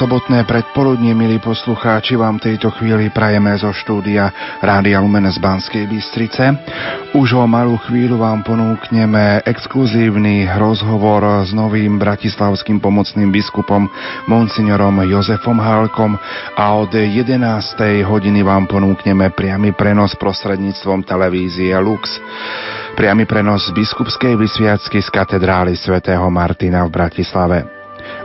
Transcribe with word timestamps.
sobotné 0.00 0.48
predpoludnie, 0.48 1.12
milí 1.12 1.36
poslucháči, 1.44 2.16
vám 2.16 2.40
tejto 2.40 2.72
chvíli 2.72 3.12
prajeme 3.12 3.52
zo 3.60 3.68
štúdia 3.68 4.32
Rádia 4.64 4.96
Lumen 4.96 5.28
z 5.28 5.36
Banskej 5.36 5.84
Bystrice. 5.84 6.56
Už 7.12 7.36
o 7.36 7.44
malú 7.44 7.76
chvíľu 7.84 8.24
vám 8.24 8.40
ponúkneme 8.40 9.44
exkluzívny 9.44 10.48
rozhovor 10.56 11.44
s 11.44 11.52
novým 11.52 12.00
bratislavským 12.00 12.80
pomocným 12.80 13.28
biskupom 13.28 13.92
monsignorom 14.24 15.04
Jozefom 15.04 15.60
Halkom 15.60 16.16
a 16.56 16.64
od 16.80 16.96
11. 16.96 17.36
hodiny 18.08 18.40
vám 18.40 18.72
ponúkneme 18.72 19.36
priamy 19.36 19.76
prenos 19.76 20.16
prostredníctvom 20.16 21.04
televízie 21.04 21.76
Lux. 21.76 22.16
Priamy 22.96 23.28
prenos 23.28 23.68
biskupskej 23.76 24.32
vysviacky 24.32 25.04
z 25.04 25.08
katedrály 25.12 25.76
svätého 25.76 26.24
Martina 26.32 26.88
v 26.88 26.90
Bratislave. 26.96 27.79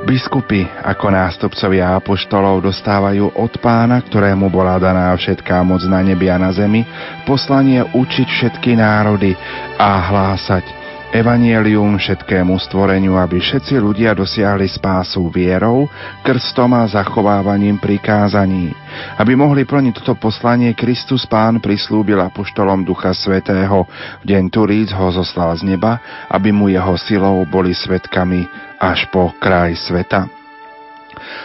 Biskupy 0.06 0.70
ako 0.86 1.10
nástupcovia 1.10 1.98
apoštolov 1.98 2.62
dostávajú 2.62 3.42
od 3.42 3.54
pána, 3.58 4.06
ktorému 4.06 4.54
bola 4.54 4.78
daná 4.78 5.10
všetká 5.18 5.66
moc 5.66 5.82
na 5.90 6.06
nebi 6.06 6.30
a 6.30 6.38
na 6.38 6.54
zemi, 6.54 6.86
poslanie 7.26 7.82
učiť 7.82 8.28
všetky 8.30 8.78
národy 8.78 9.34
a 9.82 9.90
hlásať 10.06 10.85
Evangelium 11.16 11.96
všetkému 11.96 12.60
stvoreniu, 12.60 13.16
aby 13.16 13.40
všetci 13.40 13.80
ľudia 13.80 14.12
dosiahli 14.12 14.68
spásu 14.68 15.32
vierou, 15.32 15.88
krstom 16.28 16.76
a 16.76 16.84
zachovávaním 16.92 17.80
prikázaní. 17.80 18.76
Aby 19.16 19.40
mohli 19.40 19.64
plniť 19.64 20.04
toto 20.04 20.20
poslanie, 20.20 20.76
Kristus 20.76 21.24
Pán 21.24 21.64
prislúbil 21.64 22.20
apoštolom 22.20 22.84
Ducha 22.84 23.16
Svetého. 23.16 23.88
V 24.20 24.26
deň 24.28 24.44
Turíc 24.52 24.92
ho 24.92 25.08
zoslal 25.08 25.56
z 25.56 25.64
neba, 25.64 26.04
aby 26.28 26.52
mu 26.52 26.68
jeho 26.68 27.00
silou 27.00 27.48
boli 27.48 27.72
svetkami 27.72 28.44
až 28.76 29.08
po 29.08 29.32
kraj 29.40 29.72
sveta. 29.88 30.45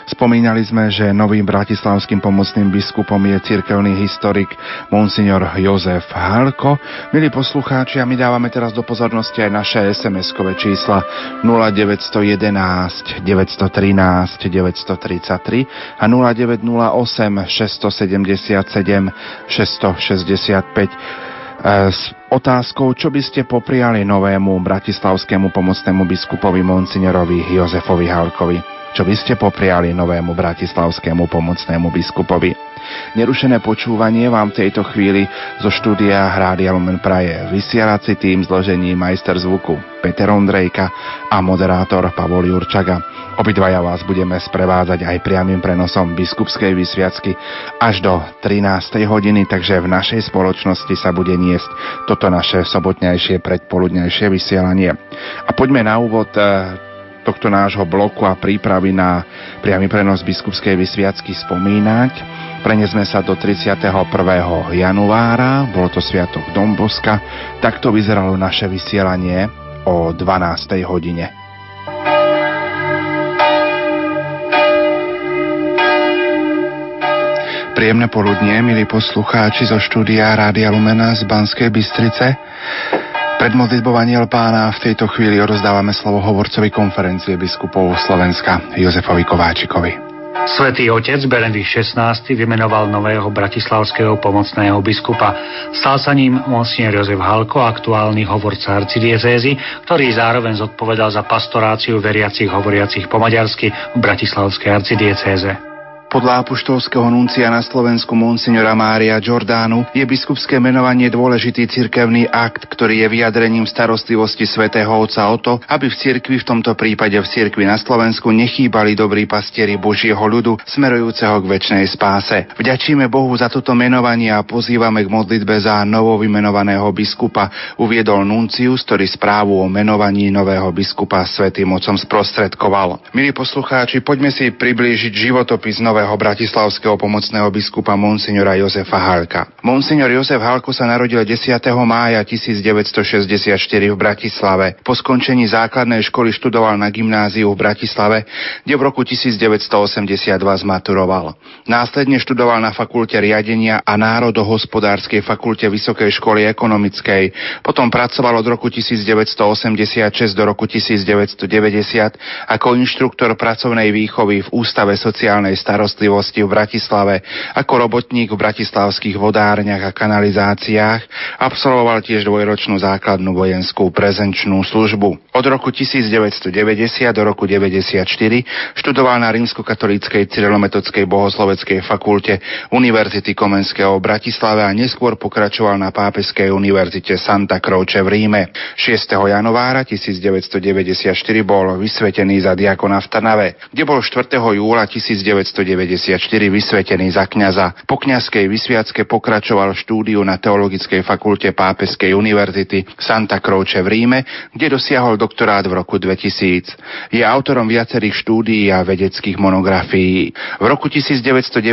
Spomínali 0.08 0.64
sme, 0.64 0.90
že 0.90 1.12
novým 1.14 1.46
bratislavským 1.46 2.18
pomocným 2.18 2.70
biskupom 2.72 3.20
je 3.30 3.38
cirkevný 3.46 3.96
historik 4.00 4.50
monsignor 4.90 5.44
Jozef 5.58 6.08
Halko. 6.10 6.78
Milí 7.14 7.30
poslucháči, 7.30 8.00
a 8.00 8.06
my 8.08 8.16
dávame 8.18 8.50
teraz 8.50 8.72
do 8.72 8.82
pozornosti 8.82 9.40
aj 9.44 9.50
naše 9.50 9.78
SMS-kové 9.92 10.56
čísla 10.56 11.04
0911 11.44 13.22
913 13.22 14.50
933 14.50 16.00
a 16.00 16.04
0908 16.04 17.44
677 17.46 19.12
665 19.46 21.30
s 21.92 22.16
otázkou, 22.32 22.96
čo 22.96 23.12
by 23.12 23.20
ste 23.20 23.44
popriali 23.44 24.00
novému 24.00 24.56
bratislavskému 24.64 25.52
pomocnému 25.52 26.08
biskupovi 26.08 26.64
monsignorovi 26.64 27.52
Jozefovi 27.52 28.08
Halkovi 28.08 28.79
čo 28.94 29.06
by 29.06 29.14
ste 29.14 29.38
popriali 29.38 29.94
novému 29.94 30.34
bratislavskému 30.34 31.30
pomocnému 31.30 31.88
biskupovi. 31.94 32.70
Nerušené 33.14 33.60
počúvanie 33.62 34.26
vám 34.26 34.50
v 34.50 34.66
tejto 34.66 34.82
chvíli 34.90 35.26
zo 35.60 35.70
štúdia 35.70 36.30
Hrádia 36.32 36.74
Lumen 36.74 36.98
Praje 36.98 37.50
vysielací 37.52 38.16
tým 38.18 38.42
zložení 38.42 38.96
majster 38.96 39.36
zvuku 39.36 40.00
Peter 40.00 40.32
Ondrejka 40.32 40.88
a 41.28 41.38
moderátor 41.44 42.08
Pavol 42.16 42.48
Jurčaga. 42.48 42.98
Obidvaja 43.38 43.80
vás 43.80 44.04
budeme 44.04 44.36
sprevádzať 44.36 45.06
aj 45.06 45.22
priamým 45.24 45.62
prenosom 45.64 46.12
biskupskej 46.12 46.76
vysviacky 46.76 47.32
až 47.78 48.04
do 48.04 48.20
13. 48.42 49.06
hodiny, 49.06 49.46
takže 49.48 49.80
v 49.80 49.88
našej 49.88 50.28
spoločnosti 50.28 50.92
sa 50.98 51.14
bude 51.14 51.32
niesť 51.36 51.70
toto 52.04 52.28
naše 52.28 52.66
sobotnejšie 52.68 53.40
predpoludnejšie 53.40 54.28
vysielanie. 54.28 54.92
A 55.46 55.50
poďme 55.56 55.84
na 55.86 55.96
úvod 55.96 56.28
eh, 56.36 56.89
tohto 57.22 57.52
nášho 57.52 57.84
bloku 57.84 58.24
a 58.24 58.36
prípravy 58.36 58.92
na 58.92 59.24
priamy 59.60 59.86
prenos 59.86 60.24
biskupskej 60.24 60.76
vysviacky 60.76 61.36
spomínať. 61.36 62.12
Prenesme 62.60 63.04
sa 63.08 63.24
do 63.24 63.32
31. 63.36 63.88
januára, 64.76 65.64
bolo 65.72 65.88
to 65.88 66.00
sviatok 66.04 66.44
Domboska, 66.52 67.20
takto 67.64 67.88
vyzeralo 67.88 68.36
naše 68.36 68.68
vysielanie 68.68 69.48
o 69.88 70.12
12. 70.12 70.84
hodine. 70.84 71.40
Príjemné 77.80 78.12
poludnie, 78.12 78.60
milí 78.60 78.84
poslucháči 78.84 79.64
zo 79.64 79.80
štúdia 79.80 80.36
Rádia 80.36 80.68
Lumena 80.68 81.16
z 81.16 81.24
Banskej 81.24 81.72
Bystrice. 81.72 82.36
Pred 83.40 83.56
modlitbou 83.56 83.96
Aniel 83.96 84.28
pána 84.28 84.68
v 84.68 84.92
tejto 84.92 85.08
chvíli 85.16 85.40
odozdávame 85.40 85.96
slovo 85.96 86.20
hovorcovi 86.20 86.68
konferencie 86.68 87.40
biskupov 87.40 87.96
Slovenska 88.04 88.76
Jozefovi 88.76 89.24
Kováčikovi. 89.24 89.96
Svetý 90.44 90.92
otec 90.92 91.24
Benedikt 91.24 91.72
XVI 91.72 92.20
vymenoval 92.20 92.92
nového 92.92 93.32
bratislavského 93.32 94.20
pomocného 94.20 94.76
biskupa. 94.84 95.32
Stal 95.72 95.96
sa 95.96 96.12
ním 96.12 96.36
monsignor 96.52 97.00
Jozef 97.00 97.16
Halko, 97.16 97.64
aktuálny 97.64 98.28
hovorca 98.28 98.76
arcidiecézy, 98.76 99.56
ktorý 99.88 100.12
zároveň 100.12 100.60
zodpovedal 100.60 101.08
za 101.08 101.24
pastoráciu 101.24 101.96
veriacich 101.96 102.52
hovoriacich 102.52 103.08
po 103.08 103.16
maďarsky 103.16 103.72
v 103.72 103.98
bratislavskej 104.04 104.68
arcidiecéze. 104.68 105.69
Podľa 106.10 106.42
apoštolského 106.42 107.06
nuncia 107.06 107.46
na 107.46 107.62
Slovensku 107.62 108.18
monsignora 108.18 108.74
Mária 108.74 109.14
Giordánu 109.22 109.86
je 109.94 110.02
biskupské 110.02 110.58
menovanie 110.58 111.06
dôležitý 111.06 111.70
cirkevný 111.70 112.26
akt, 112.26 112.66
ktorý 112.66 113.06
je 113.06 113.14
vyjadrením 113.14 113.62
starostlivosti 113.62 114.42
svätého 114.42 114.90
Otca 114.90 115.30
o 115.30 115.38
to, 115.38 115.62
aby 115.70 115.86
v 115.86 115.94
cirkvi, 115.94 116.42
v 116.42 116.48
tomto 116.50 116.74
prípade 116.74 117.14
v 117.14 117.30
cirkvi 117.30 117.62
na 117.62 117.78
Slovensku, 117.78 118.26
nechýbali 118.34 118.98
dobrí 118.98 119.30
pastieri 119.30 119.78
Božieho 119.78 120.18
ľudu, 120.18 120.58
smerujúceho 120.66 121.46
k 121.46 121.46
väčšnej 121.46 121.86
spáse. 121.86 122.42
Vďačíme 122.58 123.06
Bohu 123.06 123.30
za 123.38 123.46
toto 123.46 123.70
menovanie 123.78 124.34
a 124.34 124.42
pozývame 124.42 125.06
k 125.06 125.12
modlitbe 125.14 125.62
za 125.62 125.86
novo 125.86 126.18
vymenovaného 126.18 126.90
biskupa, 126.90 127.78
uviedol 127.78 128.26
nuncius, 128.26 128.82
ktorý 128.82 129.06
správu 129.06 129.62
o 129.62 129.70
menovaní 129.70 130.26
nového 130.34 130.74
biskupa 130.74 131.22
svätým 131.22 131.70
Otcom 131.70 131.94
sprostredkoval. 131.94 133.14
Milí 133.14 133.30
poslucháči, 133.30 134.02
poďme 134.02 134.34
si 134.34 134.50
priblížiť 134.50 135.14
životopis 135.14 135.78
nového 135.78 135.99
nového 136.00 136.16
bratislavského 136.16 136.96
pomocného 136.96 137.44
biskupa 137.52 137.92
monsignora 137.92 138.56
Jozefa 138.56 138.96
Halka. 138.96 139.52
Monsignor 139.60 140.08
Jozef 140.08 140.40
Halko 140.40 140.72
sa 140.72 140.88
narodil 140.88 141.20
10. 141.20 141.60
mája 141.84 142.24
1964 142.24 143.52
v 143.68 143.96
Bratislave. 144.00 144.80
Po 144.80 144.96
skončení 144.96 145.44
základnej 145.44 146.00
školy 146.08 146.32
študoval 146.32 146.80
na 146.80 146.88
gymnáziu 146.88 147.52
v 147.52 147.60
Bratislave, 147.68 148.24
kde 148.64 148.74
v 148.80 148.80
roku 148.80 149.04
1982 149.04 150.40
zmaturoval. 150.40 151.36
Následne 151.68 152.16
študoval 152.16 152.64
na 152.64 152.72
fakulte 152.72 153.20
riadenia 153.20 153.84
a 153.84 154.00
národohospodárskej 154.00 155.20
fakulte 155.20 155.68
Vysokej 155.68 156.16
školy 156.16 156.48
ekonomickej. 156.48 157.60
Potom 157.60 157.92
pracoval 157.92 158.40
od 158.40 158.48
roku 158.48 158.72
1986 158.72 160.32
do 160.32 160.48
roku 160.48 160.64
1990 160.64 161.36
ako 162.48 162.72
inštruktor 162.80 163.36
pracovnej 163.36 163.92
výchovy 163.92 164.48
v 164.48 164.52
Ústave 164.56 164.96
sociálnej 164.96 165.60
starostlivosti 165.60 165.89
starostlivosti 165.90 166.46
v 166.46 166.48
Bratislave, 166.54 167.14
ako 167.58 167.90
robotník 167.90 168.30
v 168.30 168.38
bratislavských 168.38 169.18
vodárniach 169.18 169.90
a 169.90 169.96
kanalizáciách, 169.96 171.02
absolvoval 171.42 171.98
tiež 172.06 172.22
dvojročnú 172.22 172.78
základnú 172.78 173.34
vojenskú 173.34 173.90
prezenčnú 173.90 174.62
službu. 174.62 175.34
Od 175.34 175.44
roku 175.50 175.74
1990 175.74 176.54
do 177.10 177.22
roku 177.26 177.50
1994 177.50 178.78
študoval 178.78 179.18
na 179.18 179.34
rímskokatolíckej 179.34 180.30
cyrilometodskej 180.30 181.10
bohosloveckej 181.10 181.82
fakulte 181.82 182.38
Univerzity 182.70 183.34
Komenského 183.34 183.98
v 183.98 184.06
Bratislave 184.06 184.62
a 184.62 184.70
neskôr 184.70 185.18
pokračoval 185.18 185.74
na 185.74 185.90
Pápeskej 185.90 186.54
univerzite 186.54 187.18
Santa 187.18 187.58
Croce 187.58 187.98
v 187.98 188.08
Ríme. 188.08 188.54
6. 188.78 189.10
januára 189.10 189.82
1994 189.82 191.12
bol 191.42 191.76
vysvetený 191.82 192.46
za 192.46 192.54
diakona 192.54 193.02
v 193.02 193.08
Tanave, 193.10 193.48
kde 193.74 193.82
bol 193.82 193.98
4. 193.98 194.38
júla 194.38 194.86
1990 195.86 196.50
vysvetený 196.52 197.16
za 197.16 197.24
kňaza. 197.24 197.88
Po 197.88 197.96
kňazskej 197.96 198.44
vysviacke 198.46 199.08
pokračoval 199.08 199.72
štúdiu 199.72 200.20
na 200.20 200.36
Teologickej 200.36 201.00
fakulte 201.00 201.50
Pápeskej 201.56 202.12
univerzity 202.12 202.84
Santa 203.00 203.40
Croce 203.40 203.80
v 203.80 203.88
Ríme, 203.88 204.18
kde 204.52 204.76
dosiahol 204.76 205.16
doktorát 205.16 205.64
v 205.64 205.80
roku 205.80 205.96
2000. 205.96 207.14
Je 207.14 207.24
autorom 207.24 207.64
viacerých 207.64 208.20
štúdií 208.20 208.68
a 208.68 208.84
vedeckých 208.84 209.40
monografií. 209.40 210.34
V 210.60 210.66
roku 210.68 210.92
1997 210.92 211.64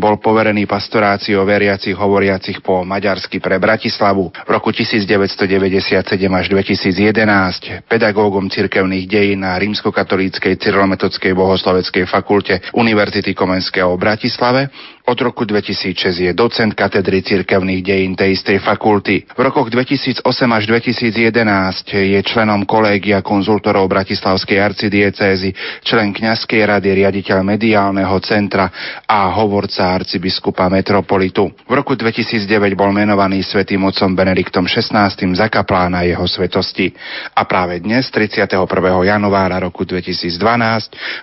bol 0.00 0.16
poverený 0.16 0.64
pastoráciou 0.64 1.44
veriacich 1.44 1.94
hovoriacich 1.94 2.64
po 2.64 2.86
maďarsky 2.86 3.42
pre 3.42 3.60
Bratislavu. 3.60 4.32
V 4.32 4.50
roku 4.50 4.72
1997 4.72 6.00
až 6.32 6.46
2011 6.48 7.84
pedagógom 7.84 8.48
cirkevných 8.48 9.06
dejín 9.10 9.44
na 9.44 9.58
rímskokatolíckej 9.58 10.56
cyrilometodskej 10.58 11.32
bohosloveckej 11.34 12.04
fakulte 12.08 12.54
Univerzity 12.72 13.17
Komenského 13.34 13.96
v 13.96 14.00
Bratislave 14.00 14.68
od 15.08 15.18
roku 15.24 15.48
2006 15.48 16.20
je 16.20 16.32
docent 16.36 16.76
katedry 16.76 17.24
cirkevných 17.24 17.80
dejín 17.80 18.12
tej 18.12 18.36
istej 18.36 18.60
fakulty. 18.60 19.24
V 19.24 19.40
rokoch 19.40 19.72
2008 19.72 20.20
až 20.52 20.64
2011 20.68 22.12
je 22.12 22.20
členom 22.20 22.68
kolégia 22.68 23.24
konzultorov 23.24 23.88
Bratislavskej 23.88 24.60
arcidiecézy, 24.60 25.56
člen 25.80 26.12
kňazskej 26.12 26.60
rady, 26.60 26.88
riaditeľ 26.92 27.40
mediálneho 27.40 28.20
centra 28.20 28.68
a 29.08 29.32
hovorca 29.32 29.96
arcibiskupa 29.96 30.68
metropolitu. 30.68 31.48
V 31.64 31.72
roku 31.72 31.96
2009 31.96 32.76
bol 32.76 32.92
menovaný 32.92 33.40
svätým 33.40 33.80
otcom 33.88 34.12
Benediktom 34.12 34.68
XVI 34.68 35.08
za 35.16 35.46
kaplána 35.48 36.04
jeho 36.04 36.28
svetosti. 36.28 36.92
A 37.32 37.48
práve 37.48 37.80
dnes, 37.80 38.12
31. 38.12 38.60
januára 39.08 39.56
roku 39.56 39.88
2012, 39.88 40.36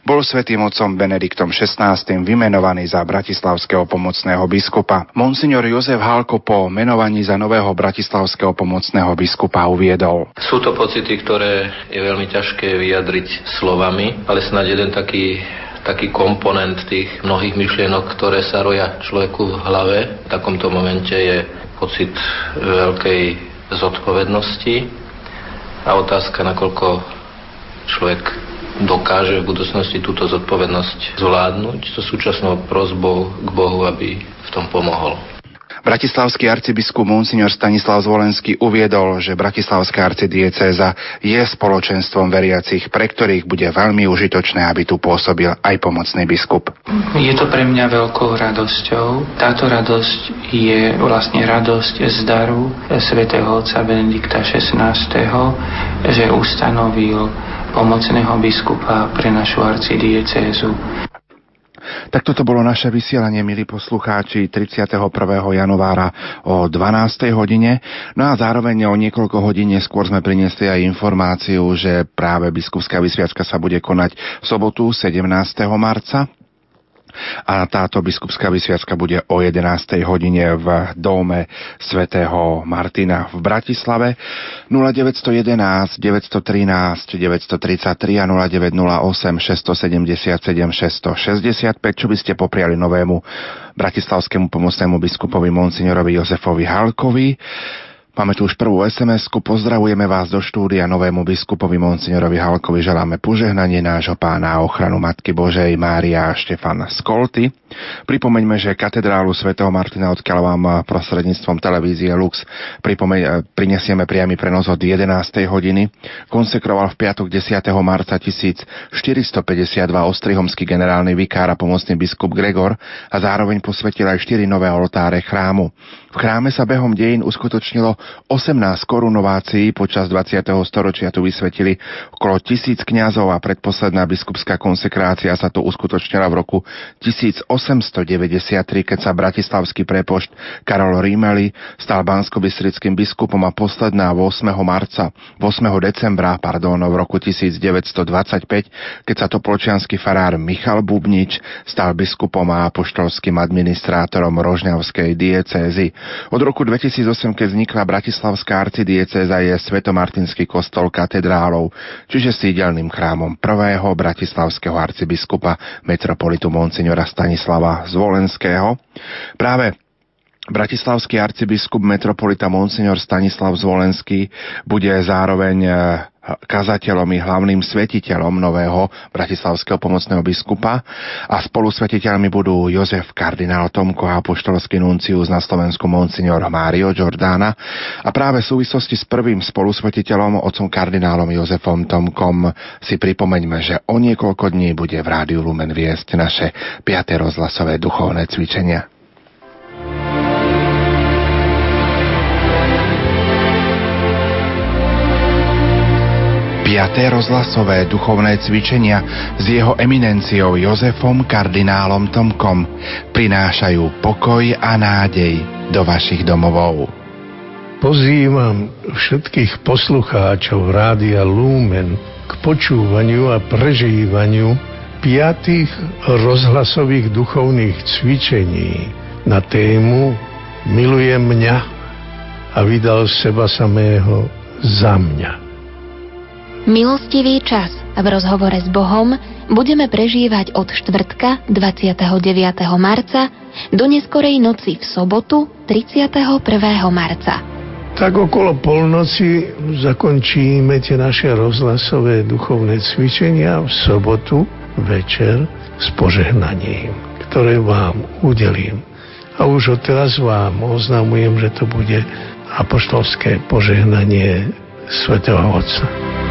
bol 0.02 0.26
svätým 0.26 0.66
otcom 0.66 0.98
Benediktom 0.98 1.54
XVI 1.54 2.02
vymenovaný 2.26 2.90
za 2.90 3.06
bratislavské 3.06 3.75
bratislavského 3.76 3.92
pomocného 3.92 4.44
biskupa. 4.48 4.98
Monsignor 5.12 5.68
Jozef 5.68 6.00
Halko 6.00 6.40
po 6.40 6.72
menovaní 6.72 7.28
za 7.28 7.36
nového 7.36 7.68
bratislavského 7.76 8.56
pomocného 8.56 9.12
biskupa 9.20 9.68
uviedol. 9.68 10.32
Sú 10.40 10.64
to 10.64 10.72
pocity, 10.72 11.20
ktoré 11.20 11.68
je 11.92 12.00
veľmi 12.00 12.32
ťažké 12.32 12.72
vyjadriť 12.72 13.52
slovami, 13.60 14.24
ale 14.32 14.40
snad 14.48 14.64
jeden 14.64 14.96
taký 14.96 15.44
taký 15.86 16.10
komponent 16.10 16.82
tých 16.90 17.22
mnohých 17.22 17.54
myšlienok, 17.54 18.18
ktoré 18.18 18.42
sa 18.42 18.66
roja 18.66 18.98
človeku 19.06 19.54
v 19.54 19.56
hlave. 19.70 19.98
V 20.26 20.28
takomto 20.34 20.66
momente 20.74 21.14
je 21.14 21.46
pocit 21.78 22.10
veľkej 22.58 23.22
zodpovednosti 23.70 24.76
a 25.86 25.94
otázka, 25.94 26.42
nakoľko 26.42 27.06
človek 27.86 28.24
dokáže 28.84 29.40
v 29.40 29.48
budúcnosti 29.48 30.04
túto 30.04 30.28
zodpovednosť 30.28 31.16
zvládnuť 31.16 31.80
so 31.96 32.02
súčasnou 32.04 32.68
prozbou 32.68 33.32
k 33.40 33.50
Bohu, 33.56 33.88
aby 33.88 34.20
v 34.20 34.50
tom 34.52 34.68
pomohol. 34.68 35.16
Bratislavský 35.86 36.50
arcibiskup 36.50 37.06
Monsignor 37.06 37.54
Stanislav 37.54 38.02
Zvolenský 38.02 38.58
uviedol, 38.58 39.22
že 39.22 39.38
Bratislavská 39.38 40.02
arcidiecéza 40.02 40.98
je 41.22 41.38
spoločenstvom 41.38 42.26
veriacich, 42.26 42.90
pre 42.90 43.06
ktorých 43.06 43.46
bude 43.46 43.70
veľmi 43.70 44.10
užitočné, 44.10 44.66
aby 44.66 44.82
tu 44.82 44.98
pôsobil 44.98 45.46
aj 45.46 45.76
pomocný 45.78 46.26
biskup. 46.26 46.74
Je 47.14 47.30
to 47.38 47.46
pre 47.54 47.70
mňa 47.70 47.86
veľkou 47.86 48.34
radosťou. 48.34 49.38
Táto 49.38 49.70
radosť 49.70 50.50
je 50.50 50.98
vlastne 50.98 51.46
radosť 51.46 52.02
z 52.02 52.18
daru 52.26 52.74
svätého 52.98 53.46
otca 53.46 53.86
Benedikta 53.86 54.42
XVI, 54.42 54.98
že 56.10 56.34
ustanovil 56.34 57.30
pomocného 57.76 58.40
biskupa 58.40 59.12
pre 59.12 59.28
našu 59.28 59.60
arcidiecézu. 59.60 60.72
Tak 62.10 62.24
toto 62.24 62.48
bolo 62.48 62.64
naše 62.64 62.88
vysielanie, 62.90 63.44
milí 63.46 63.68
poslucháči, 63.68 64.48
31. 64.50 64.98
januára 65.54 66.08
o 66.48 66.66
12. 66.72 67.30
hodine. 67.36 67.84
No 68.16 68.32
a 68.32 68.34
zároveň 68.34 68.88
o 68.90 68.96
niekoľko 68.96 69.38
hodín 69.44 69.76
neskôr 69.76 70.08
sme 70.08 70.24
priniesli 70.24 70.66
aj 70.72 70.88
informáciu, 70.88 71.62
že 71.78 72.08
práve 72.16 72.50
biskupská 72.50 72.98
vysviacka 73.04 73.44
sa 73.44 73.60
bude 73.62 73.78
konať 73.84 74.16
v 74.16 74.46
sobotu 74.48 74.90
17. 74.90 75.22
marca 75.78 76.26
a 77.46 77.66
táto 77.66 78.02
biskupská 78.02 78.50
vysviacka 78.50 78.96
bude 78.96 79.22
o 79.28 79.42
11. 79.42 80.02
hodine 80.06 80.56
v 80.56 80.68
dome 80.96 81.48
svätého 81.80 82.64
Martina 82.68 83.28
v 83.32 83.40
Bratislave 83.42 84.16
0911 84.70 86.00
913 86.00 87.18
933 87.18 88.22
a 88.22 88.26
0908 88.28 89.40
677 89.40 90.72
665, 90.72 92.00
čo 92.00 92.06
by 92.08 92.16
ste 92.18 92.32
popriali 92.38 92.78
novému 92.78 93.22
bratislavskému 93.76 94.48
pomocnému 94.48 94.96
biskupovi 95.00 95.52
monsignorovi 95.52 96.16
Jozefovi 96.16 96.64
Halkovi. 96.64 97.28
Máme 98.16 98.32
tu 98.32 98.48
už 98.48 98.56
prvú 98.56 98.80
sms 98.88 99.28
-ku. 99.28 99.44
Pozdravujeme 99.44 100.08
vás 100.08 100.32
do 100.32 100.40
štúdia 100.40 100.88
novému 100.88 101.28
biskupovi 101.28 101.76
Monsignorovi 101.76 102.40
Halkovi. 102.40 102.80
Želáme 102.80 103.20
požehnanie 103.20 103.84
nášho 103.84 104.16
pána 104.16 104.56
a 104.56 104.64
ochranu 104.64 105.04
Matky 105.04 105.36
Božej 105.36 105.76
Mária 105.76 106.32
a 106.32 106.34
Štefana 106.34 106.88
Skolty. 106.88 107.52
Pripomeňme, 108.06 108.56
že 108.60 108.78
katedrálu 108.78 109.34
svätého 109.34 109.70
Martina, 109.74 110.12
odkiaľ 110.14 110.40
vám 110.42 110.64
prostredníctvom 110.86 111.58
televízie 111.60 112.14
Lux 112.14 112.46
pripomeň, 112.82 113.22
e, 113.22 113.28
prinesieme 113.54 114.06
priamy 114.06 114.38
prenos 114.38 114.70
od 114.70 114.78
11. 114.78 115.48
hodiny, 115.50 115.90
konsekroval 116.30 116.94
v 116.94 117.00
piatok 117.00 117.28
10. 117.30 117.60
marca 117.82 118.16
1452 118.18 119.42
ostrihomský 120.06 120.64
generálny 120.64 121.18
vikár 121.18 121.50
a 121.50 121.60
pomocný 121.60 121.98
biskup 121.98 122.32
Gregor 122.34 122.78
a 123.10 123.16
zároveň 123.18 123.60
posvetil 123.60 124.06
aj 124.06 124.22
4 124.22 124.46
nové 124.46 124.70
oltáre 124.70 125.22
chrámu. 125.26 125.72
V 126.16 126.24
chráme 126.24 126.48
sa 126.48 126.64
behom 126.64 126.96
dejín 126.96 127.20
uskutočnilo 127.28 127.92
18 128.32 128.56
korunovácií, 128.88 129.76
počas 129.76 130.08
20. 130.08 130.48
storočia 130.64 131.12
tu 131.12 131.20
vysvetili 131.20 131.76
okolo 132.16 132.40
tisíc 132.40 132.80
kňazov 132.88 133.36
a 133.36 133.44
predposledná 133.44 134.08
biskupská 134.08 134.56
konsekrácia 134.56 135.36
sa 135.36 135.52
tu 135.52 135.60
uskutočnila 135.60 136.24
v 136.32 136.38
roku 136.40 136.58
1893, 137.66 138.62
keď 138.86 139.00
sa 139.02 139.10
bratislavský 139.10 139.90
prepošt 139.90 140.30
Karol 140.62 141.02
Rímeli 141.02 141.50
stal 141.82 142.06
bansko 142.06 142.38
biskupom 142.94 143.42
a 143.42 143.50
posledná 143.50 144.14
8. 144.14 144.54
marca, 144.62 145.10
8. 145.42 145.42
decembra, 145.82 146.38
pardon, 146.38 146.78
v 146.78 146.94
roku 146.94 147.18
1925, 147.18 149.02
keď 149.02 149.16
sa 149.18 149.26
topolčianský 149.26 149.98
farár 149.98 150.38
Michal 150.38 150.86
Bubnič 150.86 151.42
stal 151.66 151.98
biskupom 151.98 152.46
a 152.54 152.70
apoštolským 152.70 153.34
administrátorom 153.42 154.38
Rožňavskej 154.38 155.18
diecézy. 155.18 155.90
Od 156.30 156.42
roku 156.46 156.62
2008, 156.62 157.34
keď 157.34 157.48
vznikla 157.50 157.82
Bratislavská 157.82 158.62
arcidieceza, 158.62 159.42
je 159.42 159.56
Svetomartinský 159.58 160.46
kostol 160.46 160.94
katedrálov, 160.94 161.74
čiže 162.06 162.30
sídelným 162.30 162.94
chrámom 162.94 163.42
prvého 163.42 163.90
bratislavského 163.98 164.78
arcibiskupa 164.78 165.58
metropolitu 165.88 166.52
Monsignora 166.52 167.08
Stanislava 167.08 167.45
Zvolenského. 167.86 168.78
Práve 169.38 169.78
Bratislavský 170.46 171.18
arcibiskup 171.18 171.82
metropolita 171.82 172.46
Monsignor 172.46 173.02
Stanislav 173.02 173.58
Zvolenský 173.58 174.30
bude 174.66 174.94
zároveň 175.02 175.58
eh, 175.66 175.74
kazateľom 176.26 177.06
i 177.14 177.20
hlavným 177.22 177.62
svetiteľom 177.62 178.42
nového 178.42 178.90
bratislavského 179.14 179.78
pomocného 179.78 180.26
biskupa 180.26 180.82
a 181.30 181.38
spolu 181.46 181.70
svetiteľmi 181.70 182.34
budú 182.34 182.68
Jozef 182.74 183.14
kardinál 183.14 183.70
Tomko 183.70 184.10
a 184.10 184.18
apoštolský 184.18 184.82
nuncius 184.82 185.30
na 185.30 185.38
Slovensku 185.38 185.86
monsignor 185.86 186.42
Mário 186.50 186.90
Giordana 186.98 187.54
a 188.02 188.10
práve 188.10 188.42
v 188.42 188.50
súvislosti 188.58 188.98
s 188.98 189.06
prvým 189.06 189.38
spolusvetiteľom 189.42 190.42
otcom 190.42 190.66
kardinálom 190.66 191.30
Jozefom 191.30 191.86
Tomkom 191.86 192.50
si 192.82 192.98
pripomeňme, 192.98 193.58
že 193.62 193.76
o 193.86 194.02
niekoľko 194.02 194.50
dní 194.50 194.74
bude 194.74 194.98
v 194.98 195.08
Rádiu 195.08 195.46
Lumen 195.46 195.70
viesť 195.70 196.18
naše 196.18 196.48
5. 196.82 197.22
rozhlasové 197.22 197.78
duchovné 197.78 198.26
cvičenia. 198.26 198.95
5. 206.86 207.18
rozhlasové 207.18 207.90
duchovné 207.90 208.38
cvičenia 208.46 209.02
s 209.42 209.46
jeho 209.50 209.74
eminenciou 209.74 210.54
Jozefom 210.54 211.26
kardinálom 211.26 212.14
Tomkom 212.14 212.62
prinášajú 213.10 214.06
pokoj 214.06 214.46
a 214.54 214.78
nádej 214.78 215.42
do 215.74 215.82
vašich 215.82 216.22
domovov. 216.22 216.86
Pozývam 217.82 218.70
všetkých 218.86 219.66
poslucháčov 219.66 220.70
Rádia 220.70 221.26
Lumen 221.26 221.98
k 222.30 222.32
počúvaniu 222.46 223.34
a 223.34 223.42
prežívaniu 223.42 224.54
piatých 225.02 225.74
rozhlasových 226.06 227.10
duchovných 227.10 227.82
cvičení 227.82 228.94
na 229.26 229.42
tému 229.42 230.14
Milujem 230.70 231.34
mňa 231.34 231.58
a 232.54 232.62
vydal 232.62 233.10
seba 233.10 233.50
samého 233.50 234.30
za 234.62 235.02
mňa. 235.02 235.45
Milostivý 236.66 237.46
čas 237.46 237.70
v 237.94 238.06
rozhovore 238.10 238.58
s 238.58 238.66
Bohom 238.74 239.14
budeme 239.54 239.86
prežívať 239.86 240.58
od 240.58 240.74
štvrtka 240.74 241.46
29. 241.46 242.02
marca 242.82 243.30
do 243.70 243.86
neskorej 243.86 244.42
noci 244.42 244.82
v 244.82 244.86
sobotu 244.90 245.46
31. 245.70 246.42
marca. 246.90 247.46
Tak 247.94 248.18
okolo 248.18 248.58
polnoci 248.58 249.46
zakončíme 249.78 250.82
tie 250.82 250.98
naše 250.98 251.38
rozhlasové 251.38 252.26
duchovné 252.26 252.82
cvičenia 252.82 253.62
v 253.62 253.70
sobotu 253.86 254.50
večer 254.90 255.46
s 255.78 255.94
požehnaním, 255.94 256.98
ktoré 257.30 257.62
vám 257.62 258.10
udelím. 258.26 258.82
A 259.38 259.46
už 259.46 259.78
odteraz 259.78 260.18
vám 260.18 260.66
oznamujem, 260.66 261.38
že 261.46 261.62
to 261.62 261.70
bude 261.70 262.02
apoštolské 262.58 263.38
požehnanie 263.54 264.50
svätého 264.90 265.46
Otca. 265.54 266.25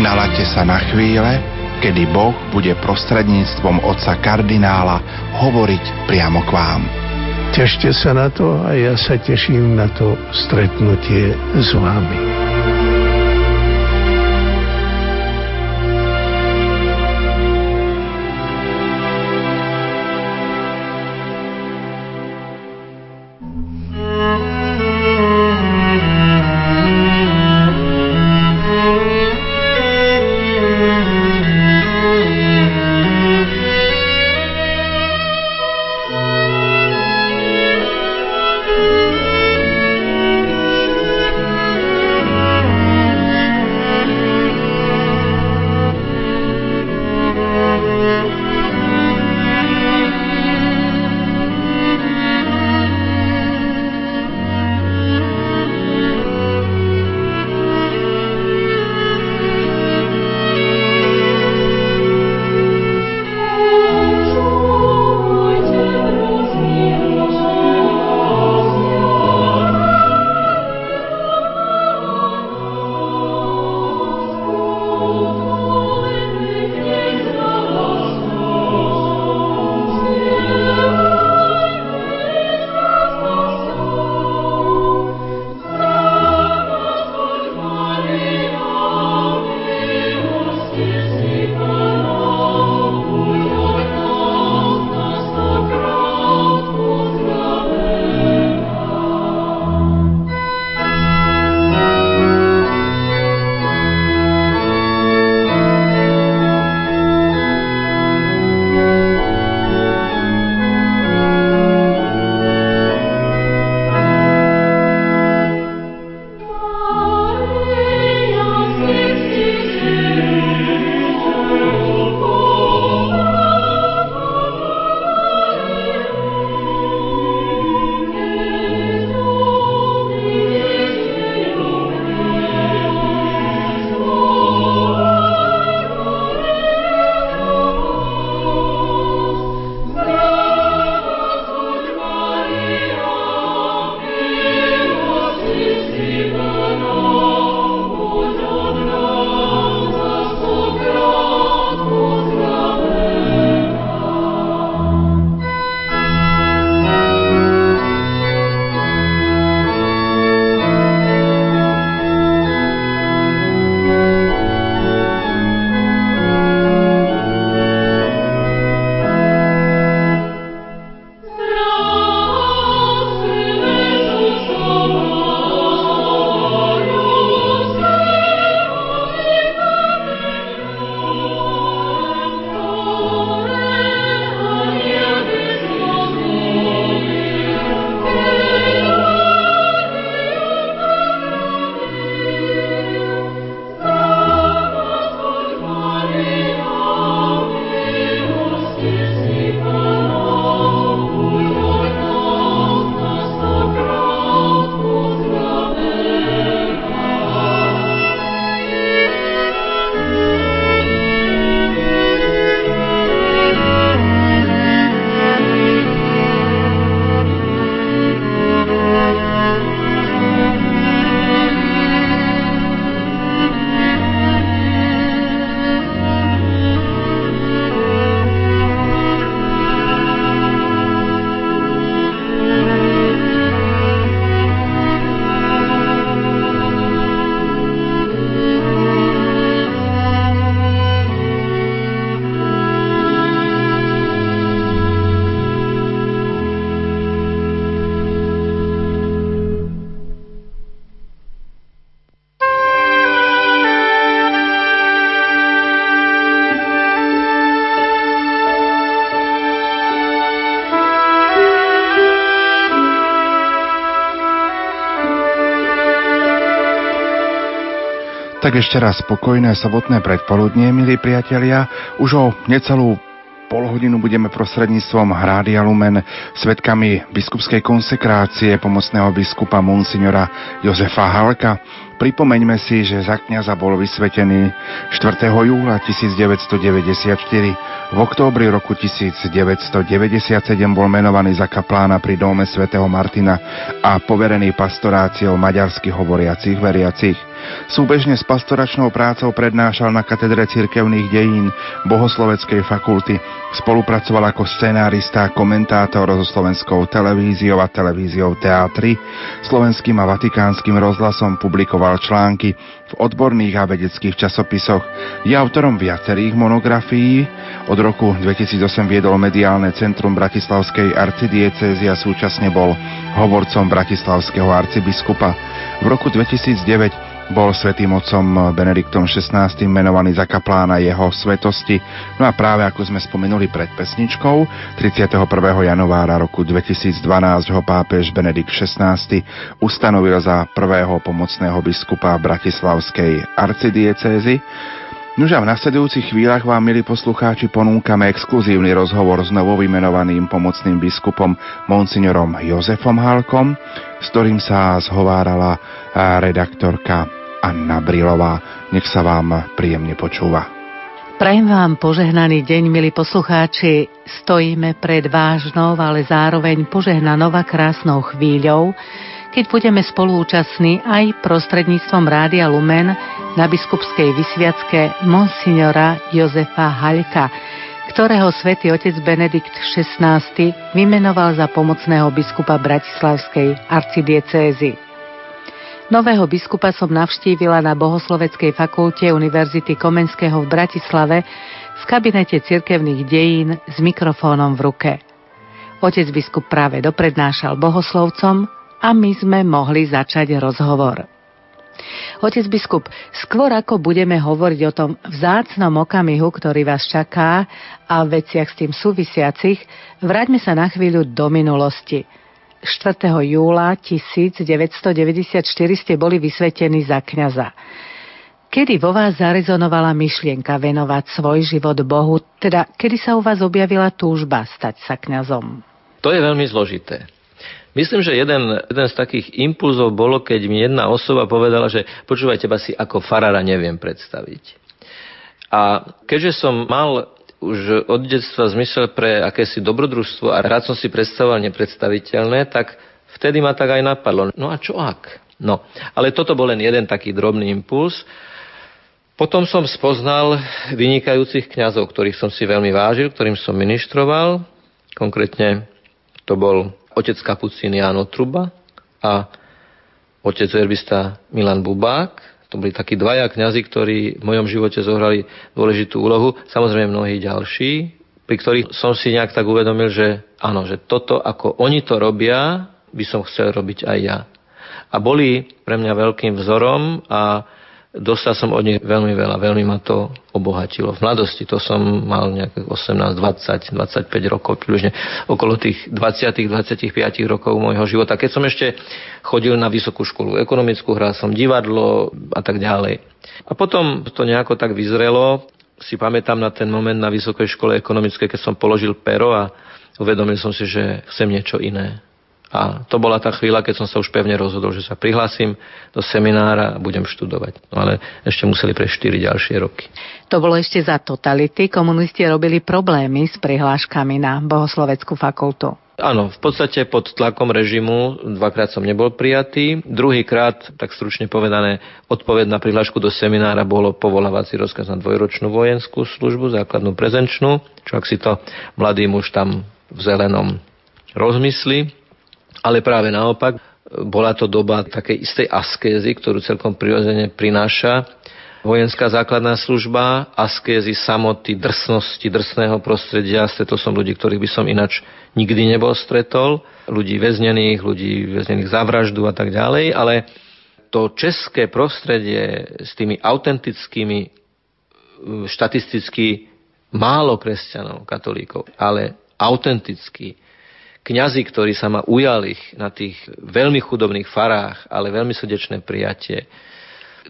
Nalaďte 0.00 0.48
sa 0.48 0.64
na 0.64 0.80
chvíle, 0.88 1.44
kedy 1.84 2.08
Boh 2.08 2.32
bude 2.56 2.72
prostredníctvom 2.80 3.84
otca 3.84 4.16
kardinála 4.24 4.96
hovoriť 5.44 6.08
priamo 6.08 6.40
k 6.48 6.50
vám. 6.56 6.82
Tešte 7.52 7.92
sa 7.92 8.16
na 8.16 8.32
to 8.32 8.64
a 8.64 8.72
ja 8.72 8.96
sa 8.96 9.20
teším 9.20 9.76
na 9.76 9.92
to 9.92 10.16
stretnutie 10.32 11.36
s 11.52 11.76
vami. 11.76 12.39
Tak 268.40 268.56
ešte 268.56 268.80
raz 268.80 268.96
spokojné 269.04 269.52
sobotné 269.52 270.00
predpoludnie, 270.00 270.72
milí 270.72 270.96
priatelia. 270.96 271.68
Už 272.00 272.10
o 272.16 272.32
necelú 272.48 272.96
pol 273.52 273.68
hodinu 273.68 274.00
budeme 274.00 274.32
prostredníctvom 274.32 275.12
Hrádia 275.12 275.60
Lumen 275.60 276.00
svetkami 276.40 277.04
biskupskej 277.12 277.60
konsekrácie 277.60 278.56
pomocného 278.56 279.12
biskupa 279.12 279.60
Monsignora 279.60 280.56
Jozefa 280.64 281.12
Halka. 281.12 281.60
Pripomeňme 282.00 282.56
si, 282.56 282.80
že 282.80 283.04
za 283.04 283.20
kniaza 283.20 283.52
bol 283.52 283.76
vysvetený 283.76 284.48
4. 284.88 285.20
júla 285.28 285.76
1994. 285.84 287.92
V 287.92 287.98
októbri 288.00 288.48
roku 288.48 288.72
1997 288.72 289.36
bol 290.72 290.88
menovaný 290.88 291.36
za 291.36 291.44
kaplána 291.44 292.00
pri 292.00 292.16
dome 292.16 292.48
svätého 292.48 292.88
Martina 292.88 293.36
a 293.84 294.00
poverený 294.00 294.56
pastoráciou 294.56 295.36
maďarských 295.36 295.92
hovoriacich 295.92 296.56
veriacich. 296.56 297.29
Súbežne 297.70 298.18
s 298.18 298.26
pastoračnou 298.26 298.90
prácou 298.90 299.30
prednášal 299.30 299.94
na 299.94 300.02
katedre 300.02 300.42
cirkevných 300.50 301.06
dejín 301.10 301.46
Bohosloveckej 301.86 302.66
fakulty. 302.66 303.14
Spolupracoval 303.62 304.30
ako 304.30 304.46
scenárista 304.46 305.26
a 305.26 305.32
komentátor 305.34 306.10
so 306.22 306.26
slovenskou 306.26 306.86
televíziou 306.86 307.58
a 307.58 307.70
televíziou 307.70 308.38
Teatry. 308.38 308.98
Slovenským 309.46 309.98
a 309.98 310.06
vatikánskym 310.06 310.78
rozhlasom 310.78 311.38
publikoval 311.38 311.98
články 312.02 312.54
v 312.90 312.94
odborných 312.98 313.54
a 313.58 313.66
vedeckých 313.70 314.18
časopisoch. 314.18 314.82
Je 315.22 315.34
autorom 315.34 315.78
viacerých 315.78 316.34
monografií. 316.34 317.26
Od 317.70 317.78
roku 317.78 318.14
2008 318.18 318.86
viedol 318.90 319.14
mediálne 319.18 319.70
centrum 319.74 320.14
Bratislavskej 320.14 320.94
arcidiecezy 320.94 321.86
a 321.86 321.94
súčasne 321.94 322.50
bol 322.50 322.74
hovorcom 323.18 323.70
Bratislavského 323.70 324.50
arcibiskupa. 324.50 325.34
V 325.80 325.86
roku 325.86 326.10
2009 326.10 327.09
bol 327.30 327.54
svetým 327.54 327.94
otcom 327.94 328.50
Benediktom 328.50 329.06
XVI 329.06 329.46
menovaný 329.70 330.18
za 330.18 330.26
kaplána 330.26 330.82
jeho 330.82 331.14
svetosti. 331.14 331.78
No 332.18 332.26
a 332.26 332.34
práve 332.34 332.66
ako 332.66 332.90
sme 332.90 332.98
spomenuli 332.98 333.46
pred 333.46 333.70
pesničkou, 333.78 334.44
31. 334.74 335.14
januára 335.62 336.18
roku 336.18 336.42
2012 336.42 336.98
ho 337.54 337.62
pápež 337.62 338.10
Benedikt 338.10 338.50
XVI 338.50 338.98
ustanovil 339.62 340.18
za 340.18 340.42
prvého 340.50 340.98
pomocného 340.98 341.58
biskupa 341.62 342.18
Bratislavskej 342.18 343.22
arcidiecézy. 343.38 344.42
Nuž 345.18 345.36
v 345.36 345.46
nasledujúcich 345.46 346.14
chvíľach 346.14 346.46
vám, 346.46 346.64
milí 346.64 346.80
poslucháči, 346.80 347.50
ponúkame 347.52 348.08
exkluzívny 348.08 348.72
rozhovor 348.72 349.20
s 349.20 349.28
novovymenovaným 349.34 350.30
pomocným 350.30 350.80
biskupom 350.80 351.34
monsignorom 351.68 352.40
Jozefom 352.40 352.96
Halkom, 352.96 353.52
s 354.00 354.06
ktorým 354.10 354.40
sa 354.40 354.80
zhovárala 354.80 355.60
redaktorka 356.22 357.19
Anna 357.42 357.80
Brilová. 357.82 358.68
Nech 358.70 358.86
sa 358.86 359.02
vám 359.02 359.52
príjemne 359.58 359.96
počúva. 359.98 360.60
Prajem 361.20 361.52
vám 361.52 361.76
požehnaný 361.76 362.40
deň, 362.48 362.62
milí 362.72 362.96
poslucháči. 362.96 363.92
Stojíme 364.24 364.80
pred 364.80 365.04
vážnou, 365.04 365.76
ale 365.76 366.00
zároveň 366.08 366.64
požehnanou 366.64 367.28
a 367.36 367.44
krásnou 367.44 368.00
chvíľou, 368.00 368.72
keď 369.28 369.44
budeme 369.52 369.84
spolúčastní 369.84 370.80
aj 370.80 371.20
prostredníctvom 371.20 372.08
Rádia 372.08 372.48
Lumen 372.48 372.96
na 373.36 373.44
biskupskej 373.52 374.16
vysviacke 374.16 375.04
Monsignora 375.04 376.00
Jozefa 376.08 376.72
Haľka, 376.72 377.28
ktorého 377.92 378.32
svätý 378.32 378.72
otec 378.72 378.96
Benedikt 379.04 379.52
XVI 379.76 380.24
vymenoval 380.72 381.36
za 381.36 381.52
pomocného 381.52 382.08
biskupa 382.16 382.56
Bratislavskej 382.56 383.60
arcidiecézy. 383.68 384.89
Nového 385.90 386.22
biskupa 386.30 386.70
som 386.70 386.86
navštívila 386.86 387.58
na 387.66 387.74
Bohosloveckej 387.74 388.54
fakulte 388.54 389.10
Univerzity 389.10 389.74
Komenského 389.74 390.38
v 390.38 390.46
Bratislave 390.46 391.26
v 391.82 391.84
kabinete 391.90 392.38
cirkevných 392.38 393.02
dejín 393.10 393.58
s 393.66 393.82
mikrofónom 393.82 394.54
v 394.54 394.70
ruke. 394.70 394.92
Otec 395.82 396.06
biskup 396.14 396.46
práve 396.46 396.78
doprednášal 396.78 397.58
bohoslovcom 397.58 398.46
a 398.78 398.88
my 398.94 399.18
sme 399.18 399.42
mohli 399.42 399.90
začať 399.90 400.38
rozhovor. 400.38 401.10
Otec 402.22 402.46
biskup, 402.46 402.86
skôr 403.10 403.50
ako 403.50 403.82
budeme 403.82 404.14
hovoriť 404.14 404.60
o 404.70 404.72
tom 404.72 404.90
vzácnom 404.94 405.74
okamihu, 405.74 406.30
ktorý 406.30 406.70
vás 406.70 406.86
čaká 406.86 407.50
a 407.90 408.06
veciach 408.06 408.46
s 408.46 408.62
tým 408.62 408.70
súvisiacich, 408.70 409.58
vráťme 410.06 410.38
sa 410.38 410.54
na 410.54 410.70
chvíľu 410.70 411.02
do 411.02 411.26
minulosti– 411.26 412.06
4. 412.60 413.08
júla 413.24 413.72
1994 413.80 415.44
ste 415.80 415.92
boli 415.96 416.20
vysvetení 416.20 416.84
za 416.84 417.00
kňaza. 417.00 417.56
Kedy 418.50 418.82
vo 418.82 418.90
vás 418.90 419.16
zarezonovala 419.16 419.94
myšlienka 419.94 420.58
venovať 420.58 421.14
svoj 421.14 421.46
život 421.46 421.78
Bohu, 421.86 422.18
teda 422.42 422.66
kedy 422.74 422.98
sa 422.98 423.14
u 423.14 423.22
vás 423.22 423.38
objavila 423.40 423.88
túžba 423.94 424.42
stať 424.44 424.82
sa 424.84 424.98
kňazom? 424.98 425.62
To 426.02 426.10
je 426.10 426.20
veľmi 426.20 426.44
zložité. 426.50 427.06
Myslím, 427.78 428.02
že 428.02 428.18
jeden, 428.18 428.50
jeden 428.66 428.88
z 428.90 428.94
takých 428.98 429.30
impulzov 429.38 429.94
bolo, 429.94 430.18
keď 430.18 430.40
mi 430.50 430.66
jedna 430.66 430.90
osoba 430.90 431.30
povedala, 431.30 431.70
že 431.70 431.86
počúvaj, 432.10 432.42
teba 432.42 432.58
si 432.58 432.74
ako 432.74 432.98
farára 432.98 433.38
neviem 433.46 433.78
predstaviť. 433.78 434.58
A 435.54 435.86
keďže 436.06 436.42
som 436.42 436.66
mal 436.66 437.14
už 437.40 437.88
od 437.88 438.04
detstva 438.04 438.52
zmysel 438.52 438.92
pre 438.92 439.24
akési 439.24 439.64
dobrodružstvo 439.64 440.28
a 440.28 440.44
rád 440.44 440.68
som 440.68 440.76
si 440.76 440.92
predstavoval 440.92 441.40
nepredstaviteľné, 441.48 442.52
tak 442.52 442.76
vtedy 443.16 443.40
ma 443.40 443.56
tak 443.56 443.72
aj 443.72 443.82
napadlo. 443.82 444.28
No 444.36 444.52
a 444.52 444.60
čo 444.60 444.76
ak? 444.76 445.32
No, 445.40 445.64
ale 445.96 446.12
toto 446.12 446.36
bol 446.36 446.52
len 446.52 446.60
jeden 446.60 446.84
taký 446.84 447.16
drobný 447.16 447.48
impuls. 447.48 448.04
Potom 449.16 449.48
som 449.48 449.64
spoznal 449.64 450.36
vynikajúcich 450.76 451.48
kňazov, 451.48 451.88
ktorých 451.88 452.16
som 452.16 452.28
si 452.28 452.44
veľmi 452.44 452.72
vážil, 452.72 453.08
ktorým 453.08 453.36
som 453.40 453.56
ministroval. 453.56 454.44
Konkrétne 454.92 455.64
to 456.28 456.36
bol 456.36 456.76
otec 456.92 457.16
Kapucín 457.24 457.72
Jáno 457.72 458.04
Truba 458.04 458.52
a 459.00 459.28
otec 460.20 460.48
verbista 460.52 461.16
Milan 461.32 461.64
Bubák. 461.64 462.29
To 462.50 462.58
boli 462.58 462.74
takí 462.74 462.98
dvaja 462.98 463.30
kňazi, 463.30 463.60
ktorí 463.62 463.98
v 464.18 464.24
mojom 464.26 464.46
živote 464.50 464.82
zohrali 464.82 465.22
dôležitú 465.54 466.02
úlohu. 466.02 466.34
Samozrejme 466.50 466.90
mnohí 466.90 467.22
ďalší, 467.22 467.94
pri 468.26 468.36
ktorých 468.38 468.66
som 468.74 468.94
si 468.94 469.14
nejak 469.14 469.30
tak 469.34 469.46
uvedomil, 469.46 469.90
že 469.90 470.26
áno, 470.42 470.66
že 470.66 470.78
toto, 470.82 471.18
ako 471.18 471.62
oni 471.62 471.86
to 471.86 471.98
robia, 471.98 472.70
by 472.90 473.04
som 473.06 473.22
chcel 473.22 473.54
robiť 473.54 473.86
aj 473.86 473.98
ja. 474.02 474.18
A 474.90 474.98
boli 474.98 475.46
pre 475.62 475.78
mňa 475.78 475.94
veľkým 475.94 476.34
vzorom 476.34 477.06
a 477.06 477.46
Dostal 477.90 478.38
som 478.38 478.54
od 478.54 478.62
nich 478.62 478.78
veľmi 478.78 479.18
veľa, 479.18 479.34
veľmi 479.42 479.66
ma 479.66 479.82
to 479.82 480.14
obohatilo. 480.30 480.94
V 480.94 481.02
mladosti 481.02 481.42
to 481.42 481.58
som 481.58 481.82
mal 482.06 482.30
nejakých 482.30 482.70
18, 482.70 483.18
20, 483.18 483.74
25 483.74 484.30
rokov, 484.30 484.62
približne 484.62 484.94
okolo 485.26 485.58
tých 485.58 485.90
20, 485.90 486.54
25 486.54 486.86
rokov 487.26 487.50
môjho 487.58 487.82
života. 487.90 488.14
Keď 488.14 488.30
som 488.30 488.46
ešte 488.46 488.78
chodil 489.26 489.58
na 489.58 489.66
vysokú 489.66 490.06
školu 490.06 490.38
ekonomickú, 490.38 490.94
hral 490.94 491.18
som 491.18 491.34
divadlo 491.34 492.14
a 492.30 492.38
tak 492.46 492.62
ďalej. 492.62 493.02
A 493.50 493.58
potom 493.58 494.06
to 494.06 494.22
nejako 494.22 494.54
tak 494.54 494.70
vyzrelo. 494.70 495.50
Si 495.82 495.98
pamätám 495.98 496.38
na 496.38 496.54
ten 496.54 496.70
moment 496.70 496.94
na 496.94 497.10
vysokej 497.10 497.58
škole 497.58 497.74
ekonomickej, 497.74 498.30
keď 498.30 498.38
som 498.38 498.54
položil 498.54 498.94
pero 499.02 499.34
a 499.34 499.50
uvedomil 499.98 500.38
som 500.38 500.54
si, 500.54 500.62
že 500.62 501.02
chcem 501.10 501.26
niečo 501.26 501.58
iné 501.58 501.98
a 502.50 502.82
to 502.82 502.98
bola 502.98 503.22
tá 503.22 503.30
chvíľa, 503.30 503.62
keď 503.62 503.78
som 503.78 503.86
sa 503.86 504.02
už 504.02 504.10
pevne 504.10 504.34
rozhodol, 504.34 504.74
že 504.74 504.82
sa 504.82 504.98
prihlásim 504.98 505.54
do 505.94 506.02
seminára 506.02 506.74
a 506.74 506.82
budem 506.82 507.06
študovať. 507.06 507.62
No 507.70 507.86
ale 507.86 508.02
ešte 508.26 508.42
museli 508.42 508.74
pre 508.74 508.90
4 508.90 509.22
ďalšie 509.22 509.54
roky. 509.62 509.86
To 510.26 510.42
bolo 510.42 510.58
ešte 510.58 510.82
za 510.82 510.98
totality. 510.98 511.70
Komunisti 511.70 512.26
robili 512.26 512.58
problémy 512.58 513.30
s 513.30 513.38
prihláškami 513.38 514.18
na 514.18 514.42
Bohosloveckú 514.42 515.14
fakultu. 515.14 515.78
Áno, 516.00 516.32
v 516.32 516.38
podstate 516.40 516.88
pod 516.88 517.12
tlakom 517.12 517.52
režimu 517.52 518.24
dvakrát 518.40 518.72
som 518.72 518.80
nebol 518.80 519.12
prijatý. 519.12 519.84
Druhýkrát, 519.84 520.74
tak 520.80 520.96
stručne 520.96 521.28
povedané, 521.28 521.78
odpoveď 522.08 522.48
na 522.48 522.58
prihlášku 522.58 522.96
do 522.98 523.12
seminára 523.12 523.62
bolo 523.68 523.92
povolávací 523.94 524.56
rozkaz 524.56 524.88
na 524.88 524.96
dvojročnú 524.96 525.52
vojenskú 525.52 526.08
službu, 526.08 526.56
základnú 526.56 526.96
prezenčnú, 526.96 527.60
čo 527.84 527.92
ak 528.00 528.08
si 528.08 528.16
to 528.16 528.40
mladý 528.80 529.06
muž 529.06 529.28
tam 529.28 529.62
v 529.92 530.00
zelenom 530.00 530.56
rozmysli, 531.12 531.99
ale 532.60 532.84
práve 532.84 533.08
naopak, 533.08 533.58
bola 533.90 534.36
to 534.36 534.46
doba 534.46 534.86
takej 534.86 535.24
istej 535.24 535.46
askézy, 535.50 536.14
ktorú 536.14 536.38
celkom 536.38 536.76
prirodzene 536.78 537.32
prináša 537.32 538.06
vojenská 538.60 539.08
základná 539.08 539.56
služba, 539.56 540.30
askézy, 540.36 540.92
samoty, 540.92 541.56
drsnosti, 541.56 542.22
drsného 542.28 542.76
prostredia. 542.84 543.48
Stretol 543.48 543.80
som 543.80 543.96
ľudí, 543.96 544.12
ktorých 544.12 544.40
by 544.40 544.50
som 544.52 544.64
inač 544.68 545.00
nikdy 545.32 545.74
nebol 545.74 545.96
stretol. 545.96 546.60
Ľudí 546.84 547.16
väznených, 547.16 547.80
ľudí 547.80 548.36
väznených 548.36 548.68
za 548.68 548.84
vraždu 548.84 549.24
a 549.24 549.32
tak 549.32 549.48
ďalej. 549.48 549.96
Ale 549.96 550.28
to 550.92 551.16
české 551.16 551.72
prostredie 551.72 552.76
s 552.84 552.92
tými 552.92 553.16
autentickými, 553.16 554.28
štatisticky 555.48 556.52
málo 556.92 557.40
kresťanov, 557.40 558.04
katolíkov, 558.04 558.68
ale 558.76 559.16
autenticky 559.40 560.36
kňazi, 561.10 561.42
ktorí 561.42 561.74
sa 561.74 561.90
ma 561.90 562.06
ujali 562.06 562.54
na 562.78 562.94
tých 562.94 563.18
veľmi 563.42 563.82
chudobných 563.82 564.30
farách, 564.30 564.86
ale 564.86 565.10
veľmi 565.10 565.34
srdečné 565.34 565.82
prijatie. 565.82 566.46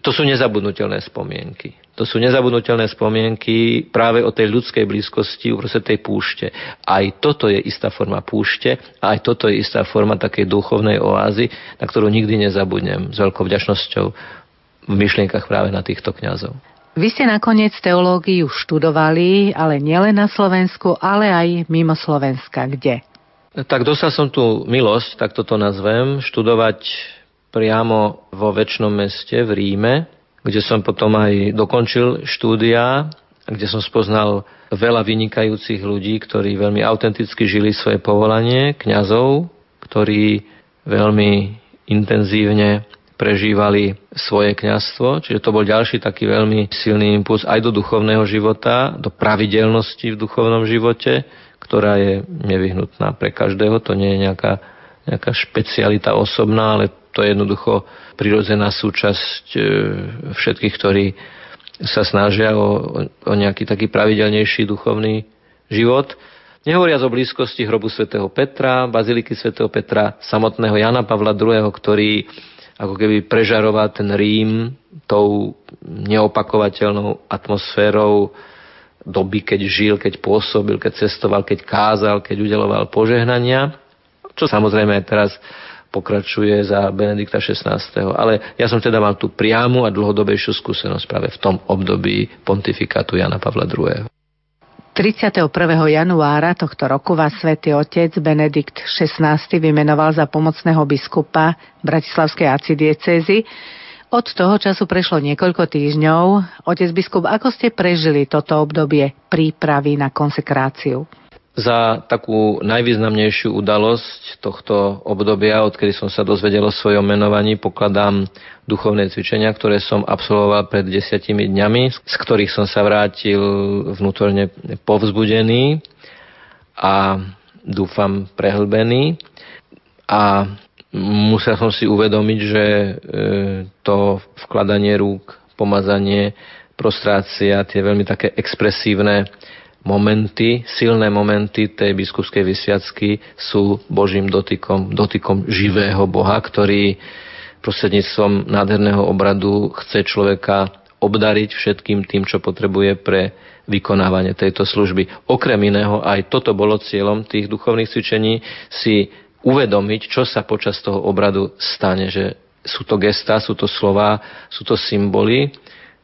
to 0.04 0.12
sú 0.12 0.24
nezabudnutelné 0.24 1.00
spomienky. 1.00 1.80
To 1.96 2.08
sú 2.08 2.16
nezabudnutelné 2.16 2.88
spomienky 2.88 3.88
práve 3.92 4.24
o 4.24 4.32
tej 4.32 4.48
ľudskej 4.48 4.88
blízkosti 4.88 5.52
uprostred 5.52 5.84
tej 5.84 5.98
púšte. 6.00 6.48
Aj 6.84 7.04
toto 7.20 7.48
je 7.48 7.60
istá 7.60 7.92
forma 7.92 8.24
púšte 8.24 8.80
aj 9.00 9.20
toto 9.20 9.48
je 9.48 9.60
istá 9.60 9.84
forma 9.84 10.16
takej 10.16 10.48
duchovnej 10.48 11.00
oázy, 11.00 11.48
na 11.76 11.84
ktorú 11.84 12.08
nikdy 12.08 12.48
nezabudnem 12.48 13.12
s 13.12 13.18
veľkou 13.20 13.44
vďačnosťou 13.44 14.06
v 14.88 14.94
myšlienkach 14.96 15.44
práve 15.44 15.68
na 15.68 15.84
týchto 15.84 16.16
kňazov. 16.16 16.56
Vy 16.96 17.12
ste 17.12 17.22
nakoniec 17.28 17.76
teológiu 17.78 18.50
študovali, 18.50 19.54
ale 19.54 19.78
nielen 19.78 20.16
na 20.16 20.26
Slovensku, 20.26 20.98
ale 20.98 21.30
aj 21.30 21.48
mimo 21.70 21.94
Slovenska. 21.94 22.66
Kde? 22.66 23.04
Tak 23.50 23.82
dostal 23.82 24.14
som 24.14 24.30
tu 24.30 24.62
milosť, 24.62 25.18
tak 25.18 25.34
toto 25.34 25.58
nazvem, 25.58 26.22
študovať 26.22 26.86
priamo 27.50 28.30
vo 28.30 28.54
väčšnom 28.54 28.94
meste 28.94 29.42
v 29.42 29.50
Ríme, 29.50 29.94
kde 30.46 30.62
som 30.62 30.86
potom 30.86 31.18
aj 31.18 31.58
dokončil 31.58 32.22
štúdia, 32.30 33.10
kde 33.50 33.66
som 33.66 33.82
spoznal 33.82 34.46
veľa 34.70 35.02
vynikajúcich 35.02 35.82
ľudí, 35.82 36.22
ktorí 36.22 36.54
veľmi 36.54 36.78
autenticky 36.86 37.50
žili 37.50 37.74
svoje 37.74 37.98
povolanie, 37.98 38.78
kňazov, 38.78 39.50
ktorí 39.82 40.46
veľmi 40.86 41.58
intenzívne 41.90 42.86
prežívali 43.18 43.98
svoje 44.14 44.54
kňazstvo, 44.54 45.26
čiže 45.26 45.42
to 45.42 45.50
bol 45.50 45.66
ďalší 45.66 45.98
taký 45.98 46.30
veľmi 46.30 46.70
silný 46.70 47.18
impuls 47.18 47.42
aj 47.42 47.66
do 47.66 47.74
duchovného 47.74 48.22
života, 48.30 48.94
do 48.94 49.10
pravidelnosti 49.10 50.14
v 50.14 50.20
duchovnom 50.22 50.64
živote, 50.70 51.26
ktorá 51.60 52.00
je 52.00 52.24
nevyhnutná 52.26 53.14
pre 53.14 53.30
každého, 53.30 53.78
to 53.84 53.92
nie 53.92 54.16
je 54.16 54.18
nejaká, 54.26 54.52
nejaká 55.04 55.30
špecialita 55.36 56.16
osobná, 56.16 56.80
ale 56.80 56.90
to 57.12 57.20
je 57.22 57.36
jednoducho 57.36 57.84
prirodzená 58.16 58.72
súčasť 58.72 59.44
e, 59.54 59.60
všetkých, 60.34 60.74
ktorí 60.74 61.06
sa 61.84 62.04
snažia 62.04 62.56
o, 62.56 62.92
o 63.06 63.32
nejaký 63.32 63.64
taký 63.64 63.88
pravidelnejší 63.88 64.68
duchovný 64.68 65.24
život. 65.72 66.12
Nehovoriac 66.60 67.00
o 67.00 67.08
blízkosti 67.08 67.64
hrobu 67.64 67.88
svätého 67.88 68.28
Petra, 68.28 68.84
baziliky 68.84 69.32
svätého 69.32 69.72
Petra, 69.72 70.20
samotného 70.20 70.76
Jana 70.76 71.08
Pavla 71.08 71.32
II., 71.32 71.64
ktorý 71.72 72.28
ako 72.80 72.94
keby 72.96 73.28
prežaroval 73.28 73.92
ten 73.92 74.12
Rím 74.12 74.76
tou 75.04 75.56
neopakovateľnou 75.84 77.28
atmosférou 77.28 78.32
doby, 79.04 79.40
keď 79.44 79.60
žil, 79.66 79.94
keď 79.96 80.20
pôsobil, 80.20 80.76
keď 80.76 81.06
cestoval, 81.06 81.42
keď 81.44 81.64
kázal, 81.64 82.16
keď 82.20 82.36
udeloval 82.44 82.88
požehnania, 82.92 83.76
čo 84.36 84.44
samozrejme 84.44 84.96
teraz 85.04 85.36
pokračuje 85.90 86.70
za 86.70 86.86
Benedikta 86.94 87.42
XVI. 87.42 87.82
Ale 88.14 88.54
ja 88.54 88.70
som 88.70 88.78
teda 88.78 89.02
mal 89.02 89.18
tú 89.18 89.34
priamu 89.34 89.82
a 89.82 89.90
dlhodobejšiu 89.90 90.54
skúsenosť 90.54 91.04
práve 91.10 91.28
v 91.34 91.38
tom 91.42 91.58
období 91.66 92.30
pontifikátu 92.46 93.18
Jana 93.18 93.42
Pavla 93.42 93.66
II. 93.66 94.06
31. 94.90 95.48
januára 95.86 96.52
tohto 96.58 96.84
roku 96.90 97.14
vás 97.14 97.32
svätý 97.38 97.70
otec 97.74 98.10
Benedikt 98.18 98.74
XVI 98.84 99.38
vymenoval 99.58 100.12
za 100.14 100.26
pomocného 100.26 100.82
biskupa 100.82 101.54
Bratislavskej 101.82 102.46
arcidiecézy. 102.46 103.46
Od 104.10 104.26
toho 104.26 104.58
času 104.58 104.90
prešlo 104.90 105.22
niekoľko 105.22 105.70
týždňov. 105.70 106.24
Otec 106.66 106.90
biskup, 106.90 107.30
ako 107.30 107.54
ste 107.54 107.70
prežili 107.70 108.26
toto 108.26 108.58
obdobie 108.58 109.14
prípravy 109.30 109.94
na 109.94 110.10
konsekráciu? 110.10 111.06
za 111.60 112.00
takú 112.06 112.62
najvýznamnejšiu 112.62 113.52
udalosť 113.52 114.40
tohto 114.40 115.02
obdobia, 115.04 115.66
odkedy 115.66 115.92
som 115.92 116.08
sa 116.08 116.24
dozvedel 116.24 116.62
o 116.64 116.72
svojom 116.72 117.02
menovaní, 117.04 117.58
pokladám 117.60 118.24
duchovné 118.64 119.10
cvičenia, 119.12 119.52
ktoré 119.52 119.82
som 119.82 120.06
absolvoval 120.06 120.70
pred 120.70 120.88
desiatimi 120.88 121.50
dňami, 121.50 121.82
z 121.92 122.14
ktorých 122.16 122.54
som 122.54 122.64
sa 122.64 122.80
vrátil 122.86 123.42
vnútorne 123.98 124.48
povzbudený 124.86 125.82
a 126.78 127.18
dúfam 127.66 128.30
prehlbený. 128.38 129.20
A 130.06 130.48
musel 130.96 131.54
som 131.54 131.70
si 131.70 131.86
uvedomiť, 131.86 132.40
že 132.42 132.64
e, 132.66 132.90
to 133.86 134.18
vkladanie 134.46 134.98
rúk, 134.98 135.38
pomazanie, 135.54 136.34
prostrácia, 136.74 137.62
tie 137.68 137.80
veľmi 137.84 138.02
také 138.08 138.32
expresívne 138.34 139.28
momenty, 139.84 140.64
silné 140.76 141.08
momenty 141.08 141.72
tej 141.72 141.92
biskupskej 141.96 142.44
vysviacky 142.44 143.20
sú 143.36 143.80
Božím 143.88 144.28
dotykom, 144.28 144.92
dotykom 144.92 145.48
živého 145.48 146.04
Boha, 146.04 146.36
ktorý 146.40 147.00
prostredníctvom 147.60 148.48
nádherného 148.48 149.04
obradu 149.04 149.72
chce 149.84 150.04
človeka 150.04 150.72
obdariť 151.00 151.56
všetkým 151.56 152.04
tým, 152.04 152.28
čo 152.28 152.40
potrebuje 152.40 153.00
pre 153.00 153.32
vykonávanie 153.68 154.36
tejto 154.36 154.68
služby. 154.68 155.28
Okrem 155.28 155.60
iného, 155.64 156.04
aj 156.04 156.28
toto 156.28 156.52
bolo 156.52 156.76
cieľom 156.80 157.24
tých 157.24 157.48
duchovných 157.48 157.88
cvičení, 157.88 158.44
si 158.68 159.08
uvedomiť, 159.44 160.10
čo 160.10 160.22
sa 160.28 160.44
počas 160.44 160.80
toho 160.84 161.00
obradu 161.00 161.56
stane, 161.56 162.12
že 162.12 162.36
sú 162.60 162.84
to 162.84 163.00
gesta, 163.00 163.40
sú 163.40 163.56
to 163.56 163.64
slova, 163.64 164.20
sú 164.52 164.64
to 164.68 164.76
symboly, 164.76 165.48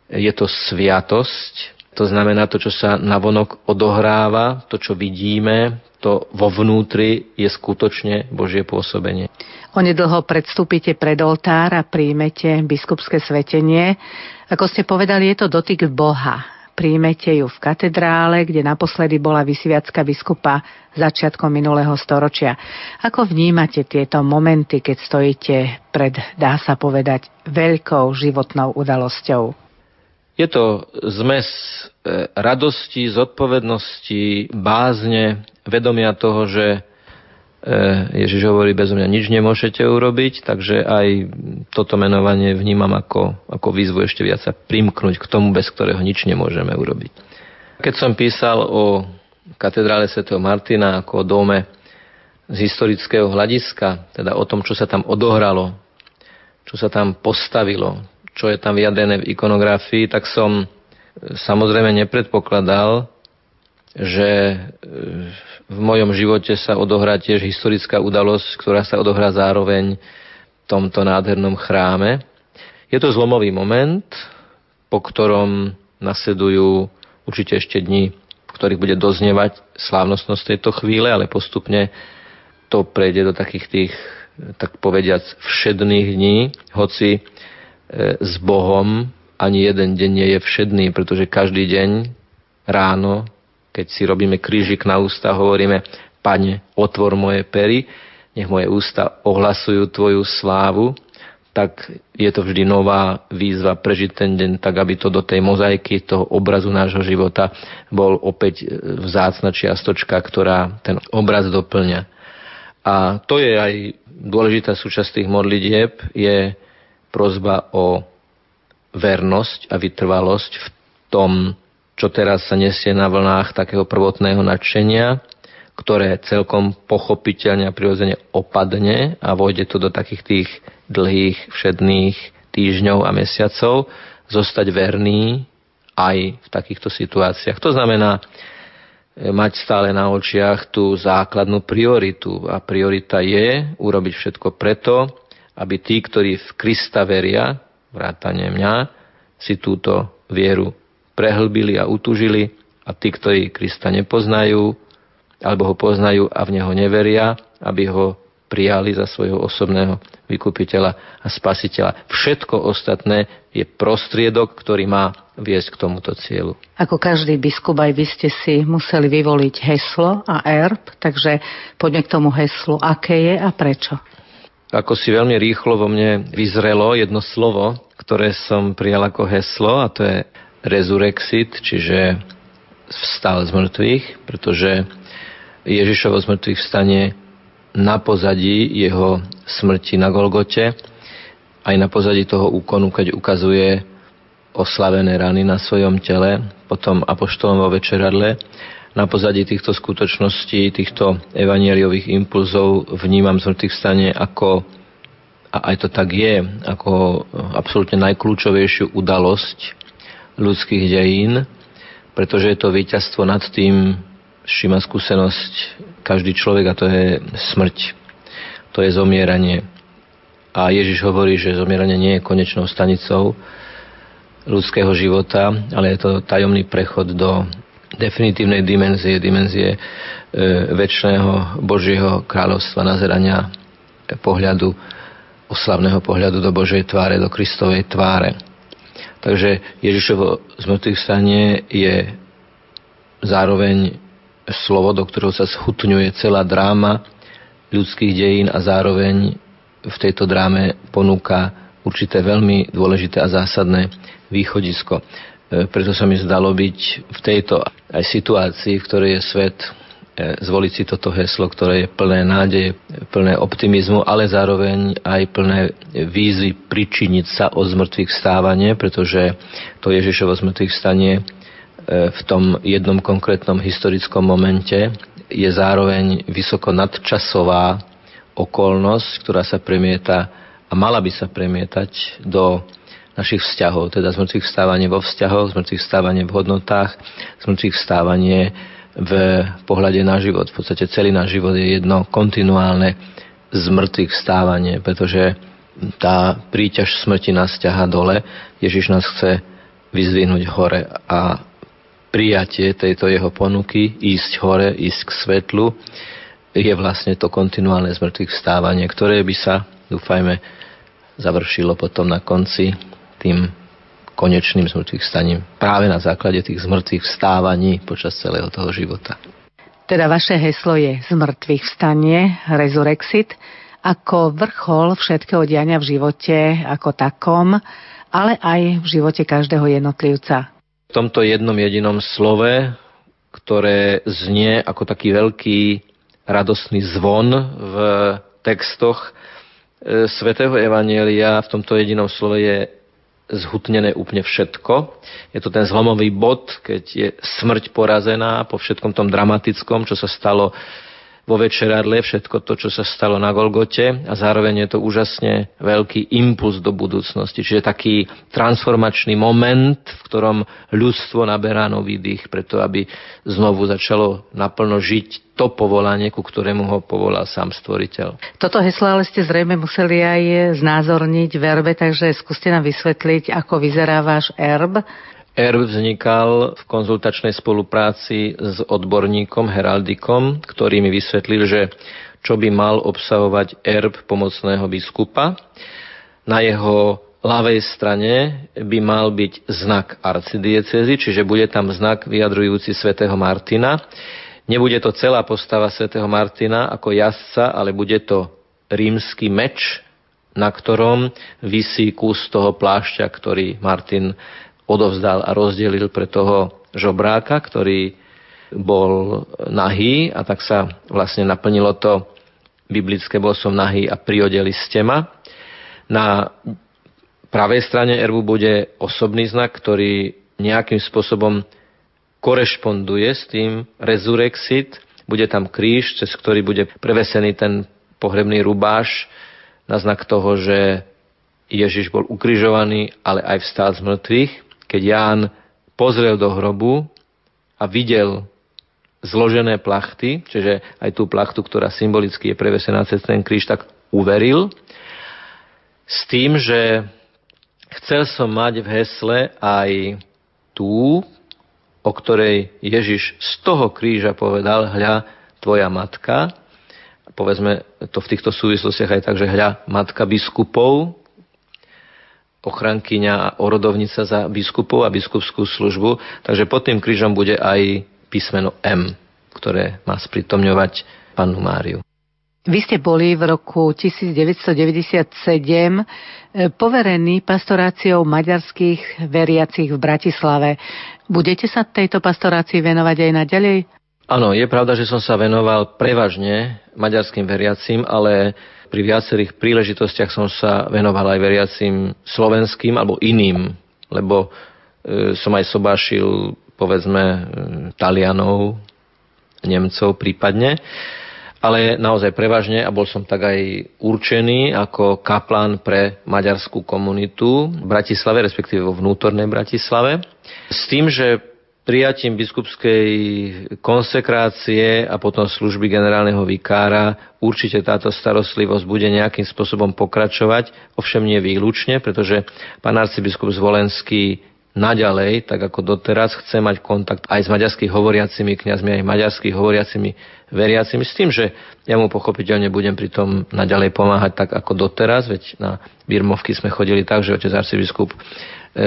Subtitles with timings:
[0.09, 6.53] je to sviatosť, to znamená to, čo sa navonok odohráva, to, čo vidíme, to vo
[6.53, 9.33] vnútri je skutočne Božie pôsobenie.
[9.73, 13.97] Onedlho predstúpite pred oltár a príjmete biskupské svetenie.
[14.49, 16.56] Ako ste povedali, je to dotyk Boha.
[16.77, 20.61] Príjmete ju v katedrále, kde naposledy bola vysviacka biskupa
[20.93, 22.53] začiatkom minulého storočia.
[23.01, 25.57] Ako vnímate tieto momenty, keď stojíte
[25.89, 29.57] pred, dá sa povedať, veľkou životnou udalosťou?
[30.37, 30.85] Je to
[31.17, 31.49] zmes
[32.05, 36.85] e, radosti, zodpovednosti, bázne, vedomia toho, že
[38.15, 41.07] Ježiš hovorí, bez mňa nič nemôžete urobiť, takže aj
[41.75, 46.31] toto menovanie vnímam ako, ako výzvu ešte viac sa primknúť k tomu, bez ktorého nič
[46.31, 47.11] nemôžeme urobiť.
[47.83, 49.03] Keď som písal o
[49.59, 51.67] katedrále svätého Martina ako o dome
[52.47, 55.75] z historického hľadiska, teda o tom, čo sa tam odohralo,
[56.63, 57.99] čo sa tam postavilo,
[58.39, 60.65] čo je tam vyjadrené v ikonografii, tak som e,
[61.35, 63.11] samozrejme nepredpokladal,
[63.99, 64.57] že e,
[65.67, 71.59] v mojom živote sa odohrá tiež historická udalosť, ktorá sa odohrá zároveň v tomto nádhernom
[71.59, 72.23] chráme.
[72.91, 74.07] Je to zlomový moment,
[74.87, 76.87] po ktorom nasledujú
[77.27, 78.15] určite ešte dni,
[78.47, 81.91] v ktorých bude doznievať slávnostnosť tejto chvíle, ale postupne
[82.71, 83.93] to prejde do takých tých,
[84.63, 86.37] tak povediac, všedných dní,
[86.71, 87.27] hoci
[87.87, 89.07] E, s Bohom
[89.39, 92.11] ani jeden deň nie je všedný, pretože každý deň
[92.67, 93.29] ráno,
[93.77, 95.85] keď si robíme krížik na ústa, hovoríme,
[96.25, 97.85] Pane, otvor moje pery,
[98.33, 100.97] nech moje ústa ohlasujú Tvoju slávu,
[101.53, 106.05] tak je to vždy nová výzva prežiť ten deň tak, aby to do tej mozaiky,
[106.05, 107.49] toho obrazu nášho života
[107.89, 108.77] bol opäť e,
[109.09, 112.05] vzácna čiastočka, ktorá ten obraz doplňa.
[112.85, 113.73] A to je aj
[114.05, 116.53] dôležitá súčasť tých modlitieb, je
[117.09, 118.05] prozba o
[118.93, 120.67] vernosť a vytrvalosť v
[121.09, 121.57] tom,
[121.97, 125.25] čo teraz sa nesie na vlnách takého prvotného nadšenia,
[125.77, 130.49] ktoré celkom pochopiteľne a prirodzene opadne a vojde to do takých tých
[130.89, 132.17] dlhých, všedných,
[132.53, 133.89] týždňov a mesiacov
[134.29, 135.45] zostať verný
[135.97, 137.61] aj v takýchto situáciách.
[137.61, 138.21] To znamená e,
[139.29, 142.49] mať stále na očiach tú základnú prioritu.
[142.49, 145.09] A priorita je urobiť všetko preto,
[145.57, 147.57] aby tí, ktorí v Krista veria,
[147.93, 148.75] vrátane mňa,
[149.37, 150.73] si túto vieru
[151.17, 152.53] prehlbili a utužili
[152.87, 154.77] a tí, ktorí Krista nepoznajú,
[155.41, 158.15] alebo ho poznajú a v neho neveria, aby ho
[158.47, 159.99] prijali za svojho osobného
[160.31, 162.07] vykupiteľa a spasiteľa.
[162.07, 166.55] Všetko ostatné je prostriedok, ktorý má viesť k tomuto cieľu.
[166.79, 171.43] Ako každý biskup aj vy ste si museli vyvoliť heslo a erb, takže
[171.77, 172.79] poďme k tomu heslu.
[172.79, 173.99] Aké je a prečo?
[174.71, 179.91] Ako si veľmi rýchlo vo mne vyzrelo jedno slovo, ktoré som prijal ako heslo a
[179.91, 180.27] to je
[180.65, 182.21] resurexit, čiže
[182.87, 184.87] vstal z mŕtvych, pretože
[185.67, 187.03] Ježišovo zmrtvých vstanie
[187.75, 190.73] na pozadí jeho smrti na Golgote,
[191.67, 193.83] aj na pozadí toho úkonu, keď ukazuje
[194.55, 196.41] oslavené rany na svojom tele,
[196.71, 198.39] potom apoštolom vo večeradle.
[198.97, 204.65] Na pozadí týchto skutočností, týchto evanieliových impulzov vnímam zmrtvých vstanie ako,
[205.53, 209.86] a aj to tak je, ako absolútne najkľúčovejšiu udalosť
[210.37, 211.45] ľudských dejín,
[212.17, 213.97] pretože je to víťazstvo nad tým,
[214.47, 215.53] s čím má skúsenosť
[216.07, 217.21] každý človek a to je
[217.53, 217.77] smrť.
[218.73, 219.65] To je zomieranie.
[220.57, 223.37] A Ježiš hovorí, že zomieranie nie je konečnou stanicou
[224.47, 227.45] ľudského života, ale je to tajomný prechod do
[227.99, 229.79] definitívnej dimenzie, dimenzie e,
[230.73, 233.51] väčšného Božieho kráľovstva, nazerania
[234.23, 234.71] pohľadu,
[235.51, 238.46] oslavného pohľadu do Božej tváre, do Kristovej tváre.
[239.27, 242.15] Takže Ježišovo zmrtvých stanie je
[243.27, 243.99] zároveň
[244.47, 247.03] slovo, do ktorého sa schutňuje celá dráma
[247.75, 249.35] ľudských dejín a zároveň
[249.83, 251.51] v tejto dráme ponúka
[251.83, 253.91] určité veľmi dôležité a zásadné
[254.31, 255.03] východisko.
[255.03, 255.03] E,
[255.67, 256.79] preto sa mi zdalo byť
[257.11, 259.59] v tejto aj situácii, v ktorej je svet,
[260.17, 262.73] zvoliť si toto heslo, ktoré je plné nádeje,
[263.13, 269.37] plné optimizmu, ale zároveň aj plné výzvy pričiniť sa o zmrtvých vstávanie, pretože
[269.85, 271.23] to Ježišovo zmrtvých vstanie e,
[272.09, 274.89] v tom jednom konkrétnom historickom momente
[275.29, 277.85] je zároveň vysoko nadčasová
[278.33, 280.33] okolnosť, ktorá sa premieta
[280.65, 282.65] a mala by sa premietať do
[283.17, 286.97] našich vzťahov, teda zmrtvých vstávanie vo vzťahoch, zmrtvých vstávanie v hodnotách,
[287.45, 288.53] zmrtvých vstávanie
[288.97, 289.13] v
[289.69, 290.49] pohľade na život.
[290.49, 292.97] V podstate celý náš život je jedno kontinuálne
[293.53, 295.37] zmrtvých vstávanie, pretože
[296.01, 298.25] tá príťaž smrti nás ťaha dole.
[298.65, 299.45] Ježiš nás chce
[299.93, 301.45] vyzvihnúť hore a
[302.09, 305.77] prijatie tejto jeho ponuky, ísť hore, ísť k svetlu,
[306.57, 310.41] je vlastne to kontinuálne zmrtvých vstávanie, ktoré by sa, dúfajme,
[311.21, 312.73] završilo potom na konci
[313.21, 313.53] tým
[314.17, 319.21] konečným zmrtvých staním práve na základe tých zmrtvých vstávaní počas celého toho života.
[319.87, 323.39] Teda vaše heslo je zmrtvých vstanie, resurexit,
[323.87, 327.55] ako vrchol všetkého diania v živote ako takom,
[328.11, 330.51] ale aj v živote každého jednotlivca.
[330.91, 332.75] V tomto jednom jedinom slove,
[333.31, 335.61] ktoré znie ako taký veľký
[336.27, 337.77] radosný zvon v
[338.43, 339.15] textoch
[339.85, 342.67] e, svätého Evanielia, v tomto jedinom slove je
[343.27, 345.03] zhutnené úplne všetko.
[345.35, 347.09] Je to ten zlomový bod, keď je
[347.43, 350.55] smrť porazená po všetkom tom dramatickom, čo sa stalo
[351.27, 356.15] vo večeradle, všetko to, čo sa stalo na Golgote a zároveň je to úžasne veľký
[356.15, 357.43] impuls do budúcnosti.
[357.43, 362.87] Čiže taký transformačný moment, v ktorom ľudstvo naberá nový dých, preto aby
[363.27, 368.39] znovu začalo naplno žiť to povolanie, ku ktorému ho povolal sám stvoriteľ.
[368.41, 370.23] Toto heslo ale ste zrejme museli aj
[370.63, 374.81] znázorniť verbe, takže skúste nám vysvetliť, ako vyzerá váš erb.
[375.37, 381.61] ERB vznikal v konzultačnej spolupráci s odborníkom, heraldikom, ktorý mi vysvetlil, že
[382.25, 385.37] čo by mal obsahovať erb pomocného biskupa.
[386.25, 393.13] Na jeho ľavej strane by mal byť znak arcidiecezy, čiže bude tam znak vyjadrujúci svätého
[393.13, 393.77] Martina.
[394.49, 398.33] Nebude to celá postava svätého Martina ako jazdca, ale bude to
[398.73, 399.85] rímsky meč,
[400.37, 401.13] na ktorom
[401.45, 404.17] vysí kus toho plášťa, ktorý Martin
[404.67, 407.95] odovzdal a rozdelil pre toho žobráka, ktorý
[408.53, 412.07] bol nahý a tak sa vlastne naplnilo to
[412.67, 415.07] biblické bol som nahý a priodeli ste ma.
[415.87, 416.35] Na
[417.31, 421.47] pravej strane erbu bude osobný znak, ktorý nejakým spôsobom
[422.19, 424.83] korešponduje s tým resurexit.
[425.07, 427.53] Bude tam kríž, cez ktorý bude prevesený ten
[428.03, 429.07] pohrebný rubáš
[429.71, 430.83] na znak toho, že
[431.47, 434.33] Ježiš bol ukrižovaný, ale aj vstal z mŕtvych,
[434.67, 435.21] keď Ján
[435.79, 436.87] pozrel do hrobu
[437.57, 438.27] a videl
[439.07, 444.51] zložené plachty, čiže aj tú plachtu, ktorá symbolicky je prevesená cez ten kríž, tak uveril
[445.87, 446.83] s tým, že
[447.81, 449.71] chcel som mať v hesle aj
[450.51, 451.07] tú,
[451.87, 455.07] o ktorej Ježiš z toho kríža povedal, hľa,
[455.39, 456.35] tvoja matka.
[457.15, 457.63] Povedzme
[457.95, 460.99] to v týchto súvislostiach aj tak, že hľa, matka biskupov,
[462.47, 466.23] ochrankyňa a orodovnica za biskupov a biskupskú službu.
[466.23, 468.95] Takže pod tým krížom bude aj písmeno M,
[469.35, 470.87] ktoré má spritomňovať
[471.19, 471.83] pannu Máriu.
[472.47, 475.83] Vy ste boli v roku 1997 eh,
[476.55, 480.55] poverení pastoráciou maďarských veriacich v Bratislave.
[481.11, 483.59] Budete sa tejto pastorácii venovať aj naďalej?
[484.07, 490.27] Áno, je pravda, že som sa venoval prevažne maďarským veriacim, ale pri viacerých príležitostiach som
[490.31, 491.75] sa venoval aj veriacim
[492.05, 493.55] slovenským alebo iným,
[493.89, 494.29] lebo
[494.83, 497.19] e, som aj sobášil povedzme e,
[497.79, 498.59] Talianov,
[499.47, 500.59] Nemcov prípadne
[501.47, 503.41] ale naozaj prevažne a bol som tak aj
[503.79, 510.03] určený ako kaplan pre maďarskú komunitu v Bratislave, respektíve vo vnútornej Bratislave.
[510.51, 511.23] S tým, že
[511.67, 512.89] prijatím biskupskej
[513.59, 516.95] konsekrácie a potom služby generálneho vikára.
[517.19, 522.23] Určite táto starostlivosť bude nejakým spôsobom pokračovať, ovšem nie výlučne, pretože
[522.63, 524.23] pán arcibiskup Zvolenský
[524.57, 529.93] naďalej, tak ako doteraz, chce mať kontakt aj s maďarských hovoriacimi kňazmi, aj maďarských hovoriacimi
[530.33, 531.35] veriacimi, s tým, že
[531.69, 536.49] ja mu pochopiteľne budem pri tom naďalej pomáhať tak ako doteraz, veď na Birmovky sme
[536.49, 537.97] chodili tak, že otec arcibiskup e,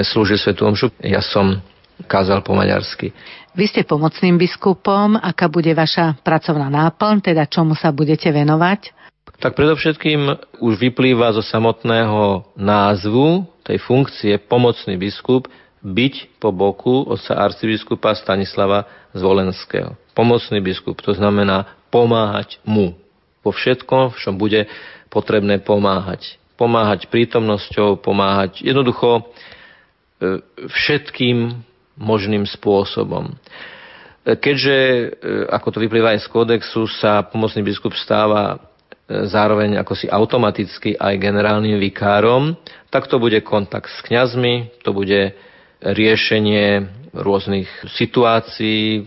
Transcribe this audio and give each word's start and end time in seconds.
slúžil 0.06 0.38
svetu 0.38 0.62
omšu, 0.62 0.94
ja 1.02 1.18
som 1.18 1.58
kázal 2.06 2.44
po 2.44 2.56
maďarsky. 2.56 3.12
Vy 3.56 3.64
ste 3.66 3.82
pomocným 3.82 4.38
biskupom, 4.38 5.18
aká 5.18 5.50
bude 5.50 5.74
vaša 5.74 6.20
pracovná 6.22 6.70
náplň, 6.70 7.32
teda 7.32 7.50
čomu 7.50 7.74
sa 7.74 7.90
budete 7.90 8.30
venovať? 8.30 8.94
Tak 9.40 9.56
predovšetkým 9.56 10.20
už 10.60 10.74
vyplýva 10.76 11.32
zo 11.32 11.40
samotného 11.40 12.44
názvu 12.60 13.48
tej 13.64 13.80
funkcie 13.80 14.36
pomocný 14.36 15.00
biskup 15.00 15.48
byť 15.80 16.36
po 16.36 16.52
boku 16.52 17.08
otca 17.08 17.40
arcibiskupa 17.40 18.12
Stanislava 18.12 18.84
Zvolenského 19.16 19.96
pomocný 20.20 20.60
biskup. 20.60 21.00
To 21.00 21.16
znamená 21.16 21.64
pomáhať 21.88 22.60
mu 22.68 22.92
vo 23.40 23.50
všetkom, 23.56 24.12
v 24.12 24.20
čom 24.20 24.36
bude 24.36 24.68
potrebné 25.08 25.64
pomáhať. 25.64 26.36
Pomáhať 26.60 27.08
prítomnosťou, 27.08 28.04
pomáhať 28.04 28.60
jednoducho 28.60 29.08
e, 29.16 29.22
všetkým 30.68 31.64
možným 32.00 32.48
spôsobom. 32.48 33.30
E, 33.30 33.34
keďže, 34.40 34.76
e, 34.80 35.06
ako 35.52 35.68
to 35.76 35.78
vyplýva 35.84 36.16
aj 36.16 36.24
z 36.24 36.28
kódexu, 36.32 36.88
sa 36.88 37.22
pomocný 37.28 37.60
biskup 37.60 37.92
stáva 37.92 38.58
zároveň 39.10 39.82
ako 39.82 39.98
si 39.98 40.06
automaticky 40.06 40.94
aj 40.94 41.18
generálnym 41.18 41.82
vikárom, 41.82 42.54
tak 42.94 43.10
to 43.10 43.18
bude 43.18 43.42
kontakt 43.42 43.90
s 43.90 44.06
kňazmi, 44.06 44.70
to 44.86 44.94
bude 44.94 45.34
riešenie 45.82 46.86
rôznych 47.10 47.66
situácií, 47.90 49.02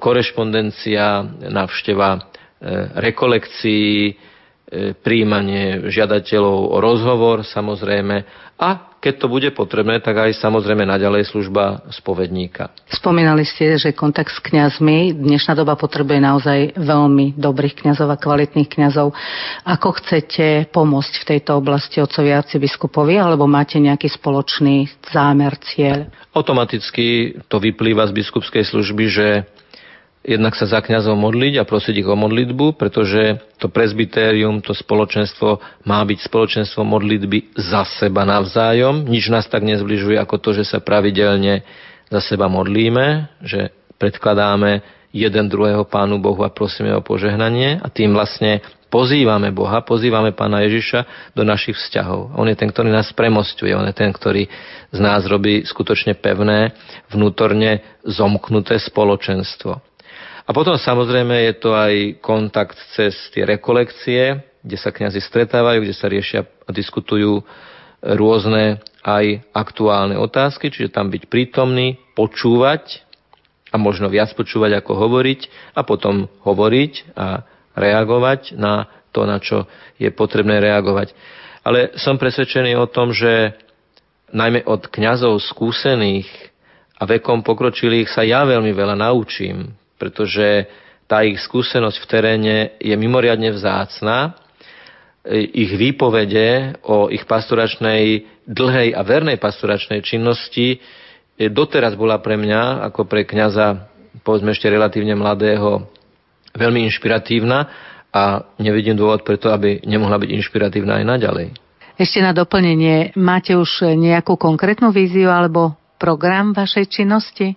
korešpondencia, 0.00 1.22
návšteva 1.52 2.10
e, 2.16 2.20
rekolekcií, 2.98 3.90
e, 4.10 4.12
príjmanie 4.96 5.86
žiadateľov 5.92 6.58
o 6.72 6.76
rozhovor 6.82 7.46
samozrejme 7.46 8.16
a 8.58 8.95
keď 9.06 9.22
to 9.22 9.30
bude 9.30 9.46
potrebné, 9.54 10.02
tak 10.02 10.18
aj 10.18 10.34
samozrejme 10.34 10.82
naďalej 10.82 11.30
služba 11.30 11.86
spovedníka. 11.94 12.74
Spomínali 12.90 13.46
ste, 13.46 13.78
že 13.78 13.94
kontakt 13.94 14.34
s 14.34 14.42
kňazmi. 14.42 15.14
Dnešná 15.14 15.54
doba 15.54 15.78
potrebuje 15.78 16.18
naozaj 16.18 16.74
veľmi 16.74 17.38
dobrých 17.38 17.86
kňazov 17.86 18.10
a 18.10 18.18
kvalitných 18.18 18.66
kňazov. 18.66 19.14
Ako 19.62 20.02
chcete 20.02 20.74
pomôcť 20.74 21.14
v 21.22 21.28
tejto 21.38 21.54
oblasti 21.54 22.02
otcovi 22.02 22.34
biskupovi, 22.58 23.14
alebo 23.14 23.46
máte 23.46 23.78
nejaký 23.78 24.10
spoločný 24.10 24.90
zámer, 25.14 25.54
cieľ? 25.62 26.10
Automaticky 26.34 27.38
to 27.46 27.62
vyplýva 27.62 28.10
z 28.10 28.16
biskupskej 28.26 28.66
služby, 28.66 29.06
že 29.06 29.26
jednak 30.26 30.58
sa 30.58 30.66
za 30.66 30.82
kňazov 30.82 31.14
modliť 31.14 31.62
a 31.62 31.68
prosiť 31.68 32.02
ich 32.02 32.08
o 32.10 32.18
modlitbu, 32.18 32.74
pretože 32.74 33.38
to 33.62 33.70
presbytérium, 33.70 34.58
to 34.58 34.74
spoločenstvo 34.74 35.62
má 35.86 36.02
byť 36.02 36.18
spoločenstvo 36.26 36.82
modlitby 36.82 37.54
za 37.54 37.86
seba 37.86 38.26
navzájom. 38.26 39.06
Nič 39.06 39.30
nás 39.30 39.46
tak 39.46 39.62
nezbližuje 39.62 40.18
ako 40.18 40.42
to, 40.42 40.50
že 40.58 40.66
sa 40.66 40.82
pravidelne 40.82 41.62
za 42.10 42.18
seba 42.18 42.50
modlíme, 42.50 43.38
že 43.46 43.70
predkladáme 44.02 44.82
jeden 45.14 45.46
druhého 45.48 45.86
Pánu 45.86 46.20
Bohu 46.20 46.42
a 46.42 46.52
prosíme 46.52 46.92
o 46.92 47.00
požehnanie 47.00 47.80
a 47.80 47.88
tým 47.88 48.12
vlastne 48.12 48.60
pozývame 48.92 49.48
Boha, 49.54 49.80
pozývame 49.80 50.36
Pána 50.36 50.66
Ježiša 50.66 51.32
do 51.32 51.42
našich 51.46 51.78
vzťahov. 51.78 52.36
On 52.36 52.46
je 52.46 52.58
ten, 52.58 52.68
ktorý 52.68 52.92
nás 52.92 53.08
premostuje, 53.16 53.72
on 53.72 53.88
je 53.88 53.96
ten, 53.96 54.12
ktorý 54.12 54.44
z 54.92 54.98
nás 55.00 55.24
robí 55.24 55.64
skutočne 55.64 56.18
pevné, 56.18 56.76
vnútorne 57.10 57.82
zomknuté 58.04 58.76
spoločenstvo. 58.76 59.95
A 60.46 60.54
potom 60.54 60.78
samozrejme 60.78 61.50
je 61.50 61.54
to 61.58 61.74
aj 61.74 62.22
kontakt 62.22 62.78
cez 62.94 63.18
tie 63.34 63.42
rekolekcie, 63.42 64.38
kde 64.62 64.78
sa 64.78 64.94
kňazi 64.94 65.18
stretávajú, 65.18 65.82
kde 65.82 65.94
sa 65.94 66.06
riešia 66.06 66.46
a 66.46 66.70
diskutujú 66.70 67.42
rôzne 67.98 68.78
aj 69.02 69.42
aktuálne 69.50 70.14
otázky, 70.14 70.70
čiže 70.70 70.94
tam 70.94 71.10
byť 71.10 71.26
prítomný, 71.26 71.98
počúvať 72.14 73.02
a 73.74 73.76
možno 73.78 74.06
viac 74.06 74.30
počúvať 74.38 74.78
ako 74.78 74.92
hovoriť 74.94 75.74
a 75.74 75.82
potom 75.82 76.30
hovoriť 76.46 76.92
a 77.18 77.42
reagovať 77.74 78.54
na 78.54 78.86
to, 79.10 79.26
na 79.26 79.42
čo 79.42 79.66
je 79.98 80.10
potrebné 80.14 80.62
reagovať. 80.62 81.10
Ale 81.66 81.98
som 81.98 82.14
presvedčený 82.14 82.78
o 82.78 82.86
tom, 82.86 83.10
že 83.10 83.58
najmä 84.30 84.62
od 84.66 84.86
kňazov 84.86 85.42
skúsených 85.42 86.30
a 86.98 87.02
vekom 87.06 87.42
pokročilých 87.42 88.06
sa 88.06 88.22
ja 88.22 88.46
veľmi 88.46 88.70
veľa 88.70 88.94
naučím, 88.94 89.74
pretože 89.96 90.68
tá 91.06 91.22
ich 91.22 91.40
skúsenosť 91.42 91.98
v 92.02 92.08
teréne 92.08 92.56
je 92.80 92.94
mimoriadne 92.96 93.52
vzácná. 93.52 94.36
Ich 95.54 95.74
výpovede 95.74 96.78
o 96.86 97.10
ich 97.10 97.26
pastoračnej, 97.26 98.26
dlhej 98.46 98.94
a 98.94 99.02
vernej 99.02 99.42
pastoračnej 99.42 100.02
činnosti 100.06 100.78
doteraz 101.36 101.92
bola 101.94 102.16
pre 102.18 102.40
mňa, 102.40 102.88
ako 102.88 103.04
pre 103.04 103.28
kňaza, 103.28 103.86
povedzme 104.24 104.56
ešte 104.56 104.72
relatívne 104.72 105.12
mladého, 105.12 105.84
veľmi 106.56 106.88
inšpiratívna 106.88 107.58
a 108.08 108.22
nevidím 108.56 108.96
dôvod 108.96 109.20
preto, 109.20 109.52
aby 109.52 109.84
nemohla 109.84 110.16
byť 110.16 110.30
inšpiratívna 110.32 111.04
aj 111.04 111.04
naďalej. 111.04 111.46
Ešte 111.96 112.20
na 112.20 112.32
doplnenie, 112.32 113.16
máte 113.16 113.56
už 113.56 113.96
nejakú 113.96 114.36
konkrétnu 114.36 114.92
víziu 114.92 115.28
alebo 115.32 115.76
program 115.96 116.52
vašej 116.52 116.92
činnosti? 116.92 117.56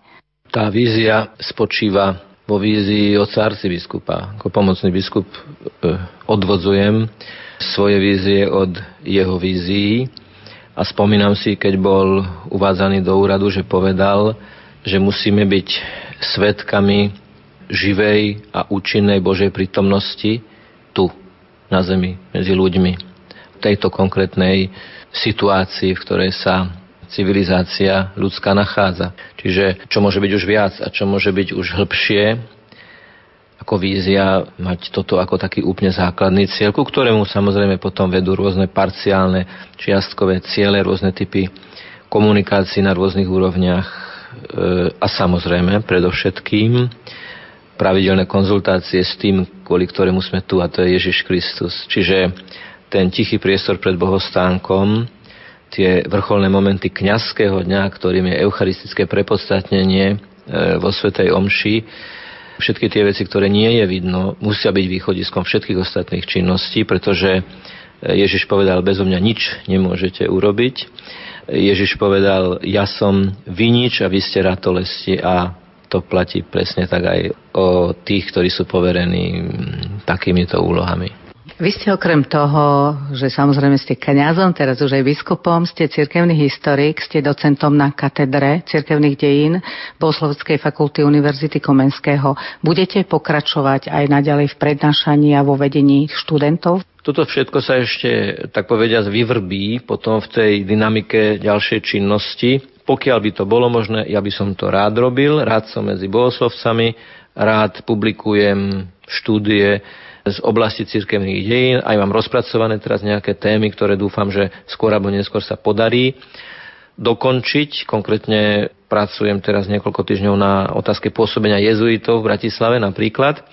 Tá 0.52 0.68
vízia 0.72 1.36
spočíva 1.40 2.29
vo 2.50 2.58
vízii 2.58 3.14
oca 3.22 3.46
arcibiskupa. 3.46 4.34
Ako 4.42 4.50
pomocný 4.50 4.90
biskup 4.90 5.30
e, 5.30 5.38
odvodzujem 6.26 7.06
svoje 7.62 8.02
vízie 8.02 8.50
od 8.50 8.74
jeho 9.06 9.38
vízií 9.38 10.10
a 10.74 10.82
spomínam 10.82 11.38
si, 11.38 11.54
keď 11.54 11.78
bol 11.78 12.26
uvádzaný 12.50 13.06
do 13.06 13.14
úradu, 13.14 13.54
že 13.54 13.62
povedal, 13.62 14.34
že 14.82 14.98
musíme 14.98 15.46
byť 15.46 15.70
svetkami 16.34 17.14
živej 17.70 18.42
a 18.50 18.66
účinnej 18.66 19.22
Božej 19.22 19.54
prítomnosti 19.54 20.42
tu, 20.90 21.06
na 21.70 21.86
zemi, 21.86 22.18
medzi 22.34 22.58
ľuďmi. 22.58 23.06
tejto 23.60 23.92
konkrétnej 23.92 24.72
situácii, 25.12 25.92
v 25.92 26.02
ktorej 26.08 26.32
sa 26.32 26.79
civilizácia 27.12 28.14
ľudská 28.16 28.54
nachádza. 28.54 29.14
Čiže 29.38 29.90
čo 29.90 30.00
môže 30.02 30.22
byť 30.22 30.32
už 30.34 30.44
viac 30.46 30.74
a 30.82 30.88
čo 30.94 31.10
môže 31.10 31.30
byť 31.34 31.58
už 31.58 31.68
hĺbšie, 31.76 32.24
ako 33.60 33.76
vízia 33.76 34.48
mať 34.56 34.90
toto 34.96 35.20
ako 35.20 35.36
taký 35.36 35.60
úplne 35.60 35.92
základný 35.92 36.48
cieľ, 36.48 36.72
ku 36.72 36.88
ktorému 36.88 37.28
samozrejme 37.28 37.76
potom 37.78 38.08
vedú 38.08 38.32
rôzne 38.34 38.72
parciálne 38.72 39.74
čiastkové 39.76 40.40
ciele, 40.48 40.80
rôzne 40.80 41.12
typy 41.12 41.52
komunikácií 42.08 42.80
na 42.82 42.96
rôznych 42.96 43.28
úrovniach 43.28 43.86
e, 43.86 43.98
a 44.96 45.08
samozrejme 45.12 45.84
predovšetkým 45.84 46.88
pravidelné 47.76 48.28
konzultácie 48.28 49.04
s 49.04 49.16
tým, 49.16 49.48
kvôli 49.64 49.88
ktorému 49.88 50.20
sme 50.20 50.44
tu, 50.44 50.60
a 50.60 50.68
to 50.68 50.84
je 50.84 51.00
Ježiš 51.00 51.24
Kristus. 51.24 51.88
Čiže 51.88 52.32
ten 52.92 53.08
tichý 53.08 53.40
priestor 53.40 53.80
pred 53.80 53.96
bohostánkom, 53.96 55.08
tie 55.70 56.04
vrcholné 56.06 56.50
momenty 56.50 56.90
kňazského 56.90 57.62
dňa, 57.64 57.82
ktorým 57.94 58.26
je 58.30 58.42
eucharistické 58.44 59.06
prepodstatnenie 59.06 60.06
e, 60.14 60.18
vo 60.82 60.90
Svetej 60.90 61.30
Omši, 61.34 61.76
všetky 62.60 62.92
tie 62.92 63.08
veci, 63.08 63.24
ktoré 63.24 63.48
nie 63.48 63.80
je 63.80 63.86
vidno, 63.88 64.36
musia 64.44 64.74
byť 64.74 64.86
východiskom 64.86 65.48
všetkých 65.48 65.80
ostatných 65.80 66.26
činností, 66.28 66.84
pretože 66.84 67.40
e, 67.40 67.42
Ježiš 68.04 68.50
povedal, 68.50 68.84
bezo 68.84 69.06
mňa 69.06 69.20
nič 69.22 69.42
nemôžete 69.70 70.28
urobiť. 70.28 70.76
Ježiš 71.50 71.98
povedal, 71.98 72.62
ja 72.62 72.86
som 72.86 73.34
vinič 73.50 74.06
a 74.06 74.12
vy 74.12 74.22
ste 74.22 74.46
ratolesti 74.46 75.18
a 75.18 75.58
to 75.90 76.06
platí 76.06 76.46
presne 76.46 76.86
tak 76.86 77.02
aj 77.02 77.22
o 77.58 77.98
tých, 77.98 78.30
ktorí 78.30 78.54
sú 78.54 78.70
poverení 78.70 79.50
takýmito 80.06 80.62
úlohami. 80.62 81.19
Vy 81.60 81.76
ste 81.76 81.92
okrem 81.92 82.24
toho, 82.24 82.96
že 83.12 83.28
samozrejme 83.28 83.76
ste 83.76 84.00
kňazom, 84.00 84.56
teraz 84.56 84.80
už 84.80 84.96
aj 84.96 85.04
biskupom, 85.04 85.68
ste 85.68 85.92
cirkevný 85.92 86.32
historik, 86.32 87.04
ste 87.04 87.20
docentom 87.20 87.76
na 87.76 87.92
katedre 87.92 88.64
cirkevných 88.64 89.20
dejín 89.20 89.60
Bohosloveckej 90.00 90.56
fakulty 90.56 91.04
Univerzity 91.04 91.60
Komenského. 91.60 92.32
Budete 92.64 93.04
pokračovať 93.04 93.92
aj 93.92 94.08
naďalej 94.08 94.56
v 94.56 94.60
prednášaní 94.60 95.36
a 95.36 95.44
vo 95.44 95.60
vedení 95.60 96.08
študentov? 96.08 96.80
Toto 97.04 97.28
všetko 97.28 97.60
sa 97.60 97.84
ešte, 97.84 98.40
tak 98.56 98.64
povediať, 98.72 99.12
vyvrbí 99.12 99.84
potom 99.84 100.24
v 100.24 100.32
tej 100.32 100.54
dynamike 100.64 101.44
ďalšej 101.44 101.80
činnosti. 101.84 102.64
Pokiaľ 102.88 103.20
by 103.20 103.32
to 103.36 103.44
bolo 103.44 103.68
možné, 103.68 104.08
ja 104.08 104.24
by 104.24 104.32
som 104.32 104.56
to 104.56 104.72
rád 104.72 104.96
robil, 104.96 105.44
rád 105.44 105.68
som 105.68 105.84
medzi 105.84 106.08
bohoslovcami, 106.08 106.96
rád 107.36 107.84
publikujem 107.84 108.88
štúdie, 109.12 109.84
z 110.28 110.38
oblasti 110.44 110.84
cirkevných 110.84 111.42
dejín. 111.46 111.78
Aj 111.84 111.96
mám 111.96 112.12
rozpracované 112.12 112.80
teraz 112.80 113.04
nejaké 113.06 113.36
témy, 113.36 113.72
ktoré 113.72 113.96
dúfam, 113.96 114.28
že 114.28 114.52
skôr 114.68 114.92
alebo 114.92 115.12
neskôr 115.12 115.44
sa 115.44 115.56
podarí 115.56 116.18
dokončiť. 117.00 117.88
Konkrétne 117.88 118.72
pracujem 118.92 119.40
teraz 119.40 119.72
niekoľko 119.72 120.02
týždňov 120.04 120.36
na 120.36 120.74
otázke 120.76 121.14
pôsobenia 121.14 121.62
jezuitov 121.64 122.20
v 122.20 122.34
Bratislave 122.34 122.82
napríklad 122.82 123.44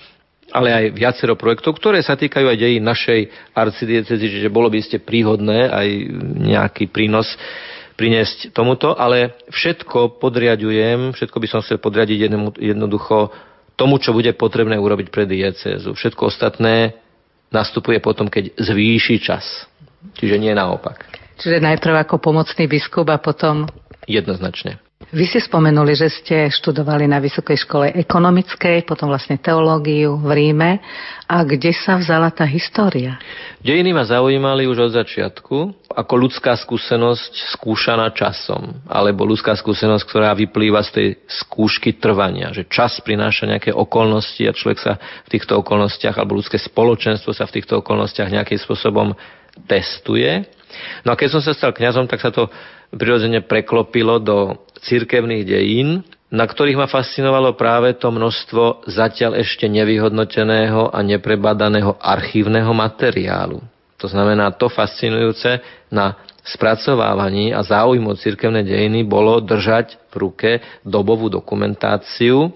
ale 0.47 0.71
aj 0.71 0.85
viacero 0.95 1.35
projektov, 1.35 1.75
ktoré 1.75 1.99
sa 1.99 2.15
týkajú 2.15 2.47
aj 2.47 2.55
dejí 2.55 2.77
našej 2.79 3.51
arcidiecezy, 3.51 4.25
čiže 4.31 4.47
bolo 4.53 4.71
by 4.71 4.79
ste 4.79 5.03
príhodné 5.03 5.67
aj 5.67 5.87
nejaký 6.39 6.87
prínos 6.87 7.27
priniesť 7.97 8.53
tomuto, 8.53 8.93
ale 8.93 9.35
všetko 9.49 10.21
podriadujem, 10.21 11.17
všetko 11.17 11.37
by 11.41 11.47
som 11.49 11.59
chcel 11.65 11.81
podriadiť 11.81 12.29
jednoducho 12.61 13.33
tomu, 13.77 14.01
čo 14.01 14.11
bude 14.11 14.33
potrebné 14.33 14.75
urobiť 14.75 15.13
pre 15.13 15.29
diecézu. 15.29 15.93
Všetko 15.93 16.33
ostatné 16.33 16.97
nastupuje 17.53 18.01
potom, 18.01 18.27
keď 18.27 18.57
zvýši 18.57 19.21
čas. 19.21 19.69
Čiže 20.17 20.41
nie 20.41 20.51
naopak. 20.51 21.05
Čiže 21.37 21.61
najprv 21.61 22.09
ako 22.09 22.17
pomocný 22.17 22.65
biskup 22.65 23.07
a 23.13 23.21
potom... 23.21 23.69
Jednoznačne. 24.09 24.81
Vy 24.97 25.29
ste 25.29 25.39
spomenuli, 25.39 25.93
že 25.93 26.09
ste 26.09 26.49
študovali 26.49 27.05
na 27.05 27.21
Vysokej 27.21 27.63
škole 27.63 27.93
ekonomickej, 28.01 28.81
potom 28.81 29.13
vlastne 29.13 29.37
teológiu 29.37 30.17
v 30.17 30.29
Ríme. 30.33 30.81
A 31.29 31.45
kde 31.45 31.69
sa 31.69 32.01
vzala 32.01 32.33
tá 32.33 32.43
história? 32.49 33.21
Dejiny 33.61 33.93
ma 33.93 34.03
zaujímali 34.03 34.65
už 34.65 34.89
od 34.89 34.91
začiatku 34.97 35.87
ako 35.93 36.13
ľudská 36.17 36.57
skúsenosť 36.57 37.55
skúšaná 37.55 38.09
časom, 38.09 38.81
alebo 38.89 39.23
ľudská 39.29 39.53
skúsenosť, 39.53 40.01
ktorá 40.01 40.33
vyplýva 40.33 40.81
z 40.89 40.91
tej 40.91 41.07
skúšky 41.29 42.01
trvania, 42.01 42.49
že 42.49 42.65
čas 42.65 42.97
prináša 42.97 43.45
nejaké 43.45 43.69
okolnosti 43.69 44.41
a 44.49 44.51
človek 44.51 44.79
sa 44.81 44.93
v 44.97 45.29
týchto 45.29 45.61
okolnostiach, 45.61 46.17
alebo 46.17 46.41
ľudské 46.41 46.57
spoločenstvo 46.57 47.37
sa 47.37 47.45
v 47.45 47.61
týchto 47.61 47.85
okolnostiach 47.85 48.33
nejakým 48.33 48.59
spôsobom 48.59 49.13
testuje. 49.69 50.41
No 51.05 51.13
a 51.13 51.17
keď 51.17 51.37
som 51.37 51.41
sa 51.41 51.53
stal 51.53 51.71
kňazom, 51.71 52.09
tak 52.09 52.21
sa 52.21 52.33
to 52.33 52.49
prirodzene 52.93 53.43
preklopilo 53.43 54.19
do 54.19 54.66
cirkevných 54.83 55.43
dejín, 55.43 55.89
na 56.27 56.43
ktorých 56.43 56.75
ma 56.75 56.87
fascinovalo 56.91 57.55
práve 57.55 57.95
to 57.95 58.11
množstvo 58.11 58.87
zatiaľ 58.91 59.39
ešte 59.39 59.65
nevyhodnoteného 59.71 60.91
a 60.91 60.99
neprebadaného 60.99 61.95
archívneho 61.97 62.71
materiálu. 62.75 63.63
To 63.97 64.05
znamená, 64.05 64.53
to 64.53 64.69
fascinujúce 64.69 65.57
na 65.89 66.19
spracovávaní 66.43 67.51
a 67.51 67.63
záujmu 67.63 68.15
cirkevné 68.19 68.63
dejiny 68.63 69.03
bolo 69.03 69.41
držať 69.41 69.99
v 70.11 70.15
ruke 70.15 70.49
dobovú 70.85 71.27
dokumentáciu, 71.27 72.53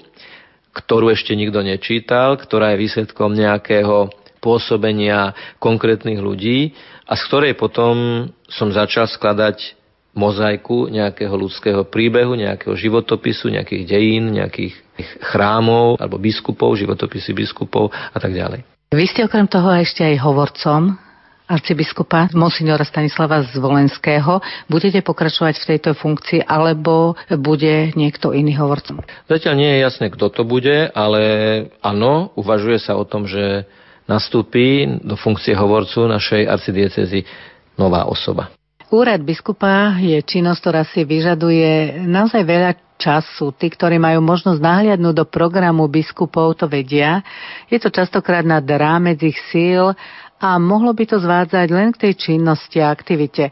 ktorú 0.71 1.11
ešte 1.11 1.35
nikto 1.35 1.59
nečítal, 1.59 2.39
ktorá 2.39 2.71
je 2.75 2.83
výsledkom 2.87 3.35
nejakého 3.35 4.11
pôsobenia 4.39 5.35
konkrétnych 5.59 6.17
ľudí 6.17 6.71
a 7.03 7.13
z 7.19 7.21
ktorej 7.27 7.53
potom 7.59 8.27
som 8.47 8.71
začal 8.71 9.05
skladať 9.11 9.80
mozaiku 10.11 10.91
nejakého 10.91 11.31
ľudského 11.31 11.87
príbehu, 11.87 12.35
nejakého 12.35 12.75
životopisu, 12.75 13.47
nejakých 13.51 13.83
dejín, 13.87 14.35
nejakých 14.35 14.75
chrámov 15.23 15.95
alebo 15.97 16.19
biskupov, 16.19 16.75
životopisy 16.75 17.31
biskupov 17.31 17.89
a 17.91 18.17
tak 18.19 18.35
ďalej. 18.35 18.67
Vy 18.91 19.05
ste 19.07 19.23
okrem 19.23 19.47
toho 19.47 19.71
ešte 19.71 20.03
aj 20.03 20.19
hovorcom 20.19 20.99
arcibiskupa 21.51 22.31
monsignora 22.31 22.87
Stanislava 22.87 23.43
Zvolenského. 23.51 24.39
Budete 24.71 25.03
pokračovať 25.03 25.59
v 25.59 25.67
tejto 25.75 25.91
funkcii, 25.99 26.47
alebo 26.47 27.19
bude 27.27 27.91
niekto 27.99 28.31
iný 28.31 28.55
hovorcom? 28.55 29.03
Zatiaľ 29.27 29.59
nie 29.59 29.67
je 29.75 29.83
jasné, 29.83 30.07
kto 30.07 30.31
to 30.31 30.43
bude, 30.47 30.87
ale 30.95 31.23
áno, 31.83 32.31
uvažuje 32.39 32.79
sa 32.79 32.95
o 32.95 33.03
tom, 33.03 33.27
že 33.27 33.67
nastúpi 34.07 34.87
do 35.03 35.19
funkcie 35.19 35.51
hovorcu 35.51 36.07
našej 36.07 36.47
arcidiecezy 36.47 37.27
nová 37.75 38.07
osoba. 38.07 38.51
Úrad 38.91 39.23
biskupa 39.23 39.95
je 40.03 40.19
činnosť, 40.19 40.59
ktorá 40.59 40.83
si 40.83 41.07
vyžaduje 41.07 42.03
naozaj 42.11 42.43
veľa 42.43 42.71
času. 42.99 43.55
Tí, 43.55 43.71
ktorí 43.71 43.95
majú 43.95 44.19
možnosť 44.19 44.59
nahliadnúť 44.59 45.15
do 45.15 45.25
programu 45.31 45.87
biskupov, 45.87 46.59
to 46.59 46.67
vedia. 46.67 47.23
Je 47.71 47.79
to 47.79 47.87
častokrát 47.87 48.43
nad 48.43 48.67
rámec 48.67 49.15
ich 49.23 49.39
síl 49.47 49.95
a 50.43 50.59
mohlo 50.59 50.91
by 50.91 51.07
to 51.07 51.23
zvádzať 51.23 51.67
len 51.71 51.95
k 51.95 52.03
tej 52.03 52.13
činnosti 52.19 52.83
a 52.83 52.91
aktivite. 52.91 53.47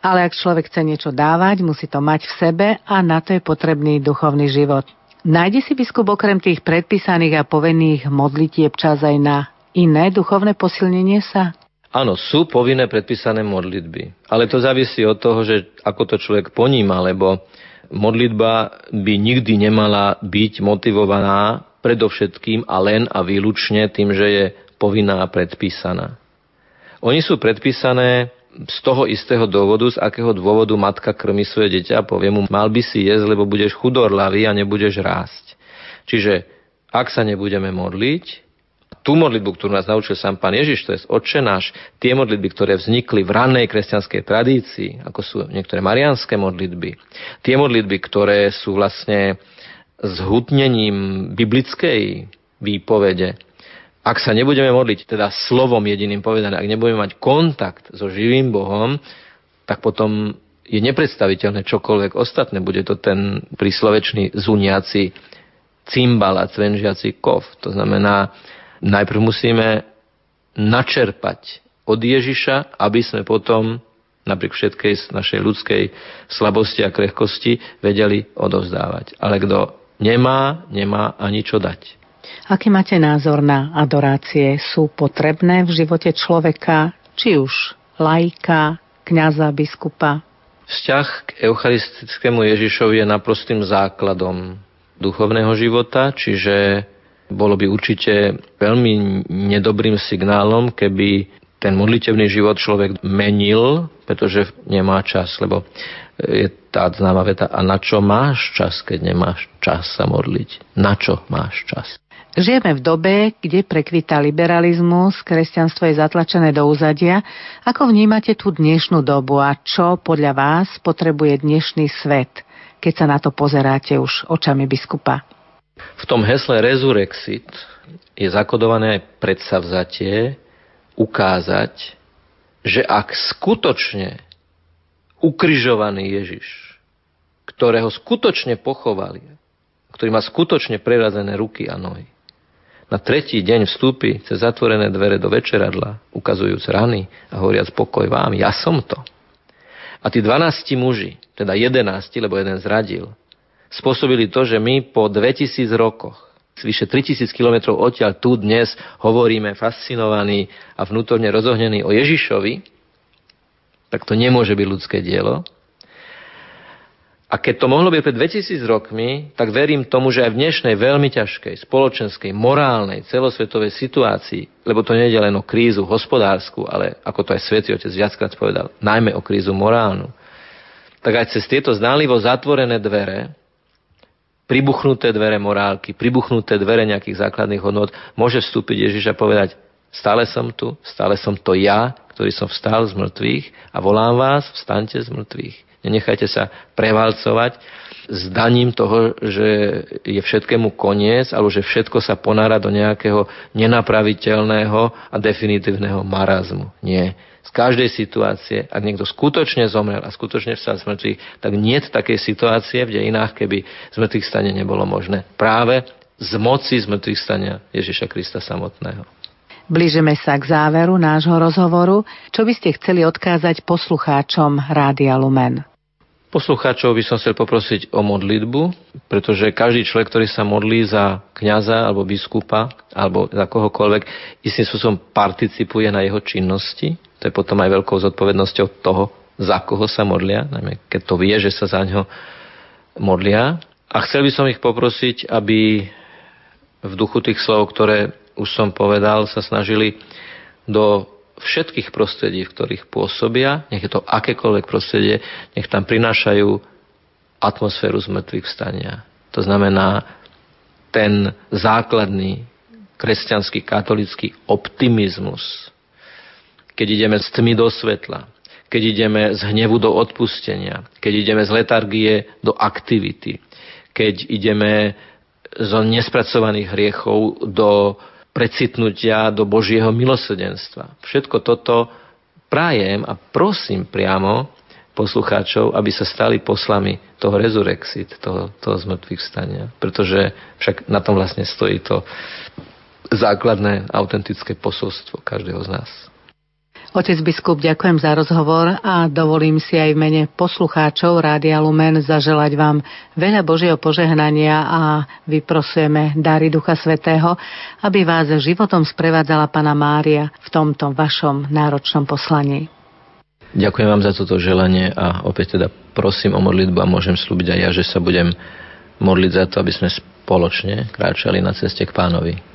Ale 0.00 0.24
ak 0.24 0.32
človek 0.32 0.72
chce 0.72 0.80
niečo 0.80 1.12
dávať, 1.12 1.60
musí 1.60 1.84
to 1.84 2.00
mať 2.00 2.24
v 2.24 2.36
sebe 2.40 2.66
a 2.80 2.96
na 3.04 3.20
to 3.20 3.36
je 3.36 3.44
potrebný 3.44 4.00
duchovný 4.00 4.48
život. 4.48 4.88
Nájde 5.20 5.68
si 5.68 5.76
biskup 5.76 6.08
okrem 6.08 6.40
tých 6.40 6.64
predpísaných 6.64 7.44
a 7.44 7.44
povinných 7.44 8.08
modlitieb 8.08 8.72
čas 8.72 9.04
aj 9.04 9.20
na 9.20 9.52
iné 9.76 10.08
duchovné 10.08 10.56
posilnenie 10.56 11.20
sa? 11.20 11.52
Áno, 11.98 12.14
sú 12.14 12.46
povinné 12.46 12.86
predpísané 12.86 13.42
modlitby, 13.42 14.30
ale 14.30 14.46
to 14.46 14.62
závisí 14.62 15.02
od 15.02 15.18
toho, 15.18 15.42
že 15.42 15.66
ako 15.82 16.14
to 16.14 16.16
človek 16.22 16.54
poníma, 16.54 17.02
lebo 17.02 17.42
modlitba 17.90 18.86
by 18.94 19.14
nikdy 19.18 19.58
nemala 19.58 20.14
byť 20.22 20.62
motivovaná 20.62 21.66
predovšetkým 21.82 22.70
a 22.70 22.78
len 22.78 23.10
a 23.10 23.18
výlučne 23.26 23.90
tým, 23.90 24.14
že 24.14 24.26
je 24.30 24.44
povinná 24.78 25.26
a 25.26 25.26
predpísaná. 25.26 26.14
Oni 27.02 27.18
sú 27.18 27.34
predpísané 27.34 28.30
z 28.66 28.78
toho 28.86 29.10
istého 29.10 29.50
dôvodu, 29.50 29.90
z 29.90 29.98
akého 29.98 30.30
dôvodu 30.30 30.74
matka 30.78 31.10
krmi 31.10 31.42
svoje 31.42 31.78
dieťa 31.78 32.02
a 32.02 32.06
povie 32.06 32.30
mu, 32.30 32.46
mal 32.46 32.70
by 32.70 32.82
si 32.82 33.10
jesť, 33.10 33.26
lebo 33.26 33.42
budeš 33.42 33.74
chudorlavý 33.74 34.46
a 34.46 34.54
nebudeš 34.54 35.02
rásť. 35.02 35.58
Čiže 36.06 36.46
ak 36.94 37.10
sa 37.10 37.26
nebudeme 37.26 37.74
modliť, 37.74 38.47
tú 39.08 39.16
modlitbu, 39.16 39.56
ktorú 39.56 39.72
nás 39.72 39.88
naučil 39.88 40.20
sám 40.20 40.36
pán 40.36 40.52
Ježiš, 40.52 40.84
to 40.84 40.92
je 40.92 41.08
Otče 41.08 41.40
náš, 41.40 41.72
tie 41.96 42.12
modlitby, 42.12 42.52
ktoré 42.52 42.76
vznikli 42.76 43.24
v 43.24 43.32
rannej 43.32 43.64
kresťanskej 43.64 44.20
tradícii, 44.20 45.00
ako 45.00 45.20
sú 45.24 45.36
niektoré 45.48 45.80
marianské 45.80 46.36
modlitby, 46.36 46.92
tie 47.40 47.56
modlitby, 47.56 47.96
ktoré 48.04 48.52
sú 48.52 48.76
vlastne 48.76 49.40
zhutnením 49.96 51.32
biblickej 51.32 52.28
výpovede, 52.60 53.40
ak 54.04 54.20
sa 54.20 54.36
nebudeme 54.36 54.68
modliť, 54.76 55.08
teda 55.08 55.32
slovom 55.48 55.84
jediným 55.88 56.20
povedané, 56.20 56.60
ak 56.60 56.68
nebudeme 56.68 57.08
mať 57.08 57.16
kontakt 57.16 57.88
so 57.96 58.12
živým 58.12 58.52
Bohom, 58.52 59.00
tak 59.64 59.80
potom 59.80 60.36
je 60.68 60.80
nepredstaviteľné 60.84 61.64
čokoľvek 61.64 62.12
ostatné. 62.12 62.60
Bude 62.60 62.84
to 62.84 63.00
ten 63.00 63.40
príslovečný 63.56 64.36
zuniaci 64.36 65.12
cymbal 65.88 66.40
a 66.40 66.48
cvenžiaci 66.48 67.20
kov. 67.20 67.44
To 67.64 67.72
znamená, 67.72 68.32
najprv 68.82 69.20
musíme 69.20 69.84
načerpať 70.58 71.62
od 71.88 72.00
Ježiša, 72.02 72.76
aby 72.76 73.00
sme 73.00 73.22
potom 73.24 73.80
napriek 74.28 74.52
všetkej 74.52 75.14
našej 75.14 75.40
ľudskej 75.40 75.82
slabosti 76.28 76.84
a 76.84 76.92
krehkosti 76.92 77.56
vedeli 77.80 78.28
odovzdávať. 78.36 79.16
Ale 79.16 79.40
kto 79.40 79.72
nemá, 80.04 80.68
nemá 80.68 81.16
ani 81.16 81.40
čo 81.40 81.56
dať. 81.56 81.96
Aký 82.52 82.68
máte 82.68 83.00
názor 83.00 83.40
na 83.40 83.72
adorácie? 83.72 84.60
Sú 84.60 84.92
potrebné 84.92 85.64
v 85.64 85.72
živote 85.72 86.12
človeka, 86.12 86.92
či 87.16 87.40
už 87.40 87.72
laika, 87.96 88.76
kňaza, 89.08 89.48
biskupa? 89.56 90.20
Vzťah 90.68 91.06
k 91.24 91.28
eucharistickému 91.48 92.44
Ježišovi 92.44 93.00
je 93.00 93.06
naprostým 93.08 93.64
základom 93.64 94.60
duchovného 95.00 95.48
života, 95.56 96.12
čiže 96.12 96.84
bolo 97.28 97.54
by 97.56 97.68
určite 97.68 98.40
veľmi 98.58 99.24
nedobrým 99.28 100.00
signálom, 100.00 100.72
keby 100.72 101.28
ten 101.58 101.74
modlitevný 101.74 102.30
život 102.30 102.56
človek 102.56 103.02
menil, 103.02 103.90
pretože 104.06 104.54
nemá 104.64 105.02
čas, 105.02 105.34
lebo 105.42 105.66
je 106.18 106.50
tá 106.70 106.86
známa 106.90 107.22
veta, 107.26 107.50
a 107.50 107.62
na 107.62 107.78
čo 107.78 107.98
máš 107.98 108.54
čas, 108.54 108.82
keď 108.82 109.10
nemáš 109.10 109.46
čas 109.58 109.86
sa 109.98 110.06
modliť? 110.06 110.78
Na 110.78 110.94
čo 110.94 111.26
máš 111.30 111.66
čas? 111.66 111.98
Žijeme 112.38 112.78
v 112.78 112.84
dobe, 112.84 113.14
kde 113.42 113.66
prekvita 113.66 114.22
liberalizmus, 114.22 115.18
kresťanstvo 115.26 115.90
je 115.90 115.98
zatlačené 115.98 116.54
do 116.54 116.70
úzadia. 116.70 117.18
Ako 117.66 117.90
vnímate 117.90 118.38
tú 118.38 118.54
dnešnú 118.54 119.02
dobu 119.02 119.42
a 119.42 119.58
čo 119.58 119.98
podľa 119.98 120.32
vás 120.38 120.68
potrebuje 120.78 121.42
dnešný 121.42 121.90
svet, 121.90 122.46
keď 122.78 122.92
sa 122.94 123.06
na 123.10 123.18
to 123.18 123.34
pozeráte 123.34 123.98
už 123.98 124.30
očami 124.30 124.70
biskupa? 124.70 125.37
V 125.98 126.04
tom 126.06 126.22
hesle 126.22 126.62
Resurrexit 126.62 127.48
je 128.18 128.28
zakodované 128.28 128.98
aj 128.98 129.00
predsavzatie, 129.22 130.36
ukázať, 130.98 131.94
že 132.66 132.82
ak 132.82 133.14
skutočne 133.14 134.18
ukrižovaný 135.22 136.10
Ježiš, 136.18 136.46
ktorého 137.46 137.86
skutočne 137.88 138.58
pochovali, 138.58 139.22
ktorý 139.94 140.10
má 140.10 140.22
skutočne 140.22 140.82
prerazené 140.82 141.38
ruky 141.38 141.70
a 141.70 141.78
nohy, 141.78 142.06
na 142.88 142.96
tretí 142.96 143.44
deň 143.44 143.68
vstúpi 143.68 144.24
cez 144.24 144.40
zatvorené 144.40 144.88
dvere 144.88 145.20
do 145.20 145.28
večeradla, 145.28 146.00
ukazujúc 146.10 146.64
rany 146.72 147.04
a 147.28 147.36
hovoriac 147.36 147.68
pokoj 147.76 148.08
vám, 148.08 148.32
ja 148.32 148.48
som 148.50 148.80
to. 148.80 148.96
A 150.00 150.08
tí 150.08 150.24
12 150.24 150.72
muži, 150.80 151.20
teda 151.36 151.52
11, 151.52 151.84
lebo 152.16 152.40
jeden 152.40 152.56
zradil, 152.62 153.12
spôsobili 153.68 154.28
to, 154.32 154.44
že 154.44 154.56
my 154.56 154.92
po 154.92 155.08
2000 155.08 155.68
rokoch 155.76 156.28
vyše 156.58 156.90
3000 156.90 157.30
kilometrov 157.30 157.78
odtiaľ 157.78 158.18
tu 158.18 158.34
dnes 158.34 158.74
hovoríme 158.98 159.54
fascinovaní 159.54 160.50
a 160.74 160.82
vnútorne 160.82 161.30
rozohnení 161.30 161.86
o 161.86 161.94
Ježišovi, 161.94 162.66
tak 163.88 164.02
to 164.04 164.18
nemôže 164.18 164.52
byť 164.58 164.66
ľudské 164.66 164.98
dielo. 164.98 165.46
A 167.28 167.36
keď 167.36 167.60
to 167.60 167.66
mohlo 167.68 167.92
byť 167.92 168.00
pred 168.00 168.16
2000 168.16 168.64
rokmi, 168.64 169.36
tak 169.36 169.52
verím 169.52 169.84
tomu, 169.84 170.08
že 170.08 170.24
aj 170.24 170.32
v 170.32 170.40
dnešnej 170.48 170.74
veľmi 170.80 171.12
ťažkej 171.12 171.60
spoločenskej, 171.68 172.32
morálnej, 172.32 173.04
celosvetovej 173.04 173.68
situácii, 173.76 174.64
lebo 174.64 174.80
to 174.80 174.96
nie 174.96 175.12
je 175.12 175.20
len 175.20 175.36
o 175.36 175.44
krízu 175.44 175.84
hospodárskú, 175.84 176.64
ale 176.64 176.96
ako 177.04 177.20
to 177.28 177.30
aj 177.36 177.44
Svetý 177.44 177.76
Otec 177.76 177.92
viackrát 177.92 178.32
povedal, 178.32 178.72
najmä 178.80 179.12
o 179.12 179.20
krízu 179.20 179.52
morálnu, 179.52 180.08
tak 181.04 181.20
aj 181.20 181.36
cez 181.36 181.44
tieto 181.44 181.68
ználivo 181.76 182.16
zatvorené 182.16 182.80
dvere 182.80 183.36
pribuchnuté 184.48 185.12
dvere 185.12 185.36
morálky, 185.36 185.92
pribuchnuté 185.92 186.56
dvere 186.56 186.88
nejakých 186.88 187.28
základných 187.28 187.60
hodnot, 187.60 187.92
môže 188.16 188.40
vstúpiť 188.40 188.88
Ježiš 188.88 189.12
a 189.12 189.14
povedať, 189.14 189.54
stále 189.92 190.24
som 190.24 190.48
tu, 190.48 190.72
stále 190.80 191.20
som 191.20 191.36
to 191.36 191.52
ja, 191.52 191.92
ktorý 192.16 192.32
som 192.32 192.48
vstal 192.48 192.88
z 192.88 192.96
mŕtvych 192.96 193.44
a 193.70 193.76
volám 193.78 194.16
vás, 194.16 194.48
vstaňte 194.56 194.98
z 194.98 195.12
mŕtvych. 195.12 195.56
Nenechajte 195.86 196.26
sa 196.26 196.50
prevalcovať 196.74 197.60
s 198.08 198.26
daním 198.34 198.74
toho, 198.74 199.14
že 199.20 199.48
je 200.02 200.18
všetkému 200.18 200.74
koniec, 200.74 201.30
alebo 201.30 201.52
že 201.52 201.62
všetko 201.62 202.02
sa 202.02 202.18
ponára 202.18 202.58
do 202.58 202.72
nejakého 202.72 203.28
nenapraviteľného 203.54 205.12
a 205.12 205.16
definitívneho 205.20 206.02
marazmu. 206.02 206.72
Nie 206.82 207.14
z 207.48 207.50
každej 207.56 207.88
situácie, 207.88 208.68
ak 208.68 208.84
niekto 208.84 209.08
skutočne 209.08 209.64
zomrel 209.72 210.04
a 210.04 210.12
skutočne 210.12 210.52
vstal 210.52 210.76
z 210.76 210.84
mŕtvych, 210.84 211.18
tak 211.40 211.52
nie 211.56 211.80
takej 211.80 212.20
situácie 212.20 212.84
v 212.84 213.00
dejinách, 213.00 213.32
keby 213.32 213.64
z 213.64 213.96
mŕtvych 213.96 214.28
stane 214.28 214.52
nebolo 214.52 214.84
možné. 214.84 215.24
Práve 215.40 215.88
z 216.20 216.36
moci 216.36 216.76
z 216.76 216.84
mŕtvych 216.84 217.16
stania 217.16 217.64
Ježiša 217.72 218.04
Krista 218.04 218.36
samotného. 218.44 219.08
Blížime 219.68 220.12
sa 220.20 220.36
k 220.36 220.48
záveru 220.48 221.00
nášho 221.00 221.36
rozhovoru. 221.40 222.04
Čo 222.32 222.44
by 222.44 222.52
ste 222.52 222.76
chceli 222.76 223.04
odkázať 223.08 223.64
poslucháčom 223.64 224.60
Rádia 224.68 225.16
Lumen? 225.16 225.64
Poslucháčov 226.28 226.92
by 226.92 227.02
som 227.04 227.16
chcel 227.16 227.32
poprosiť 227.32 227.88
o 227.96 228.04
modlitbu, 228.04 228.62
pretože 229.08 229.48
každý 229.56 229.88
človek, 229.88 230.12
ktorý 230.12 230.26
sa 230.28 230.44
modlí 230.44 230.84
za 230.84 231.24
kňaza 231.32 231.88
alebo 231.88 232.04
biskupa 232.04 232.68
alebo 232.92 233.32
za 233.32 233.48
kohokoľvek, 233.48 234.04
istým 234.44 234.68
spôsobom 234.68 235.00
participuje 235.16 235.88
na 235.88 236.04
jeho 236.04 236.20
činnosti 236.20 237.00
to 237.18 237.28
je 237.28 237.34
potom 237.34 237.58
aj 237.58 237.74
veľkou 237.82 237.98
zodpovednosťou 237.98 238.66
toho, 238.82 239.10
za 239.38 239.62
koho 239.62 239.86
sa 239.86 240.02
modlia, 240.02 240.46
najmä 240.50 240.82
keď 240.90 241.00
to 241.06 241.14
vie, 241.18 241.34
že 241.38 241.54
sa 241.54 241.70
za 241.70 241.82
ňo 241.86 242.06
modlia. 242.98 243.62
A 243.86 244.02
chcel 244.06 244.26
by 244.26 244.30
som 244.34 244.46
ich 244.50 244.58
poprosiť, 244.58 245.30
aby 245.30 245.86
v 246.82 246.92
duchu 246.94 247.22
tých 247.22 247.38
slov, 247.42 247.70
ktoré 247.70 248.14
už 248.38 248.50
som 248.54 248.70
povedal, 248.70 249.26
sa 249.26 249.42
snažili 249.42 249.98
do 250.66 251.06
všetkých 251.38 251.94
prostredí, 251.94 252.42
v 252.46 252.52
ktorých 252.54 252.84
pôsobia, 252.90 253.66
nech 253.70 253.82
je 253.82 253.90
to 253.90 254.02
akékoľvek 254.02 254.66
prostredie, 254.66 255.22
nech 255.54 255.70
tam 255.70 255.86
prinášajú 255.86 256.58
atmosféru 257.38 257.98
zmrtvých 258.02 258.46
vstania. 258.46 259.06
To 259.30 259.42
znamená 259.42 260.02
ten 260.90 261.30
základný 261.54 262.42
kresťanský 262.98 263.62
katolický 263.62 264.34
optimizmus, 264.50 265.70
keď 266.78 266.86
ideme 266.94 267.18
z 267.18 267.26
tmy 267.34 267.58
do 267.58 267.66
svetla, 267.66 268.30
keď 268.70 268.82
ideme 268.86 269.22
z 269.34 269.40
hnevu 269.50 269.82
do 269.82 269.90
odpustenia, 269.90 270.86
keď 271.02 271.12
ideme 271.26 271.42
z 271.42 271.50
letargie 271.50 272.14
do 272.38 272.54
aktivity, 272.54 273.42
keď 273.90 274.30
ideme 274.30 274.94
zo 275.58 275.82
nespracovaných 275.82 276.70
hriechov 276.70 277.42
do 277.50 277.98
precitnutia 278.30 279.34
do 279.34 279.42
Božieho 279.42 279.90
milosrdenstva. 279.90 280.94
Všetko 281.02 281.42
toto 281.42 281.90
prajem 282.46 283.02
a 283.02 283.18
prosím 283.18 283.82
priamo 283.82 284.46
poslucháčov, 284.94 285.74
aby 285.74 285.90
sa 285.90 286.06
stali 286.06 286.38
poslami 286.38 286.98
toho 287.18 287.34
resurrexit, 287.38 288.18
toho, 288.22 288.54
toho 288.62 288.78
zmrtvých 288.78 289.22
stania. 289.22 289.70
Pretože 289.82 290.30
však 290.62 290.86
na 290.86 291.02
tom 291.02 291.18
vlastne 291.18 291.42
stojí 291.42 291.82
to 291.82 292.06
základné 293.10 293.90
autentické 293.94 294.54
posolstvo 294.54 295.22
každého 295.22 295.62
z 295.64 295.70
nás. 295.70 295.90
Otec 296.88 297.20
biskup, 297.20 297.60
ďakujem 297.60 298.00
za 298.00 298.16
rozhovor 298.16 298.80
a 298.80 299.12
dovolím 299.12 299.60
si 299.60 299.76
aj 299.76 299.92
v 299.92 300.00
mene 300.00 300.22
poslucháčov 300.24 301.20
Rádia 301.20 301.60
Lumen 301.60 302.00
zaželať 302.00 302.56
vám 302.56 302.80
veľa 303.12 303.44
Božieho 303.44 303.76
požehnania 303.76 304.56
a 304.64 304.80
vyprosujeme 305.28 306.16
dary 306.16 306.48
Ducha 306.48 306.72
Svetého, 306.80 307.36
aby 307.84 308.08
vás 308.08 308.32
životom 308.40 308.88
sprevádzala 308.88 309.52
Pana 309.52 309.76
Mária 309.76 310.32
v 310.40 310.48
tomto 310.48 310.96
vašom 310.96 311.52
náročnom 311.52 312.08
poslaní. 312.08 312.72
Ďakujem 313.52 313.88
vám 313.92 314.02
za 314.08 314.16
toto 314.16 314.40
želanie 314.40 314.88
a 314.88 315.28
opäť 315.28 315.60
teda 315.60 315.68
prosím 315.92 316.36
o 316.36 316.40
modlitbu 316.40 316.80
a 316.80 316.88
môžem 316.88 317.20
slúbiť 317.20 317.52
aj 317.52 317.60
ja, 317.68 317.70
že 317.76 317.84
sa 317.84 318.00
budem 318.00 318.32
modliť 318.96 319.32
za 319.36 319.44
to, 319.44 319.60
aby 319.60 319.72
sme 319.76 319.92
spoločne 319.92 320.88
kráčali 320.88 321.44
na 321.44 321.52
ceste 321.52 321.84
k 321.84 321.92
pánovi. 321.92 322.47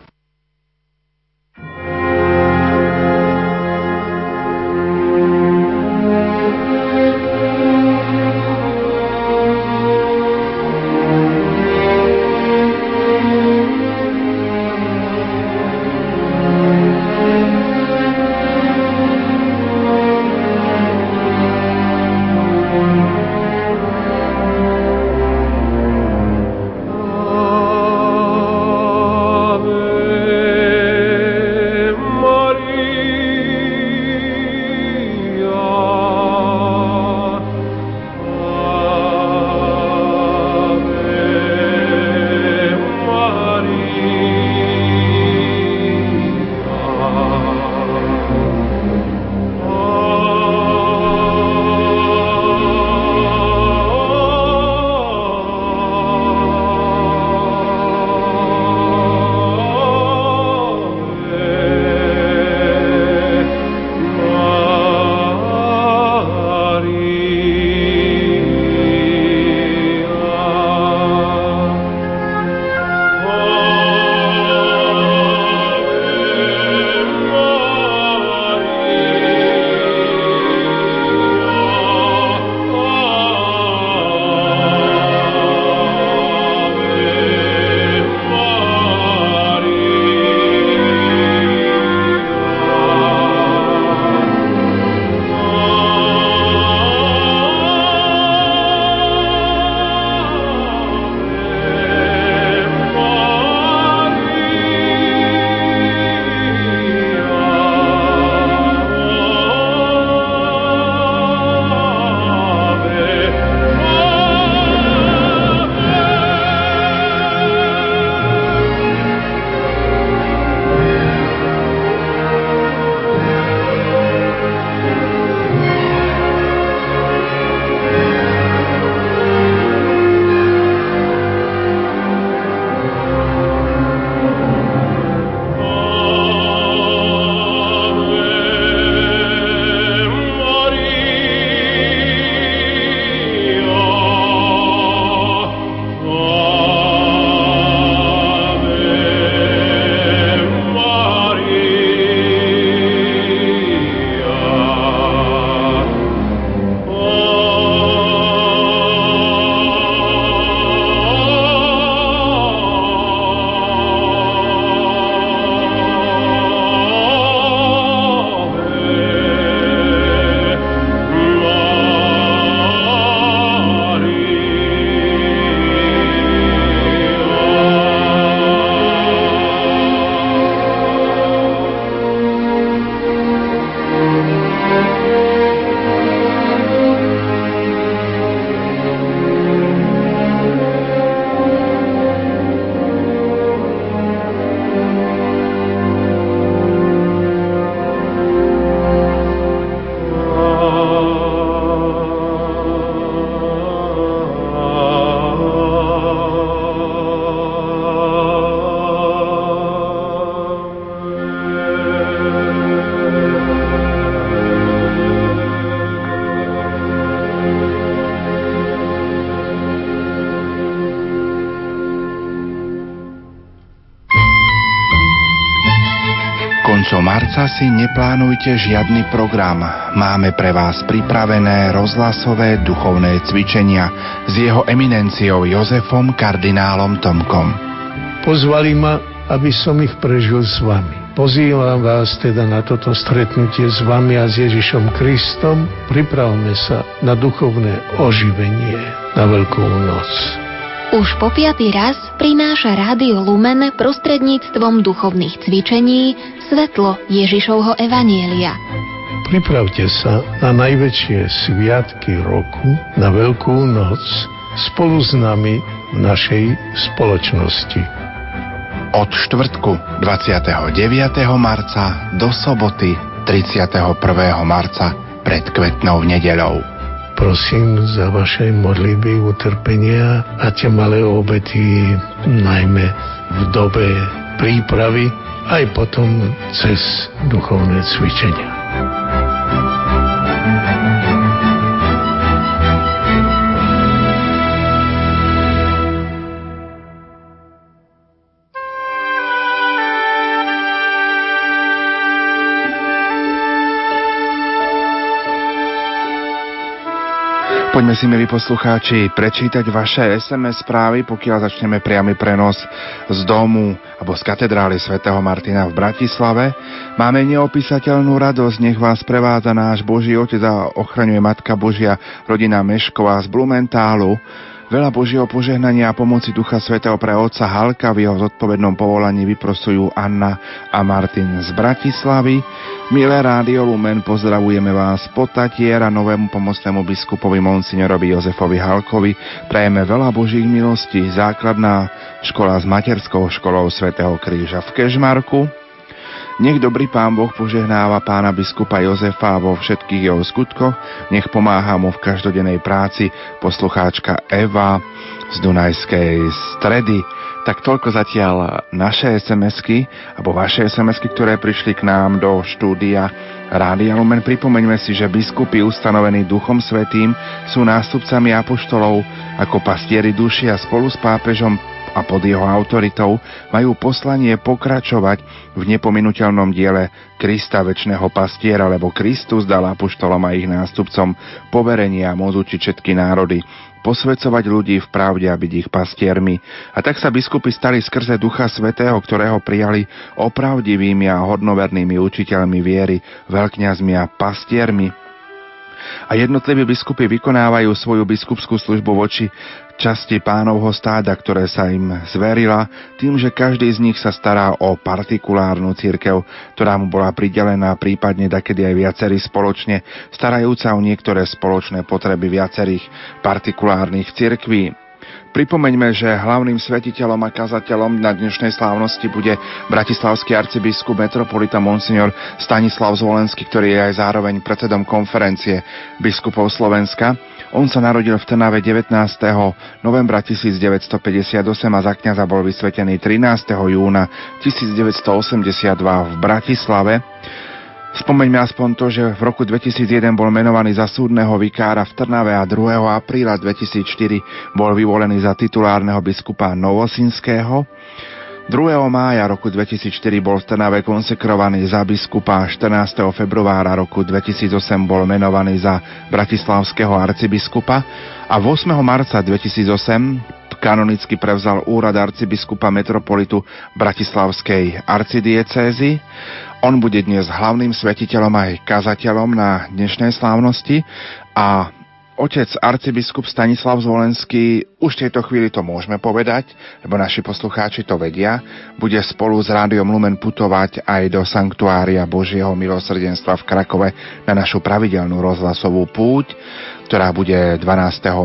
Si 227.64 227.72
neplánujte 227.72 228.60
žiadny 228.60 229.08
program. 229.08 229.64
Máme 229.96 230.36
pre 230.36 230.52
vás 230.52 230.84
pripravené 230.84 231.72
rozhlasové 231.72 232.60
duchovné 232.60 233.24
cvičenia 233.24 233.88
s 234.28 234.36
jeho 234.36 234.68
eminenciou 234.68 235.48
Jozefom 235.48 236.12
kardinálom 236.12 237.00
Tomkom. 237.00 237.56
Pozvali 238.28 238.76
ma, 238.76 239.00
aby 239.32 239.48
som 239.56 239.80
ich 239.80 239.96
prežil 240.04 240.44
s 240.44 240.60
vami. 240.60 241.16
Pozývam 241.16 241.80
vás 241.80 242.20
teda 242.20 242.44
na 242.44 242.60
toto 242.68 242.92
stretnutie 242.92 243.72
s 243.72 243.80
vami 243.88 244.20
a 244.20 244.28
s 244.28 244.44
Ježišom 244.44 244.92
Kristom. 245.00 245.64
Pripravme 245.88 246.52
sa 246.68 246.84
na 247.00 247.16
duchovné 247.16 247.80
oživenie 247.96 248.76
na 249.16 249.24
Veľkú 249.24 249.64
noc. 249.88 250.12
Už 250.94 251.18
po 251.18 251.34
piatý 251.34 251.74
raz 251.74 251.98
prináša 252.22 252.78
Rádio 252.78 253.18
Lumen 253.26 253.74
prostredníctvom 253.74 254.86
duchovných 254.86 255.42
cvičení 255.42 256.14
svetlo 256.54 257.02
Ježišovho 257.10 257.74
Evanielia. 257.82 258.54
Pripravte 259.26 259.90
sa 259.90 260.22
na 260.38 260.54
najväčšie 260.54 261.26
sviatky 261.26 262.22
roku, 262.22 262.78
na 262.94 263.10
Veľkú 263.10 263.66
noc, 263.66 263.98
spolu 264.70 265.02
s 265.02 265.18
nami 265.18 265.58
v 265.58 265.98
našej 265.98 266.54
spoločnosti 266.78 267.82
od 268.94 269.10
štvrtku 269.10 270.06
29. 270.06 270.54
marca 271.42 272.14
do 272.22 272.30
soboty 272.30 272.94
31. 273.26 273.98
marca 274.46 274.94
pred 275.26 275.50
kvetnou 275.50 276.06
nedeľou. 276.06 276.62
Prosím 277.18 277.82
za 277.98 278.14
vaše 278.14 278.54
modlitby, 278.54 279.26
utrpenia 279.26 280.22
a 280.38 280.54
tie 280.54 280.70
malé 280.70 281.02
obety, 281.02 281.98
najmä 282.30 282.86
v 283.34 283.40
dobe 283.50 283.90
prípravy, 284.38 285.23
aj 285.50 285.64
potom 285.76 286.32
cez 286.54 286.80
duchovné 287.28 287.82
cvičenia. 287.84 288.53
Poďme 307.94 308.10
si, 308.10 308.18
milí 308.18 308.26
poslucháči, 308.26 309.14
prečítať 309.14 309.70
vaše 309.70 310.02
SMS 310.18 310.66
správy, 310.66 311.06
pokiaľ 311.06 311.46
začneme 311.46 311.78
priamy 311.78 312.18
prenos 312.18 312.58
z 313.06 313.22
domu 313.22 313.78
alebo 314.02 314.18
z 314.18 314.26
katedrály 314.26 314.82
svätého 314.82 315.22
Martina 315.22 315.70
v 315.70 315.78
Bratislave. 315.78 316.58
Máme 316.98 317.22
neopísateľnú 317.22 318.18
radosť, 318.18 318.58
nech 318.66 318.82
vás 318.82 319.06
prevádza 319.06 319.54
náš 319.54 319.86
Boží 319.86 320.18
Otec 320.18 320.42
a 320.42 320.74
ochraňuje 320.74 321.22
Matka 321.22 321.54
Božia, 321.54 321.94
rodina 322.26 322.66
Mešková 322.66 323.22
z 323.22 323.30
Blumentálu. 323.30 324.18
Veľa 324.72 324.90
Božieho 324.96 325.28
požehnania 325.28 325.92
a 325.92 325.98
pomoci 325.98 326.32
Ducha 326.32 326.60
Svetého 326.64 326.96
pre 326.96 327.12
otca 327.12 327.44
Halka 327.44 327.92
v 327.92 328.08
jeho 328.08 328.16
zodpovednom 328.16 328.80
povolaní 328.80 329.28
vyprosujú 329.28 329.92
Anna 329.92 330.40
a 330.72 330.80
Martin 330.82 331.44
z 331.44 331.52
Bratislavy. 331.52 332.40
Milé 332.92 333.18
Rádio 333.20 333.68
Lumen, 333.68 334.06
pozdravujeme 334.06 334.72
vás 334.72 335.08
po 335.12 335.28
Tatiera 335.28 335.92
novému 335.92 336.32
pomocnému 336.32 336.84
biskupovi 336.88 337.44
Monsignorovi 337.44 338.16
Jozefovi 338.16 338.58
Halkovi. 338.60 339.12
Prajeme 339.52 339.84
veľa 339.84 340.10
Božích 340.16 340.48
milostí, 340.48 341.04
základná 341.12 341.92
škola 342.24 342.56
s 342.60 342.64
materskou 342.64 343.28
školou 343.28 343.68
Svetého 343.68 344.16
kríža 344.16 344.64
v 344.64 344.70
Kežmarku. 344.80 345.63
Nech 346.42 346.58
dobrý 346.58 346.90
pán 346.90 347.14
Boh 347.14 347.30
požehnáva 347.30 348.02
pána 348.02 348.34
biskupa 348.34 348.82
Jozefa 348.82 349.38
vo 349.38 349.54
všetkých 349.54 350.10
jeho 350.10 350.18
skutkoch, 350.26 350.74
nech 351.14 351.30
pomáha 351.30 351.78
mu 351.78 351.94
v 351.94 352.02
každodennej 352.02 352.58
práci 352.58 353.14
poslucháčka 353.38 354.26
Eva 354.34 354.82
z 355.30 355.38
Dunajskej 355.46 356.26
stredy. 356.58 357.06
Tak 357.46 357.62
toľko 357.62 357.94
zatiaľ 357.94 358.66
naše 358.74 359.14
SMS-ky, 359.20 359.86
alebo 360.18 360.34
vaše 360.34 360.66
SMS-ky, 360.66 361.12
ktoré 361.14 361.38
prišli 361.38 361.78
k 361.78 361.86
nám 361.86 362.18
do 362.18 362.42
štúdia 362.42 363.12
Rádia 363.54 363.94
Lumen. 363.94 364.26
Pripomeňme 364.26 364.80
si, 364.82 364.98
že 364.98 365.06
biskupy 365.06 365.62
ustanovení 365.62 366.26
Duchom 366.26 366.58
Svetým 366.64 367.14
sú 367.52 367.62
nástupcami 367.62 368.34
apoštolov 368.34 369.06
ako 369.38 369.62
pastieri 369.62 370.16
duši 370.16 370.50
a 370.50 370.58
spolu 370.58 370.90
s 370.90 370.98
pápežom 370.98 371.73
a 371.94 372.02
pod 372.02 372.26
jeho 372.26 372.44
autoritou 372.44 373.22
majú 373.54 373.78
poslanie 373.78 374.34
pokračovať 374.42 375.22
v 375.54 375.64
nepominuteľnom 375.78 376.50
diele 376.50 376.90
Krista 377.22 377.62
väčšného 377.62 378.10
pastiera, 378.10 378.66
lebo 378.66 378.90
Kristus 378.90 379.46
dal 379.46 379.64
apoštolom 379.70 380.20
a 380.26 380.34
ich 380.34 380.50
nástupcom 380.50 381.14
poverenia 381.54 382.12
a 382.12 382.18
moc 382.18 382.34
učiť 382.34 382.60
všetky 382.60 382.98
národy, 382.98 383.40
posvedcovať 383.86 384.44
ľudí 384.48 384.80
v 384.80 384.88
pravde 384.90 385.28
a 385.30 385.36
byť 385.36 385.52
ich 385.54 385.68
pastiermi. 385.70 386.40
A 386.74 386.80
tak 386.80 386.98
sa 386.98 387.12
biskupy 387.12 387.52
stali 387.52 387.84
skrze 387.84 388.16
Ducha 388.16 388.48
Svetého, 388.48 388.96
ktorého 388.98 389.44
prijali 389.44 389.86
opravdivými 390.16 391.06
a 391.12 391.22
hodnovernými 391.22 392.00
učiteľmi 392.00 392.60
viery, 392.64 393.04
veľkňazmi 393.28 393.94
a 394.00 394.08
pastiermi, 394.08 395.03
a 396.08 396.14
jednotliví 396.16 396.68
biskupy 396.68 397.08
vykonávajú 397.08 397.72
svoju 397.74 398.04
biskupskú 398.06 398.56
službu 398.60 398.92
voči 398.94 399.28
časti 399.78 400.22
pánovho 400.22 400.70
stáda, 400.70 401.10
ktoré 401.18 401.50
sa 401.50 401.70
im 401.70 401.90
zverila, 402.14 402.70
tým, 403.02 403.18
že 403.18 403.34
každý 403.34 403.66
z 403.74 403.82
nich 403.82 403.98
sa 403.98 404.14
stará 404.14 404.54
o 404.62 404.78
partikulárnu 404.78 405.74
církev, 405.74 406.22
ktorá 406.54 406.78
mu 406.78 406.88
bola 406.88 407.10
pridelená, 407.12 407.74
prípadne 407.74 408.30
dakedy 408.30 408.64
aj 408.70 408.76
viacerí 408.78 409.18
spoločne, 409.18 409.82
starajúca 410.14 410.72
o 410.78 410.80
niektoré 410.80 411.26
spoločné 411.26 411.84
potreby 411.90 412.30
viacerých 412.30 412.86
partikulárnych 413.26 414.14
cirkví. 414.14 414.83
Pripomeňme, 415.34 415.90
že 415.98 416.06
hlavným 416.06 416.62
svetiteľom 416.62 417.18
a 417.26 417.34
kazateľom 417.34 417.98
na 417.98 418.14
dnešnej 418.14 418.54
slávnosti 418.54 419.10
bude 419.10 419.34
bratislavský 419.66 420.38
arcibiskup 420.38 420.94
metropolita 420.94 421.58
Monsignor 421.58 422.14
Stanislav 422.38 422.94
Zvolenský, 422.94 423.50
ktorý 423.50 423.74
je 423.74 423.82
aj 423.82 423.94
zároveň 423.98 424.46
predsedom 424.46 424.86
konferencie 424.86 425.66
biskupov 425.98 426.54
Slovenska. 426.54 427.18
On 427.50 427.66
sa 427.66 427.82
narodil 427.82 428.14
v 428.14 428.26
Trnave 428.30 428.62
19. 428.62 428.94
novembra 429.82 430.22
1958 430.22 431.42
a 431.50 431.80
za 431.82 431.94
kniaza 431.98 432.30
bol 432.30 432.46
vysvetený 432.46 433.02
13. 433.02 433.58
júna 433.58 434.38
1982 434.38 435.82
v 435.82 436.14
Bratislave. 436.22 437.02
Spomeňme 437.94 438.42
aspoň 438.42 438.70
to, 438.74 438.90
že 438.90 439.06
v 439.14 439.22
roku 439.22 439.46
2001 439.46 440.18
bol 440.18 440.34
menovaný 440.34 440.74
za 440.74 440.90
súdneho 440.90 441.38
vikára 441.38 441.86
v 441.86 441.94
Trnave 441.94 442.34
a 442.34 442.42
2. 442.42 442.82
apríla 442.90 443.38
2004 443.38 443.86
bol 444.58 444.74
vyvolený 444.74 445.22
za 445.22 445.38
titulárneho 445.38 446.02
biskupa 446.02 446.58
Novosinského. 446.58 447.62
2. 448.50 448.50
mája 448.90 449.30
roku 449.30 449.54
2004 449.54 449.94
bol 450.26 450.42
v 450.42 450.46
Trnave 450.50 450.82
konsekrovaný 450.82 451.70
za 451.70 451.86
biskupa 451.86 452.50
14. 452.50 452.98
februára 453.14 453.78
roku 453.78 454.02
2008 454.02 454.58
bol 454.90 455.06
menovaný 455.06 455.62
za 455.62 455.78
bratislavského 456.10 456.98
arcibiskupa 456.98 457.86
a 458.26 458.36
8. 458.42 458.74
marca 458.82 459.22
2008 459.22 460.44
kanonicky 460.64 461.20
prevzal 461.20 461.68
úrad 461.68 461.92
arcibiskupa 461.92 462.72
metropolitu 462.72 463.44
Bratislavskej 463.76 464.80
arcidiecézy. 464.88 466.00
On 466.64 466.80
bude 466.80 466.96
dnes 467.04 467.28
hlavným 467.28 467.76
svetiteľom 467.76 468.32
aj 468.32 468.64
kazateľom 468.64 469.36
na 469.36 469.68
dnešnej 469.68 470.16
slávnosti 470.16 470.80
a 471.36 471.76
otec 472.18 472.50
arcibiskup 472.62 473.26
Stanislav 473.26 473.80
Zvolenský, 473.82 474.66
už 474.78 474.92
v 474.96 475.02
tejto 475.08 475.22
chvíli 475.26 475.50
to 475.50 475.66
môžeme 475.66 475.98
povedať, 475.98 476.52
lebo 476.86 477.00
naši 477.00 477.26
poslucháči 477.26 477.88
to 477.88 477.98
vedia, 477.98 478.42
bude 478.78 478.98
spolu 479.04 479.40
s 479.42 479.50
Rádiom 479.50 479.88
Lumen 479.88 480.20
putovať 480.20 480.86
aj 480.86 481.04
do 481.10 481.22
Sanktuária 481.26 482.04
Božieho 482.06 482.54
milosrdenstva 482.54 483.40
v 483.42 483.48
Krakove 483.48 483.90
na 484.28 484.34
našu 484.38 484.62
pravidelnú 484.62 485.20
rozhlasovú 485.20 485.90
púť 485.90 486.36
ktorá 486.94 487.10
bude 487.10 487.58
12. 487.58 487.66